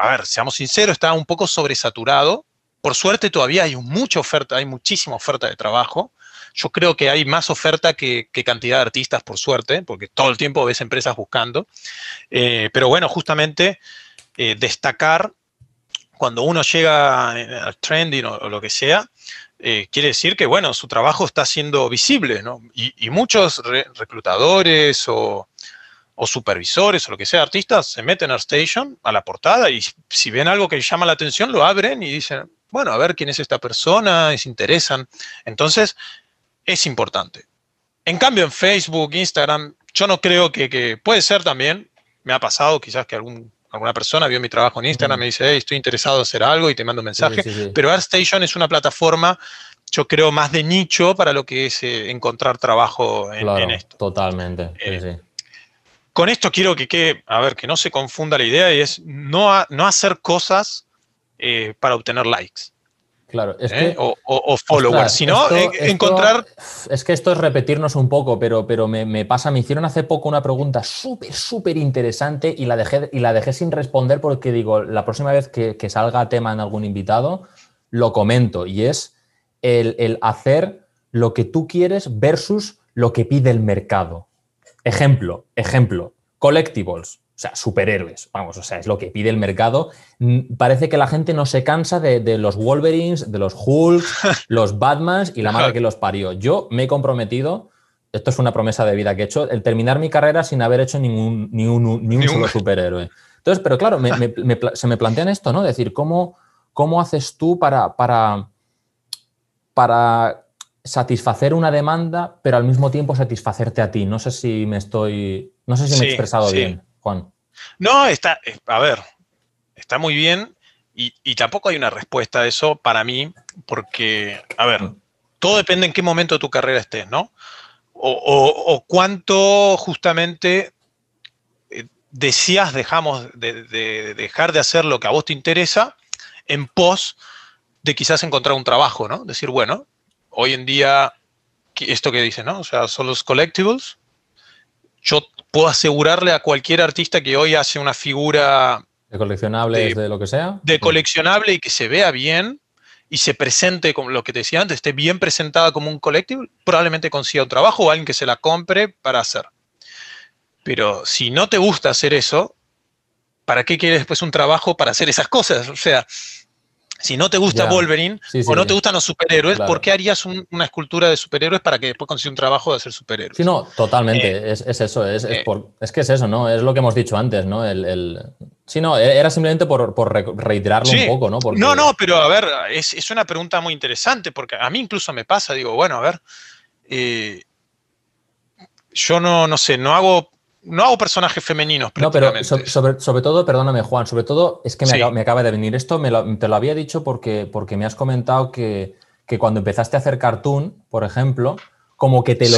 [0.00, 2.44] a ver, seamos sinceros, está un poco sobresaturado.
[2.80, 6.12] Por suerte todavía hay mucha oferta, hay muchísima oferta de trabajo.
[6.54, 10.36] Yo creo que hay más oferta que, cantidad de artistas, por suerte, porque todo el
[10.36, 11.66] tiempo ves empresas buscando.
[12.30, 13.78] Eh, pero bueno, justamente
[14.36, 15.32] eh, destacar
[16.20, 19.06] cuando uno llega al trending o, lo que sea,
[19.58, 22.60] eh, quiere decir que, bueno, su trabajo está siendo visible, ¿no?
[22.74, 23.62] Y, muchos
[23.94, 25.48] reclutadores o,
[26.26, 30.30] supervisores o lo que sea, artistas, se meten a Station, a la portada, y si
[30.30, 33.40] ven algo que llama la atención, lo abren y dicen, bueno, a ver quién es
[33.40, 35.08] esta persona, y se interesan.
[35.46, 35.96] Entonces,
[36.72, 37.44] es importante.
[38.04, 41.90] En cambio, en Facebook, Instagram, yo no creo que, puede ser también,
[42.24, 45.48] me ha pasado quizás que algún, alguna persona vio mi trabajo en Instagram, me dice,
[45.48, 47.42] hey, estoy interesado en hacer algo y te mando un mensaje,
[47.74, 49.38] pero ArtStation es una plataforma,
[49.90, 53.96] yo creo, más de nicho para lo que es eh, encontrar trabajo en, esto.
[53.96, 54.70] Totalmente.
[54.84, 55.18] Eh,
[56.12, 59.00] con esto quiero que quede, a ver, que no se confunda la idea y es
[59.00, 60.86] no, no hacer cosas
[61.38, 62.72] eh, para obtener likes.
[63.30, 63.94] Claro, es ¿Eh?
[63.96, 66.44] que, o, followers, sino encontrar...
[66.90, 70.28] Es que esto es repetirnos un poco, pero, pero me, pasa, me hicieron hace poco
[70.28, 74.82] una pregunta súper, súper interesante y la, dejé, y la dejé sin responder porque digo,
[74.82, 77.44] la próxima vez que, salga tema en algún invitado,
[77.90, 79.16] lo comento y es
[79.62, 84.28] el, el hacer lo que tú quieres versus lo que pide el mercado.
[84.84, 87.20] Ejemplo, ejemplo, collectibles.
[87.40, 89.88] O sea, superhéroes, vamos, o sea, es lo que pide el mercado.
[90.18, 94.18] Mm, parece que la gente no se cansa de, los Wolverines, de los Hulks,
[94.48, 96.32] los Batmans y la madre que los parió.
[96.32, 97.70] Yo me he comprometido,
[98.12, 100.80] esto es una promesa de vida que he hecho, el terminar mi carrera sin haber
[100.80, 103.08] hecho ningún, ni un, ni un solo superhéroe.
[103.38, 103.98] Entonces, pero claro,
[104.74, 105.62] se me plantean esto, ¿no?
[105.62, 106.36] decir, ¿cómo,
[106.74, 108.50] cómo haces tú para, para,
[109.72, 110.44] para
[110.84, 114.04] satisfacer una demanda, pero al mismo tiempo satisfacerte a ti?
[114.04, 116.82] No sé si me estoy, no sé si me he expresado bien.
[117.00, 117.32] Juan.
[117.78, 119.02] No, está, eh, a ver,
[119.74, 120.54] está muy bien
[120.94, 123.32] y, tampoco hay una respuesta a eso para mí,
[123.64, 124.92] porque, a ver,
[125.38, 127.32] todo depende en qué momento de tu carrera estés, ¿no?
[127.94, 130.72] O, cuánto justamente
[131.70, 135.96] eh, decías dejamos de, dejar de hacer lo que a vos te interesa
[136.46, 137.16] en pos
[137.82, 139.24] de quizás encontrar un trabajo, ¿no?
[139.24, 139.86] Decir, bueno,
[140.28, 141.14] hoy en día,
[141.76, 142.60] esto que dice, ¿no?
[142.60, 143.98] O sea, son los collectibles.
[145.00, 148.84] Yo puedo asegurarle a cualquier artista que hoy hace una figura...
[149.08, 150.60] De coleccionable, de, lo que sea.
[150.62, 152.60] De coleccionable y que se vea bien
[153.08, 156.48] y se presente, como lo que te decía antes, esté bien presentada como un collectible,
[156.64, 159.46] probablemente consiga un trabajo o alguien que se la compre para hacer.
[160.62, 162.54] Pero si no te gusta hacer eso,
[163.44, 165.68] ¿para qué quieres después un trabajo para hacer esas cosas?
[165.68, 166.06] O sea,
[167.00, 170.64] si no te gusta Wolverine o no te gustan los superhéroes, ¿por qué harías una
[170.64, 173.36] escultura de superhéroes para que después consigas un trabajo de hacer superhéroes?
[173.36, 174.30] Sí, no, totalmente.
[174.30, 175.08] Eh, es, eso.
[175.08, 175.44] Es, eh,
[175.80, 176.48] es, que es eso, ¿no?
[176.48, 177.64] Es lo que hemos dicho antes, ¿no?
[177.64, 178.18] El,
[178.66, 179.94] Sí, no, e, era simplemente por,
[180.38, 181.38] reiterarlo un poco, ¿no?
[181.56, 185.24] No, no, pero a ver, es, una pregunta muy interesante porque a mí incluso me
[185.24, 186.22] pasa, digo, bueno, a ver,
[186.88, 187.42] eh,
[188.92, 190.30] yo no, no sé, no hago
[190.62, 191.92] no hago personajes femeninos.
[192.00, 195.74] No, pero sobre, sobre, todo, perdóname, Juan, sobre todo es que me, acaba, de venir
[195.74, 198.96] esto, me te lo había dicho porque, porque me has comentado que,
[199.38, 201.56] cuando empezaste a hacer cartoon, por ejemplo,
[201.96, 202.48] como que te,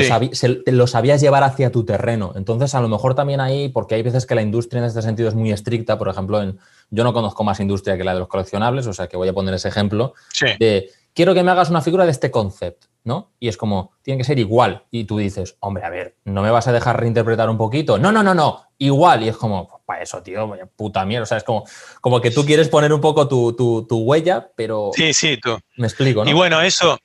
[0.73, 2.33] lo sabías llevar hacia tu terreno.
[2.37, 5.29] Entonces, a lo mejor también ahí, porque hay veces que la industria en este sentido
[5.29, 6.59] es muy estricta, por ejemplo, en,
[6.91, 9.33] yo no conozco más industria que la de los coleccionables, o sea que voy a
[9.33, 10.15] poner ese ejemplo,
[10.59, 13.33] de quiero que me hagas una figura de este concepto, ¿no?
[13.39, 14.85] Y es como, tiene que ser igual.
[14.91, 17.99] Y tú dices, hombre, a ver, ¿no me vas a dejar reinterpretar un poquito?
[17.99, 19.23] No, no, no, no, igual.
[19.23, 21.25] Y es como, pues, para eso, tío, puta mierda.
[21.25, 21.65] O sea, es como,
[22.01, 24.91] como que tú quieres poner un poco tu, huella, pero...
[24.95, 25.59] Sí, sí, tú.
[25.77, 26.31] Me explico, ¿no?
[26.31, 26.99] Y bueno, eso...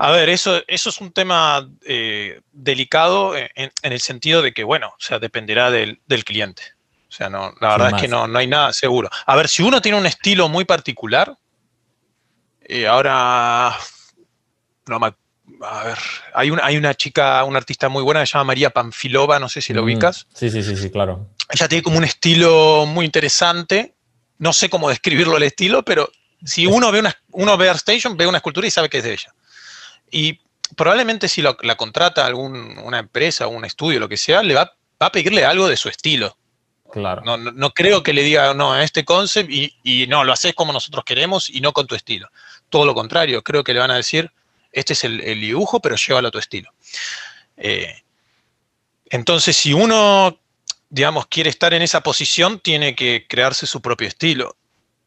[0.00, 4.90] A ver, eso, eso es un tema eh, delicado en, el sentido de que, bueno,
[4.90, 6.62] o sea, dependerá del, cliente.
[7.08, 9.10] O sea, no, la verdad es que no, no hay nada seguro.
[9.26, 11.36] A ver, si uno tiene un estilo muy particular,
[12.68, 13.76] eh, ahora,
[14.86, 15.00] no
[15.60, 15.98] a ver,
[16.34, 19.48] hay una, hay una chica, una artista muy buena que se llama María Panfilova, no
[19.48, 20.26] sé si lo mm, ubicas.
[20.34, 21.28] Sí, sí, sí, sí, claro.
[21.50, 23.94] Ella tiene como un estilo muy interesante.
[24.38, 26.10] No sé cómo describirlo el estilo, pero
[26.44, 29.12] si uno ve una, uno ve ArtStation, ve una escultura y sabe que es de
[29.14, 29.34] ella.
[30.10, 30.40] Y
[30.76, 34.72] probablemente si la contrata algún, una empresa, un estudio, lo que sea, le va,
[35.02, 36.36] va a pedirle algo de su estilo.
[36.90, 37.22] Claro.
[37.22, 40.54] No, no, creo que le diga, no, a este concept y, y, no, lo haces
[40.54, 42.30] como nosotros queremos y no con tu estilo.
[42.68, 44.30] Todo lo contrario, creo que le van a decir,
[44.72, 46.72] este es el, dibujo, pero llévalo a tu estilo.
[47.56, 48.02] Eh,
[49.10, 50.38] entonces, si uno,
[50.90, 54.56] digamos, quiere estar en esa posición, tiene que crearse su propio estilo.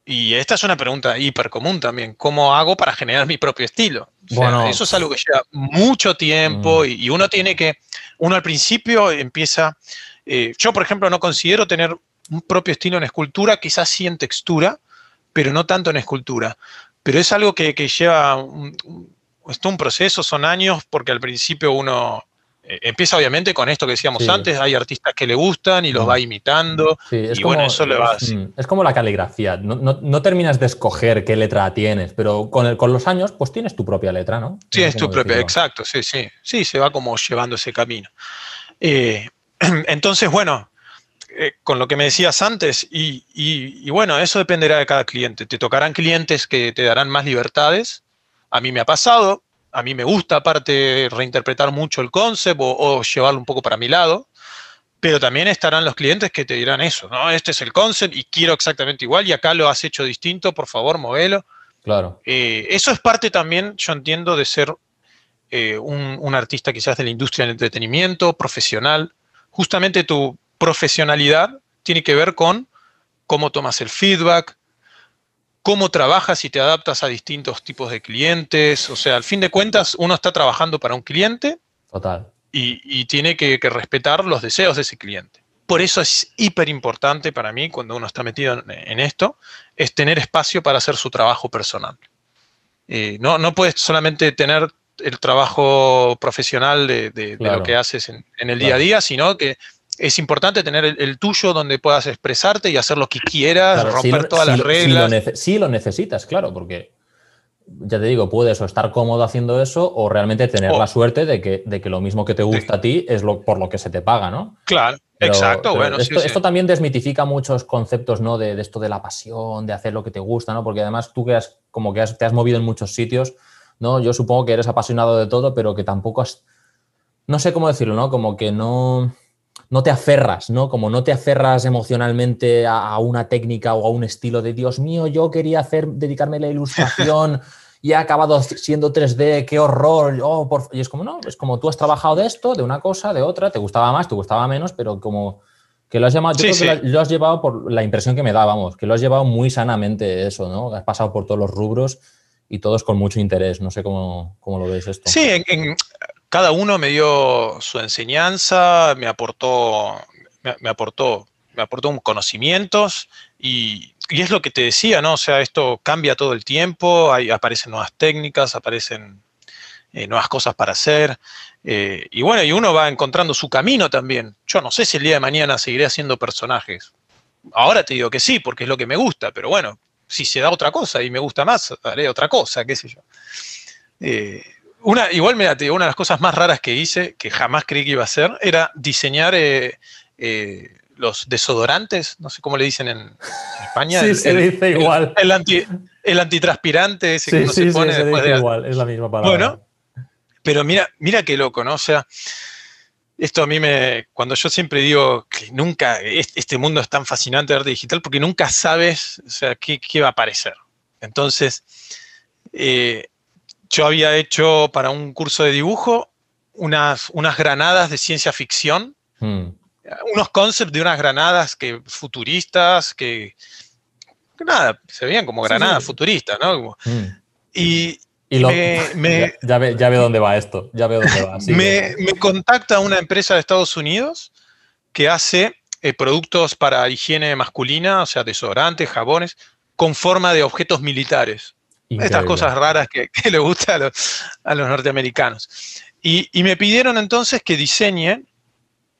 [0.04, 2.16] Y esta es una pregunta hiper común también.
[2.16, 4.10] ¿Cómo hago para generar mi propio estilo?
[4.32, 6.86] bueno, eso es algo que lleva mucho tiempo mm.
[6.86, 7.78] y, uno tiene que,
[8.18, 9.78] uno al principio empieza,
[10.26, 11.96] eh, yo por ejemplo no considero tener
[12.30, 14.80] un propio estilo en escultura, quizás sí en textura,
[15.34, 16.58] pero no tanto en escultura.
[17.04, 18.76] Pero es algo que, lleva un,
[19.42, 22.24] un proceso, son años, porque al principio uno
[22.64, 26.08] eh, empieza obviamente con esto que decíamos antes, hay artistas que le gustan y los
[26.08, 26.98] va imitando.
[27.12, 28.36] es y como, bueno, eso le va así.
[28.36, 32.78] Mm, es como la caligrafía, no, terminas de escoger qué letra tienes, pero con, el,
[32.78, 34.58] con los años, pues tienes tu propia letra, ¿no?
[34.70, 36.30] Sí, es tu propia, exacto, sí, sí.
[36.42, 38.10] Sí, se va como llevando ese camino.
[38.80, 39.28] Eh,
[39.88, 40.71] entonces, bueno,
[41.34, 45.46] eh, con lo que me decías antes, y, bueno, eso dependerá de cada cliente.
[45.46, 48.04] Te tocarán clientes que te darán más libertades.
[48.50, 49.42] A mí me ha pasado,
[49.72, 53.88] a mí me gusta aparte reinterpretar mucho el concepto o, llevarlo un poco para mi
[53.88, 54.28] lado,
[55.00, 57.32] pero también estarán los clientes que te dirán eso, ¿no?
[57.32, 60.68] Este es el concept y quiero exactamente igual y acá lo has hecho distinto, por
[60.68, 61.46] favor, movelo.
[61.82, 62.22] Claro.
[62.26, 64.76] Eh, eso es parte también, yo entiendo, de ser
[65.50, 69.14] eh, un, un, artista quizás de la industria del entretenimiento, profesional.
[69.50, 72.68] Justamente tu, profesionalidad tiene que ver con
[73.26, 74.56] cómo tomas el feedback,
[75.64, 78.88] cómo trabajas y te adaptas a distintos tipos de clientes.
[78.92, 81.58] O sea, al fin de cuentas, uno está trabajando para un cliente
[81.92, 82.28] Total.
[82.52, 85.44] Y, tiene que, respetar los deseos de ese cliente.
[85.66, 89.38] Por eso es hiper importante para mí, cuando uno está metido en, esto,
[89.76, 91.98] es tener espacio para hacer su trabajo personal.
[92.88, 98.60] Eh, no, no puedes solamente tener el trabajo profesional de, lo que haces en, el
[98.60, 99.58] día a día, sino que
[99.98, 104.48] es importante tener el, tuyo donde puedas expresarte y hacer lo que quieras, romper todas
[104.48, 105.24] las reglas.
[105.36, 106.92] Si lo, necesitas, claro, porque
[107.68, 111.42] ya te digo, puedes o estar cómodo haciendo eso o realmente tener la suerte de
[111.42, 113.78] que, de que, lo mismo que te gusta a ti es lo, por lo que
[113.78, 114.58] se te paga, ¿no?
[114.66, 115.76] Claro, exacto.
[115.76, 118.38] bueno, esto, también desmitifica muchos conceptos, ¿no?
[118.38, 120.64] De, esto de la pasión, de hacer lo que te gusta, ¿no?
[120.64, 123.36] Porque además tú que has, como que te has movido en muchos sitios,
[123.80, 124.00] ¿no?
[124.00, 126.44] Yo supongo que eres apasionado de todo, pero que tampoco has,
[127.28, 128.10] no sé cómo decirlo, ¿no?
[128.10, 129.14] Como que no
[129.72, 130.70] no te aferras, ¿no?
[130.70, 135.08] Como no te aferras emocionalmente a, una técnica o a un estilo de Dios mío,
[135.08, 137.40] yo quería hacer, dedicarme a la ilustración
[137.82, 140.20] y ha acabado siendo 3D, qué horror.
[140.22, 143.14] Oh, y es como, no, es como tú has trabajado de esto, de una cosa,
[143.14, 145.40] de otra, te gustaba más, te gustaba menos, pero como
[145.88, 148.34] que lo has llamado, yo creo que lo has llevado por la impresión que me
[148.34, 150.76] da, vamos, que lo has llevado muy sanamente eso, ¿no?
[150.76, 152.00] Has pasado por todos los rubros
[152.50, 153.62] y todos con mucho interés.
[153.62, 155.10] No sé cómo, lo veis esto.
[155.10, 155.78] Sí, en,
[156.32, 160.02] cada uno me dio su enseñanza, me aportó,
[160.62, 165.14] me, aportó, me aportó conocimientos y, es lo que te decía, ¿no?
[165.14, 169.22] O sea, esto cambia todo el tiempo, aparecen nuevas técnicas, aparecen
[169.92, 171.20] eh, nuevas cosas para hacer.
[171.66, 174.36] Eh, y bueno, y uno va encontrando su camino también.
[174.48, 176.94] Yo no sé si el día de mañana seguiré haciendo personajes.
[177.52, 180.40] Ahora te digo que sí, porque es lo que me gusta, pero bueno, si se
[180.40, 183.02] da otra cosa y me gusta más, haré otra cosa, qué sé yo.
[184.00, 184.44] Eh,
[184.84, 187.92] una, igual, mira, una de las cosas más raras que hice, que jamás creí que
[187.92, 189.80] iba a hacer, era diseñar eh,
[190.18, 193.18] eh, los desodorantes, no sé cómo le dicen en,
[193.64, 194.02] España.
[194.02, 195.14] sí, se dice igual.
[196.04, 199.30] El, antitranspirante ese que se pone se dice igual, es la misma palabra.
[199.30, 199.68] Bueno,
[200.44, 201.76] pero mira, mira qué loco, ¿no?
[201.76, 202.08] O sea,
[203.18, 207.54] esto a mí me, cuando yo siempre digo que nunca, este mundo es tan fascinante
[207.54, 210.56] de arte digital porque nunca sabes, o sea, qué, qué va a aparecer.
[211.02, 211.64] Entonces,
[212.52, 213.11] eh,
[213.72, 216.10] yo había hecho para un curso de dibujo
[216.54, 219.48] unas, unas granadas de ciencia ficción, hmm.
[220.14, 223.36] unos concepts de unas granadas que, futuristas que,
[224.46, 226.78] nada, se veían como granadas futuristas, ¿no?
[226.84, 227.22] Hmm.
[227.54, 228.00] Y,
[228.30, 231.38] me, ya, ve, ya, veo dónde va esto, ya veo dónde va.
[231.48, 234.32] me, me, contacta una empresa de Estados Unidos
[234.94, 239.38] que hace eh, productos para higiene masculina, o sea, desodorantes, jabones,
[239.76, 241.56] con forma de objetos militares.
[242.00, 243.92] Estas cosas raras que, le gustan
[244.44, 245.50] a los, norteamericanos.
[246.02, 248.24] Y, me pidieron entonces que diseñe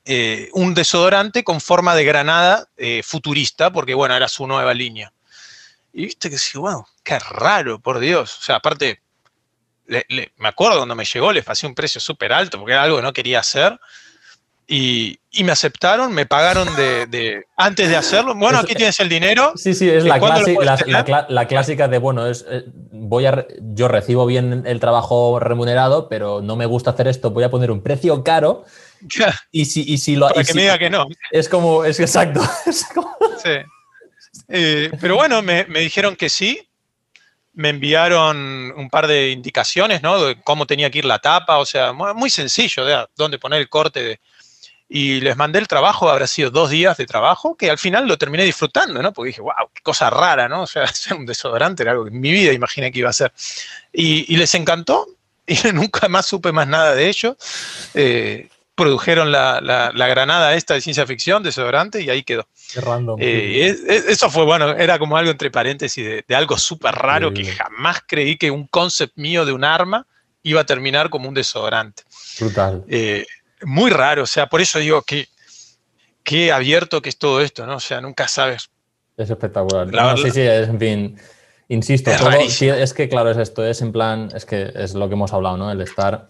[0.06, 5.14] eh, un desodorante con forma de granada eh, futurista, porque bueno, era su nueva línea.
[5.94, 8.38] Y viste que sí, wow, qué raro, por Dios.
[8.40, 9.02] O sea, aparte,
[9.88, 13.04] me acuerdo cuando me llegó, le pasé un precio súper alto, porque era algo que
[13.04, 13.80] no quería hacer.
[14.74, 18.36] Y, me aceptaron, me pagaron de, antes de hacerlo.
[18.36, 19.52] Bueno, aquí tienes el dinero.
[19.58, 24.64] Sí, sí, es la, la, clásica de, bueno, es, eh, voy a, yo recibo bien
[24.66, 28.64] el trabajo remunerado, pero no me gusta hacer esto, voy a poner un precio caro.
[29.52, 31.06] Y si, y si lo Para que me diga que no.
[31.32, 32.42] Es como, es exacto.
[33.44, 33.50] Sí.
[34.48, 36.70] Eh, pero bueno, me, me, dijeron que sí.
[37.54, 40.24] Me enviaron un par de indicaciones, ¿no?
[40.24, 43.68] De cómo tenía que ir la tapa, o sea, muy sencillo, de dónde poner el
[43.68, 44.20] corte de,
[44.94, 48.18] y les mandé el trabajo, habrá sido dos días de trabajo, que al final lo
[48.18, 49.14] terminé disfrutando, ¿no?
[49.14, 50.64] Porque dije, wow, qué cosa rara, ¿no?
[50.64, 53.14] O sea, hacer un desodorante era algo que en mi vida imaginé que iba a
[53.14, 53.32] ser.
[53.94, 55.08] Y, les encantó,
[55.48, 57.38] y nunca más supe más nada de ello.
[57.94, 62.46] Eh, produjeron la, la, granada esta de ciencia ficción, desodorante, y ahí quedó.
[62.74, 63.18] Qué random.
[63.22, 63.74] Eh,
[64.10, 68.36] eso fue, bueno, era como algo entre paréntesis de, algo súper raro que jamás creí
[68.36, 70.06] que un concept mío de un arma
[70.44, 72.04] iba a terminar como un desodorante.
[72.40, 72.84] Brutal.
[72.90, 73.26] Eh,
[73.64, 75.28] muy raro, o sea, por eso digo que
[76.24, 77.76] qué abierto que es todo esto, ¿no?
[77.76, 78.70] O sea, nunca sabes.
[79.18, 79.88] Es espectacular.
[79.88, 81.18] No, sí, sí, es, en fin,
[81.68, 85.16] insisto, es, es que claro, es esto, es en plan, es que es lo que
[85.16, 85.72] hemos hablado, ¿no?
[85.72, 86.28] El estar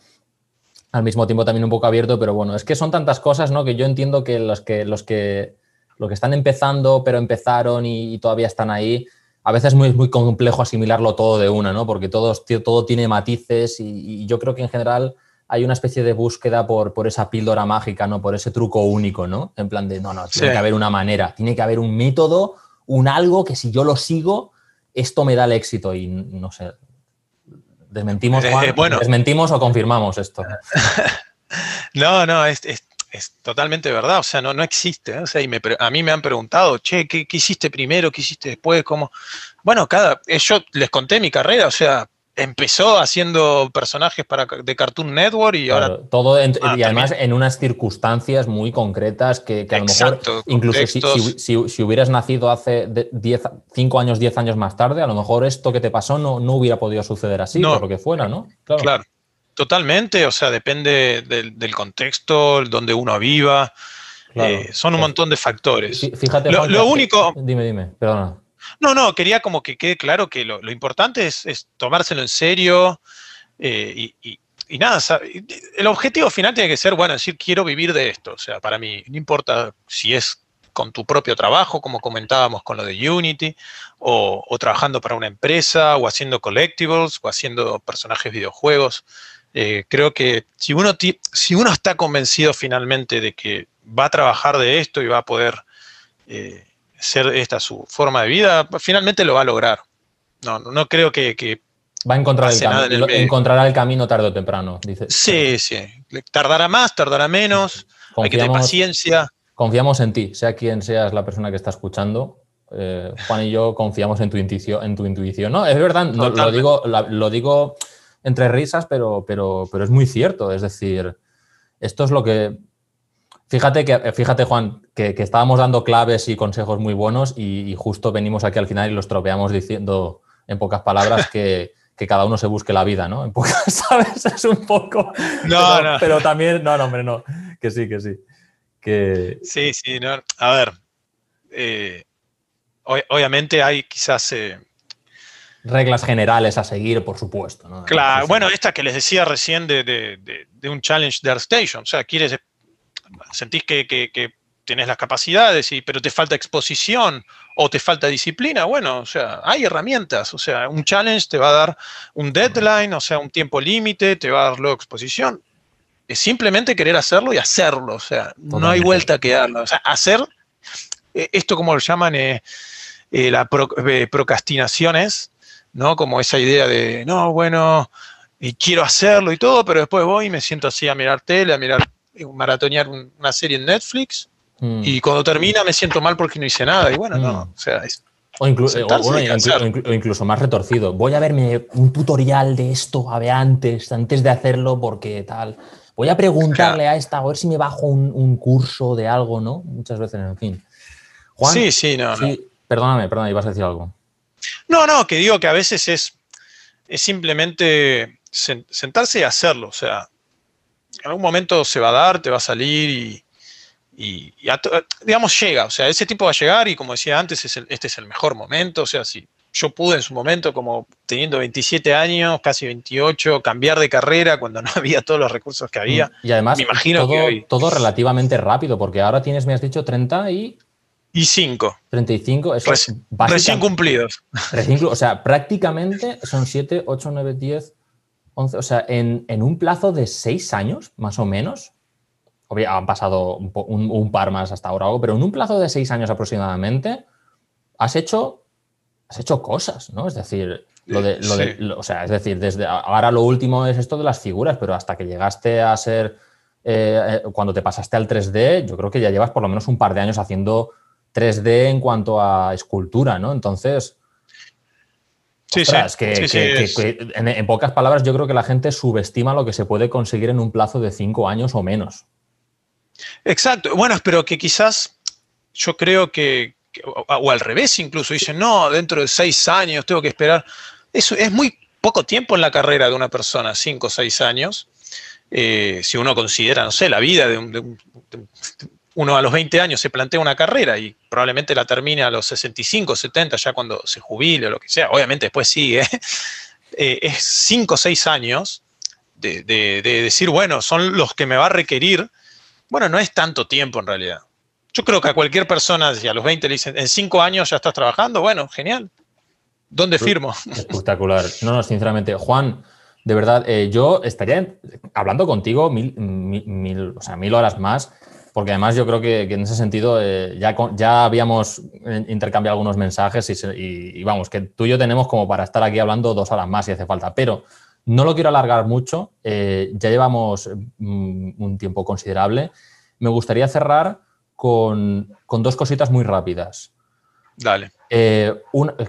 [0.91, 3.63] al mismo tiempo también un poco abierto, pero bueno, es que son tantas cosas, ¿no?
[3.63, 5.55] Que yo entiendo que los que, los que,
[5.97, 9.07] los que están empezando, pero empezaron y, todavía están ahí,
[9.43, 11.85] a veces es muy, muy complejo asimilarlo todo de una, ¿no?
[11.87, 12.33] Porque todo,
[12.63, 15.15] todo tiene matices y yo creo que en general
[15.51, 18.21] hay una especie de búsqueda por, por esa píldora mágica, ¿no?
[18.21, 19.51] Por ese truco único, ¿no?
[19.57, 22.55] En plan de, no, no, tiene que haber una manera, tiene que haber un método,
[22.85, 24.53] un algo que si yo lo sigo,
[24.93, 26.71] esto me da el éxito y no sé.
[27.89, 28.97] ¿Desmentimos, eh, bueno.
[28.99, 30.41] ¿Desmentimos o confirmamos esto?
[31.95, 32.61] no, no, es,
[33.41, 35.17] totalmente verdad, o sea, no, no existe.
[35.19, 35.49] O sea, y
[35.79, 38.09] a mí me han preguntado, che, ¿qué, ¿qué, hiciste primero?
[38.09, 38.85] ¿Qué hiciste después?
[38.85, 39.11] ¿Cómo?
[39.63, 44.75] Bueno, cada, eh, yo les conté mi carrera, o sea, empezó haciendo personajes para, de
[44.75, 45.99] Cartoon Network y ahora...
[46.09, 51.83] Todo ah, y además en unas circunstancias muy concretas que, a lo mejor, incluso si,
[51.83, 52.87] hubieras nacido hace
[53.73, 56.53] 5 años, 10 años más tarde, a lo mejor esto que te pasó no, no
[56.53, 58.47] hubiera podido suceder así, por lo que fuera, ¿no?
[58.63, 59.03] Claro.
[59.53, 63.73] Totalmente, o sea, depende del, contexto, donde uno viva.
[64.33, 66.09] Eh, son un montón de factores.
[66.15, 67.33] Fíjate, lo único...
[67.35, 68.40] Dime, dime, perdona.
[68.81, 72.99] No, no, quería como que quede claro que lo, importante es, tomárselo en serio
[73.59, 74.39] eh, y,
[74.79, 74.99] nada,
[75.77, 78.33] el objetivo final tiene que ser, bueno, decir, quiero vivir de esto.
[78.33, 80.43] O sea, para mí, no importa si es
[80.73, 83.55] con tu propio trabajo, como comentábamos con lo de Unity,
[83.99, 89.05] o, trabajando para una empresa, o haciendo collectibles, o haciendo personajes videojuegos.
[89.53, 90.97] Eh, creo que si uno,
[91.33, 95.25] si uno está convencido finalmente de que va a trabajar de esto y va a
[95.25, 95.65] poder
[96.27, 96.65] eh,
[97.01, 99.79] ser esta su forma de vida, finalmente lo va a lograr.
[100.43, 101.61] No, no creo que,
[102.09, 105.07] va a encontrar el, camino, encontrará el camino tarde o temprano, dice.
[105.09, 105.77] Sí, sí.
[106.31, 107.85] Tardará más, tardará menos.
[108.17, 109.27] hay que tener paciencia.
[109.53, 112.39] Confiamos en ti, sea quien seas la persona que está escuchando.
[112.73, 114.83] Eh, Juan y yo confiamos en tu intuición.
[114.83, 115.51] En tu intuición.
[115.51, 117.75] No, es verdad, lo, digo, lo digo
[118.23, 120.51] entre risas, pero, pero, pero es muy cierto.
[120.51, 121.17] Es decir,
[121.79, 122.57] esto es lo que
[123.51, 128.45] Fíjate, que, fíjate Juan, que, estábamos dando claves y consejos muy buenos y, justo venimos
[128.45, 131.73] aquí al final y los tropeamos diciendo, en pocas palabras, que,
[132.07, 133.25] cada uno se busque la vida, ¿no?
[133.25, 134.25] En pocas, ¿sabes?
[134.25, 135.11] Es un poco...
[135.43, 135.97] No, pero, no.
[135.99, 137.25] Pero también, no, no, hombre, no.
[137.59, 138.15] Que sí, que sí.
[138.79, 139.37] Que...
[139.43, 140.23] Sí, sí, no.
[140.37, 140.71] A ver,
[141.51, 142.03] eh,
[142.85, 144.31] obviamente hay quizás...
[144.31, 144.57] Eh,
[145.65, 147.67] Reglas generales a seguir, por supuesto.
[147.67, 147.83] ¿no?
[147.83, 152.05] Claro, bueno, esta que les decía recién de, de un challenge de ArtStation, o sea,
[152.05, 152.39] quieres
[153.31, 154.33] sentís que, que,
[154.63, 157.25] tenés las capacidades, y, pero te falta exposición
[157.55, 161.49] o te falta disciplina, bueno, o sea, hay herramientas, o sea, un challenge te va
[161.49, 161.77] a dar
[162.13, 165.41] un deadline, o sea, un tiempo límite, te va a dar luego exposición.
[166.07, 169.61] Es simplemente querer hacerlo y hacerlo, o sea, no hay vuelta a quedarlo.
[169.61, 170.21] O sea, hacer,
[171.13, 172.43] eh, esto como lo llaman eh,
[173.11, 175.31] eh, la procrastinación es,
[175.73, 175.95] ¿no?
[175.95, 177.89] Como esa idea de, no, bueno,
[178.59, 181.57] quiero hacerlo y todo, pero después voy y me siento así a mirar tele, a
[181.57, 181.89] mirar
[182.33, 184.29] maratonear una serie en Netflix
[184.59, 184.81] mm.
[184.83, 186.91] y cuando termina me siento mal porque no hice nada.
[186.91, 187.49] Y bueno, no, mm.
[187.49, 187.81] o sea,
[188.39, 190.93] O, incluso más retorcido.
[190.93, 195.57] Voy a verme un tutorial de esto a ver antes, antes de hacerlo, porque tal.
[195.95, 199.61] Voy a preguntarle a esta, a ver si me bajo un, curso de algo, ¿no?
[199.65, 200.63] Muchas veces, en fin.
[201.35, 202.15] Juan, sí, sí, no,
[202.67, 203.93] Perdóname, perdóname, ibas a decir algo.
[204.67, 206.13] No, no, que digo que a veces es,
[206.87, 209.67] es simplemente sentarse y hacerlo.
[209.67, 210.07] O sea,
[211.03, 213.23] en algún momento se va a dar, te va a salir
[213.95, 214.33] y,
[215.05, 215.65] digamos, llega.
[215.65, 218.35] O sea, ese tipo va a llegar y como decía antes, este es el mejor
[218.35, 218.83] momento.
[218.83, 223.79] O sea, si yo pude en su momento, como teniendo 27 años, casi 28, cambiar
[223.79, 226.11] de carrera cuando no había todos los recursos que había.
[226.23, 230.31] Y además, me imagino todo, todo relativamente rápido, porque ahora tienes, me has dicho, 30
[230.31, 230.57] y...
[231.13, 231.77] Y 5.
[231.89, 232.71] 35, eso
[233.27, 234.23] Recién cumplidos.
[234.87, 237.73] o sea, prácticamente son 7, 8, 9, 10,
[238.33, 241.73] 11, o sea, en, un plazo de 6 años, más o menos,
[242.67, 247.05] han pasado un, par más hasta ahora, pero en un plazo de 6 años aproximadamente,
[247.77, 248.43] has hecho,
[249.07, 250.07] has hecho cosas, ¿no?
[250.07, 254.03] Es decir, lo de, o sea, es decir, desde ahora lo último es esto de
[254.03, 256.17] las figuras, pero hasta que llegaste a ser,
[256.63, 259.67] eh, eh, cuando te pasaste al 3D, yo creo que ya llevas por lo menos
[259.67, 260.71] un par de años haciendo
[261.13, 263.31] 3D en cuanto a escultura, ¿no?
[263.31, 263.97] Entonces,
[265.51, 269.65] sí, sí, que, en, pocas palabras yo creo que la gente subestima lo que se
[269.65, 272.05] puede conseguir en un plazo de cinco años o menos.
[273.25, 273.75] Exacto.
[273.75, 274.99] Bueno, pero que quizás
[275.53, 276.55] yo creo que,
[276.85, 280.45] o, al revés incluso, dicen, no, dentro de seis años tengo que esperar.
[280.93, 284.69] Eso es muy poco tiempo en la carrera de una persona, cinco o seis años.
[285.29, 287.77] Eh, si uno considera, no sé, la vida de un,
[288.95, 292.25] uno a los 20 años se plantea una carrera y probablemente la termine a los
[292.25, 294.89] 65, 70, ya cuando se jubile o lo que sea.
[294.91, 295.83] Obviamente después sigue.
[296.77, 298.63] Eh, es 5 o 6 años
[299.15, 302.09] de, decir, bueno, son los que me va a requerir.
[302.69, 304.19] Bueno, no es tanto tiempo en realidad.
[304.73, 307.49] Yo creo que a cualquier persona, si a los 20 le dicen, en 5 años
[307.49, 308.89] ya estás trabajando, bueno, genial.
[309.69, 310.33] ¿Dónde firmo?
[310.49, 311.25] Espectacular.
[311.41, 312.15] No, no, sinceramente.
[312.15, 312.63] Juan,
[313.03, 314.55] de verdad, eh, yo estaría
[314.93, 317.91] hablando contigo mil, mil, o sea, mil horas más
[318.33, 321.61] porque además yo creo que, en ese sentido eh, ya, ya habíamos
[322.07, 326.13] intercambiado algunos mensajes y, vamos, que tú y yo tenemos como para estar aquí hablando
[326.13, 327.43] dos horas más si hace falta, pero
[327.85, 332.51] no lo quiero alargar mucho, eh, ya llevamos mm, un tiempo considerable.
[332.99, 334.01] Me gustaría cerrar
[334.35, 336.73] con, dos cositas muy rápidas.
[337.35, 337.71] Dale.
[337.89, 338.33] Eh,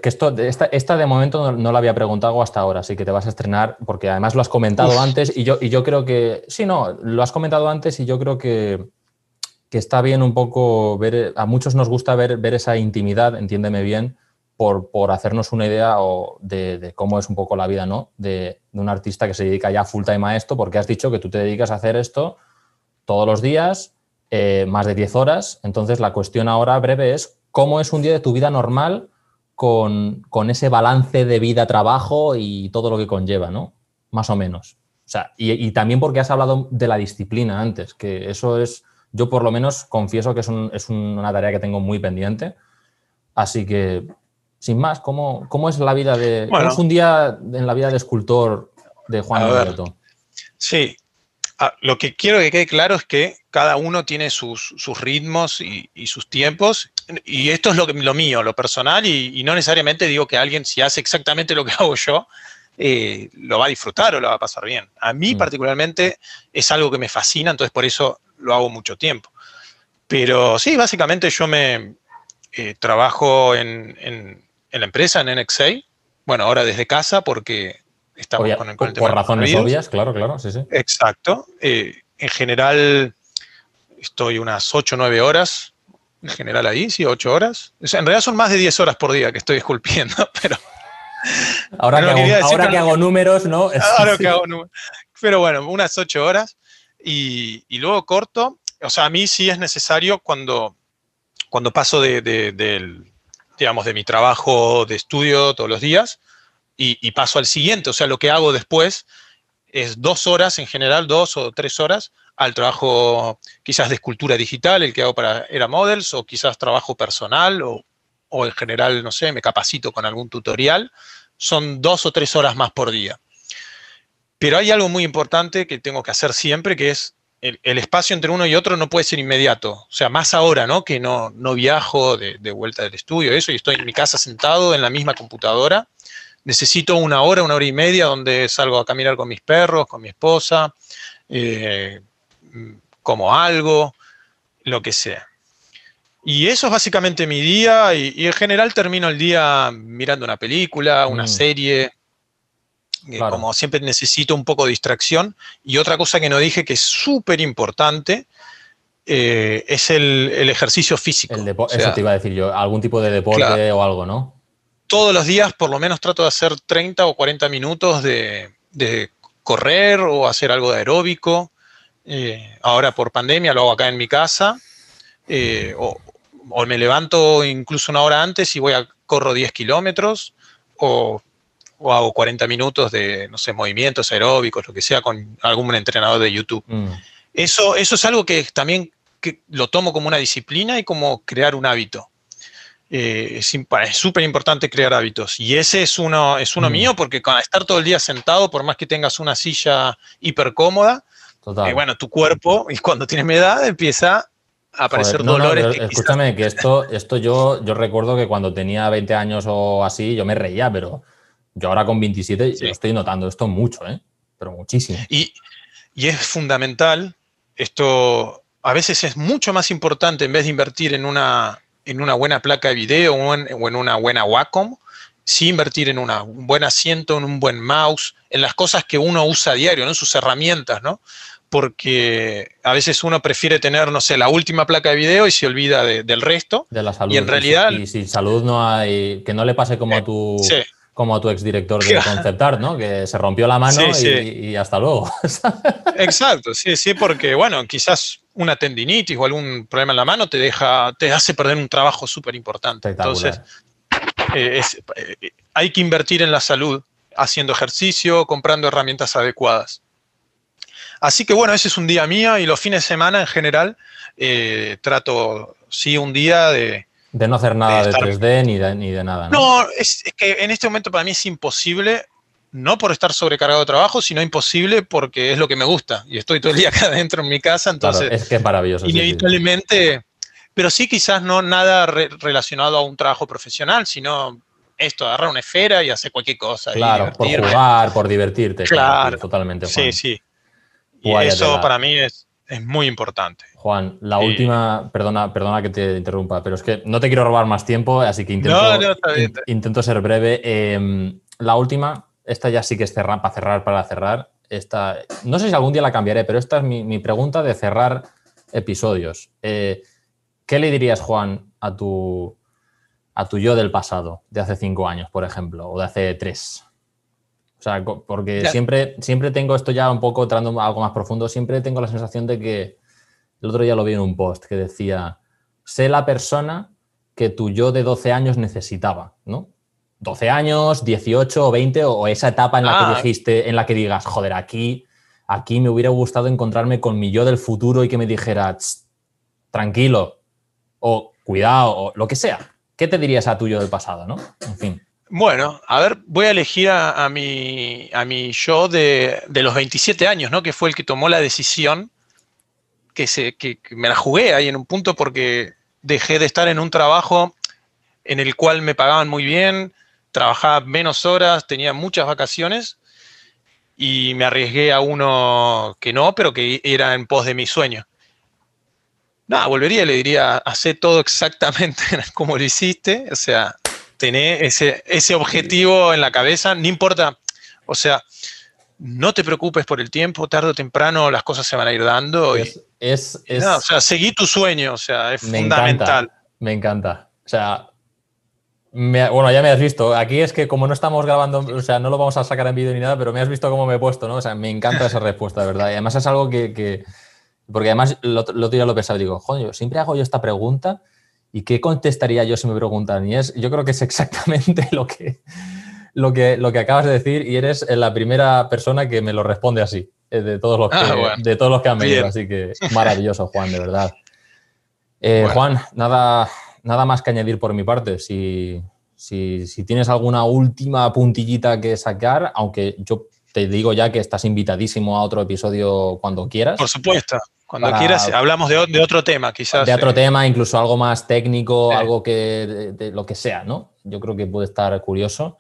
[0.03, 3.11] que esto, esta, de momento no, no, la había preguntado hasta ahora, así que te
[3.11, 6.45] vas a estrenar, porque además lo has comentado antes y yo, y yo creo que,
[6.49, 8.85] sí, no, lo has comentado antes y yo creo que,
[9.73, 13.83] que está bien un poco ver, a muchos nos gusta ver, ver esa intimidad, entiéndeme
[13.83, 14.19] bien,
[14.59, 18.11] por, por hacernos una idea o de, cómo es un poco la vida, ¿no?
[18.19, 21.19] De, un artista que se dedica ya full time a esto, porque has dicho que
[21.19, 22.37] tú te dedicas a hacer esto
[23.07, 23.95] todos los días,
[24.31, 25.59] eh, más de 10 horas.
[25.63, 29.09] Entonces, la cuestión ahora breve es cómo es un día de tu vida normal
[29.55, 33.73] con, con ese balance de vida-trabajo y todo lo que conlleva, ¿no?
[34.11, 34.77] Más o menos.
[35.07, 39.29] O sea, y también porque has hablado de la disciplina antes, que eso es yo
[39.29, 40.49] por lo menos confieso que es,
[40.89, 42.55] una tarea que tengo muy pendiente.
[43.35, 44.07] Así que,
[44.59, 46.49] sin más, ¿cómo, cómo es la vida de...
[46.51, 48.73] ¿Cómo es un día en la vida de escultor
[49.09, 49.97] de Juan Alberto?
[50.57, 50.97] Sí,
[51.59, 55.91] ah, lo que quiero que quede claro es que cada uno tiene sus, ritmos y,
[56.07, 56.91] sus tiempos,
[57.25, 60.81] y esto es lo, lo mío, lo personal, y, no necesariamente digo que alguien si
[60.81, 62.27] hace exactamente lo que hago yo,
[62.79, 64.89] eh, lo va a disfrutar o lo va a pasar bien.
[64.99, 65.39] A mí mm.
[65.39, 66.19] particularmente
[66.53, 69.31] es algo que me fascina, entonces por eso lo hago mucho tiempo.
[70.07, 71.95] Pero sí, básicamente yo me
[72.53, 73.97] eh, trabajo en,
[74.71, 75.83] la empresa, en NXA.
[76.27, 77.81] Bueno, ahora desde casa porque
[78.15, 80.61] estamos con, el, con Por razones obvias, claro, claro, sí, sí.
[80.71, 81.47] Exacto.
[81.61, 83.15] Eh, en general
[83.99, 85.73] estoy unas 8 o 9 horas,
[86.23, 87.73] en general ahí, sí, 8 horas.
[87.81, 90.57] en realidad son más de 10 horas por día que estoy esculpiendo, pero...
[91.79, 93.71] Ahora, que, hago, ahora que hago, números, ¿no?
[93.99, 94.73] Ahora que hago números.
[95.21, 96.57] Pero bueno, unas 8 horas.
[97.05, 100.77] Y, luego corto, o sea, a mí sí es necesario cuando,
[101.51, 102.23] cuando paso de,
[103.59, 106.21] digamos, de mi trabajo de estudio todos los días
[106.77, 109.07] y, paso al siguiente, o sea, lo que hago después
[109.69, 114.83] es dos horas en general, dos o tres horas al trabajo quizás de escultura digital,
[114.83, 117.85] el que hago para Era Models, o quizás trabajo personal, o,
[118.29, 120.91] o en general, no sé, me capacito con algún tutorial.
[121.37, 123.21] Son dos o tres horas más por día.
[124.43, 128.33] Pero hay algo muy importante que tengo que hacer siempre, que es el, espacio entre
[128.33, 129.73] uno y otro no puede ser inmediato.
[129.73, 130.85] O sea, más ahora, ¿no?
[130.85, 134.75] Que no, no viajo de, vuelta del estudio, eso, y estoy en mi casa sentado
[134.75, 135.87] en la misma computadora.
[136.43, 140.03] Necesito una hora, una hora y media donde salgo a caminar con mis perros, con
[140.03, 140.75] mi esposa,
[141.29, 142.01] eh,
[143.01, 143.95] como algo,
[144.65, 145.29] lo que sea.
[146.25, 151.07] Y eso es básicamente mi día y, en general termino el día mirando una película,
[151.07, 151.29] una mm.
[151.29, 151.93] serie.
[153.19, 155.37] Como siempre necesito un poco de distracción.
[155.65, 158.27] Y otra cosa que no dije que es súper importante
[159.07, 161.35] eh, es el, ejercicio físico.
[161.35, 164.35] eso te iba a decir yo, algún tipo de deporte o algo, ¿no?
[164.87, 168.51] Todos los días por lo menos trato de hacer 30 o 40 minutos de,
[169.43, 171.51] correr o hacer algo de aeróbico.
[172.05, 174.61] Eh, ahora por pandemia lo hago acá en mi casa.
[175.27, 175.99] Eh, o,
[176.51, 180.35] o me levanto incluso una hora antes y voy a corro 10 kilómetros
[180.77, 181.23] o,
[181.91, 186.33] hago 40 minutos de, no sé, movimientos aeróbicos, lo que sea, con algún entrenador de
[186.33, 186.65] YouTube.
[186.67, 186.93] Mm.
[187.33, 188.93] Eso, eso es algo que también
[189.49, 192.09] lo tomo como una disciplina y como crear un hábito.
[192.91, 193.57] Eh, es
[193.97, 195.41] súper importante crear hábitos.
[195.41, 196.73] Y ese es uno, es uno mm.
[196.73, 200.53] mío porque con estar todo el día sentado, por más que tengas una silla hiper
[200.53, 201.05] cómoda,
[201.67, 204.29] eh, bueno, tu cuerpo, y cuando tienes edad, empieza
[204.75, 205.77] aparecer dolores.
[205.79, 210.25] escúchame, que esto, esto yo, yo recuerdo que cuando tenía 20 años o así, yo
[210.25, 211.03] me reía, pero
[211.55, 214.01] yo ahora con 27 estoy notando esto mucho, ¿eh?
[214.39, 214.99] pero muchísimo.
[215.09, 215.33] Y,
[215.95, 217.17] es fundamental,
[217.57, 222.15] esto a veces es mucho más importante en vez de invertir en una, en una
[222.15, 224.77] buena placa de video o en, o en una buena Wacom,
[225.25, 228.99] sí invertir en una, un buen asiento, en un buen mouse, en las cosas que
[228.99, 231.01] uno usa a diario, en sus herramientas, ¿no?
[231.53, 235.47] porque a veces uno prefiere tener, no sé, la última placa de video y se
[235.47, 236.67] olvida del resto.
[236.71, 237.13] De la salud.
[237.13, 237.71] Y en realidad...
[237.73, 239.23] Y, sin salud no hay...
[239.23, 240.43] Que no le pase como a tu...
[240.95, 242.77] Como a tu exdirector de Conceptar, ¿no?
[242.77, 245.11] Que se rompió la mano y, hasta luego.
[245.97, 250.39] Exacto, sí, sí, porque, bueno, quizás una tendinitis o algún problema en la mano te
[250.39, 252.91] deja, te hace perder un trabajo súper importante.
[252.91, 253.41] Entonces,
[254.35, 254.61] eh,
[254.97, 256.83] eh, hay que invertir en la salud,
[257.17, 259.83] haciendo ejercicio, comprando herramientas adecuadas.
[261.01, 263.77] Así que bueno, ese es un día mío y los fines de semana en general
[264.17, 266.87] eh, trato, sí, un día de...
[267.13, 269.29] De no hacer nada de, 3D ni de, ni de nada.
[269.29, 272.07] No, no es, que en este momento para mí es imposible,
[272.53, 276.19] no por estar sobrecargado de trabajo, sino imposible porque es lo que me gusta y
[276.19, 278.09] estoy todo el día acá adentro en mi casa, entonces...
[278.11, 278.87] es que es maravilloso.
[278.87, 280.05] Inevitablemente,
[280.55, 284.41] pero sí quizás no nada relacionado a un trabajo profesional, sino
[284.79, 286.73] esto, agarrar una esfera y hacer cualquier cosa.
[286.73, 288.65] Claro, por jugar, por divertirte.
[288.65, 289.67] Claro, totalmente.
[289.67, 290.21] Sí, sí.
[291.03, 293.45] Y eso para mí es, es, muy importante.
[293.57, 297.47] Juan, la última, perdona, perdona que te interrumpa, pero es que no te quiero robar
[297.47, 298.59] más tiempo, así que intento,
[299.47, 300.41] intento ser breve.
[300.45, 304.31] Em, la última, esta ya sí que es cerrar, para cerrar, para cerrar.
[304.49, 308.03] Esta, no sé si algún día la cambiaré, pero esta es mi, pregunta de cerrar
[308.53, 309.31] episodios.
[309.41, 309.83] Eh,
[310.45, 312.37] ¿Qué le dirías, Juan, a tu,
[313.15, 316.65] a tu yo del pasado, de hace cinco años, por ejemplo, o de hace tres?
[317.63, 321.61] O sea, porque siempre, siempre tengo esto ya un poco entrando algo más profundo, siempre
[321.61, 322.79] tengo la sensación de que
[323.41, 325.21] el otro día lo vi en un post que decía,
[325.65, 326.73] sé la persona
[327.15, 329.51] que tu yo de 12 años necesitaba, ¿no?
[330.01, 332.95] 12 años, 18 o 20 o, esa etapa en la que ah.
[332.97, 334.85] dijiste, en la que digas, joder, aquí,
[335.29, 338.59] aquí me hubiera gustado encontrarme con mi yo del futuro y que me dijera,
[339.53, 340.19] tranquilo,
[340.81, 342.41] o cuidado, o lo que sea.
[342.75, 344.17] ¿Qué te dirías a tu yo del pasado, no?
[344.41, 344.83] En fin.
[345.15, 350.31] Bueno, a ver, voy a elegir a, mi, a mi yo de, los 27 años,
[350.31, 350.43] ¿no?
[350.43, 351.91] Que fue el que tomó la decisión,
[352.95, 355.53] que, se, que, me la jugué ahí en un punto porque
[355.83, 357.37] dejé de estar en un trabajo
[358.05, 359.75] en el cual me pagaban muy bien,
[360.13, 362.79] trabajaba menos horas, tenía muchas vacaciones
[363.77, 367.87] y me arriesgué a uno que no, pero que era en pos de mi sueño.
[369.27, 371.83] Nada, volvería y le diría, hace todo exactamente
[372.15, 373.55] como lo hiciste, o sea,
[374.03, 377.21] tener ese, ese objetivo en la cabeza, no importa,
[377.67, 378.03] o sea,
[378.77, 381.85] no te preocupes por el tiempo, tarde o temprano las cosas se van a ir
[381.85, 382.35] dando.
[382.35, 386.11] Es, es, o sea, seguí tu sueño, o sea, es fundamental.
[386.41, 387.11] me encanta.
[387.25, 387.69] O sea,
[388.73, 389.95] bueno, ya me has visto.
[389.95, 392.57] Aquí es que como no estamos grabando, o sea, no lo vamos a sacar en
[392.57, 394.17] vídeo ni nada, pero me has visto cómo me he puesto, ¿no?
[394.17, 395.69] O sea, me encanta esa respuesta, de verdad.
[395.69, 396.85] Y además es algo que,
[397.53, 400.83] porque además lo, lo, lo, pensaba, digo, joder, siempre hago yo esta pregunta
[401.33, 403.09] ¿Y qué contestaría yo si me preguntan?
[403.09, 405.23] Y es, yo creo que es exactamente lo que,
[405.95, 409.23] lo que, lo que acabas de decir y eres la primera persona que me lo
[409.23, 412.07] responde así, eh, de todos los ah, que, de todos los que han venido.
[412.07, 413.93] Así que maravilloso, Juan, de verdad.
[415.05, 416.29] Eh, Juan, nada,
[416.63, 417.99] nada más que añadir por mi parte.
[417.99, 418.63] Si,
[418.95, 424.25] si, si tienes alguna última puntillita que sacar, aunque yo te digo ya que estás
[424.25, 426.57] invitadísimo a otro episodio cuando quieras.
[426.57, 427.19] Por supuesto.
[427.53, 429.67] Cuando quieras, hablamos de, otro tema, quizás.
[429.67, 429.93] De otro eh.
[429.93, 433.75] tema, incluso algo más técnico, algo que de, lo que sea, ¿no?
[433.85, 435.37] Yo creo que puede estar curioso.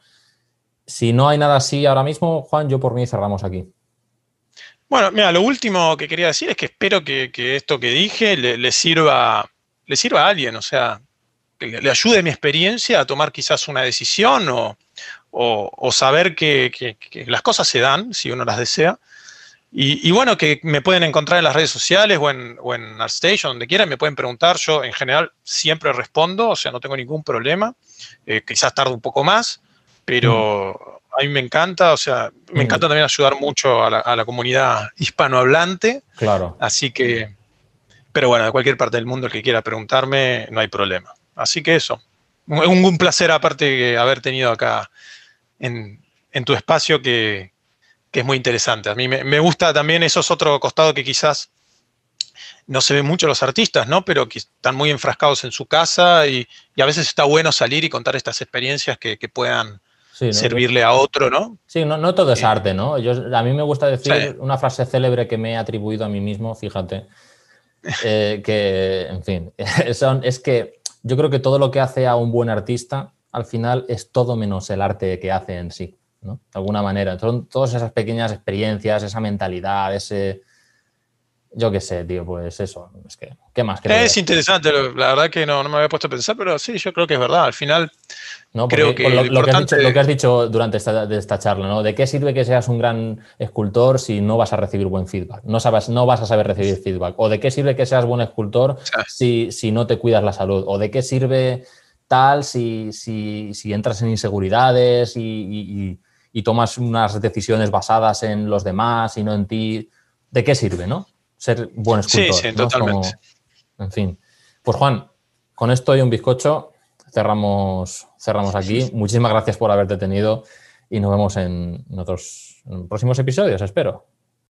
[0.86, 3.64] Si no hay nada así ahora mismo, Juan, yo por mí cerramos aquí.
[4.90, 8.72] Bueno, mira, lo último que quería decir es que espero que, esto que dije le,
[8.72, 9.51] sirva
[9.86, 11.01] le sirva a alguien, o sea,
[11.59, 14.51] que le ayude mi experiencia a tomar quizás una decisión
[15.30, 16.94] o, saber que,
[17.26, 18.98] las cosas se dan si uno las desea.
[19.74, 23.53] Y, bueno, que me pueden encontrar en las redes sociales o en, o en ArtStation,
[23.53, 24.59] donde quieran, me pueden preguntar.
[24.59, 27.74] Yo en general siempre respondo, o sea, no tengo ningún problema.
[28.27, 29.62] Eh, quizás tarde un poco más,
[30.05, 31.20] pero mm.
[31.20, 32.65] a mí me encanta, o sea, me mm.
[32.65, 36.03] encanta también ayudar mucho a la, a la comunidad hispanohablante.
[36.19, 36.55] Claro.
[36.61, 37.35] Así que,
[38.12, 41.15] pero bueno, de cualquier parte del mundo el que quiera preguntarme, no hay problema.
[41.35, 42.03] Así que eso.
[42.47, 44.90] Un, un placer aparte haber tenido acá
[45.59, 46.01] en,
[46.44, 47.53] tu espacio que,
[48.20, 48.90] es muy interesante.
[48.90, 51.51] A mí me, gusta también, eso es otro costado que quizás
[52.66, 54.05] no se ve mucho los artistas, ¿no?
[54.05, 56.47] Pero que están muy enfrascados en su casa y,
[56.78, 59.80] a veces está bueno salir y contar estas experiencias que, puedan
[60.12, 61.59] servirle a otro, ¿no?
[61.66, 62.98] Sí, no, todo es arte, ¿no?
[62.98, 66.20] Yo, a mí me gusta decir una frase célebre que me he atribuido a mí
[66.20, 67.06] mismo, fíjate,
[68.05, 72.30] eh, que, en fin, es que yo creo que todo lo que hace a un
[72.30, 76.40] buen artista al final es todo menos el arte que hace en sí, ¿no?
[76.53, 77.19] De alguna manera.
[77.19, 80.43] Son todas esas pequeñas experiencias, esa mentalidad, ese...
[81.55, 82.90] Yo qué sé, tío, pues eso.
[83.07, 83.85] Es que, ¿qué más?
[83.85, 87.07] Es interesante, la verdad que no, me había puesto a pensar, pero sí, yo creo
[87.07, 87.44] que es verdad.
[87.44, 87.93] Al final,
[88.55, 91.82] no, creo que, lo, que has dicho, durante esta, esta, charla, ¿no?
[91.82, 95.44] ¿De qué sirve que seas un gran escultor si no vas a recibir buen feedback?
[95.44, 97.16] No, sabes, no vas a saber recibir feedback.
[97.19, 100.65] ¿O de qué sirve que seas buen escultor si, si no te cuidas la salud?
[100.66, 101.66] ¿O de qué sirve
[102.12, 105.99] tal si, si, entras en inseguridades y,
[106.40, 109.90] tomas unas decisiones basadas en los demás y no en ti,
[110.30, 111.06] ¿de qué sirve, no?
[111.36, 112.34] Ser buen escultor.
[112.34, 113.18] Sí, sí, totalmente.
[113.78, 114.18] en fin.
[114.62, 115.10] Pues Juan,
[115.54, 116.72] con esto y un bizcocho
[117.12, 118.90] cerramos, cerramos aquí.
[118.94, 120.44] Muchísimas gracias por haberte tenido
[120.88, 124.06] y nos vemos en otros en próximos episodios, espero.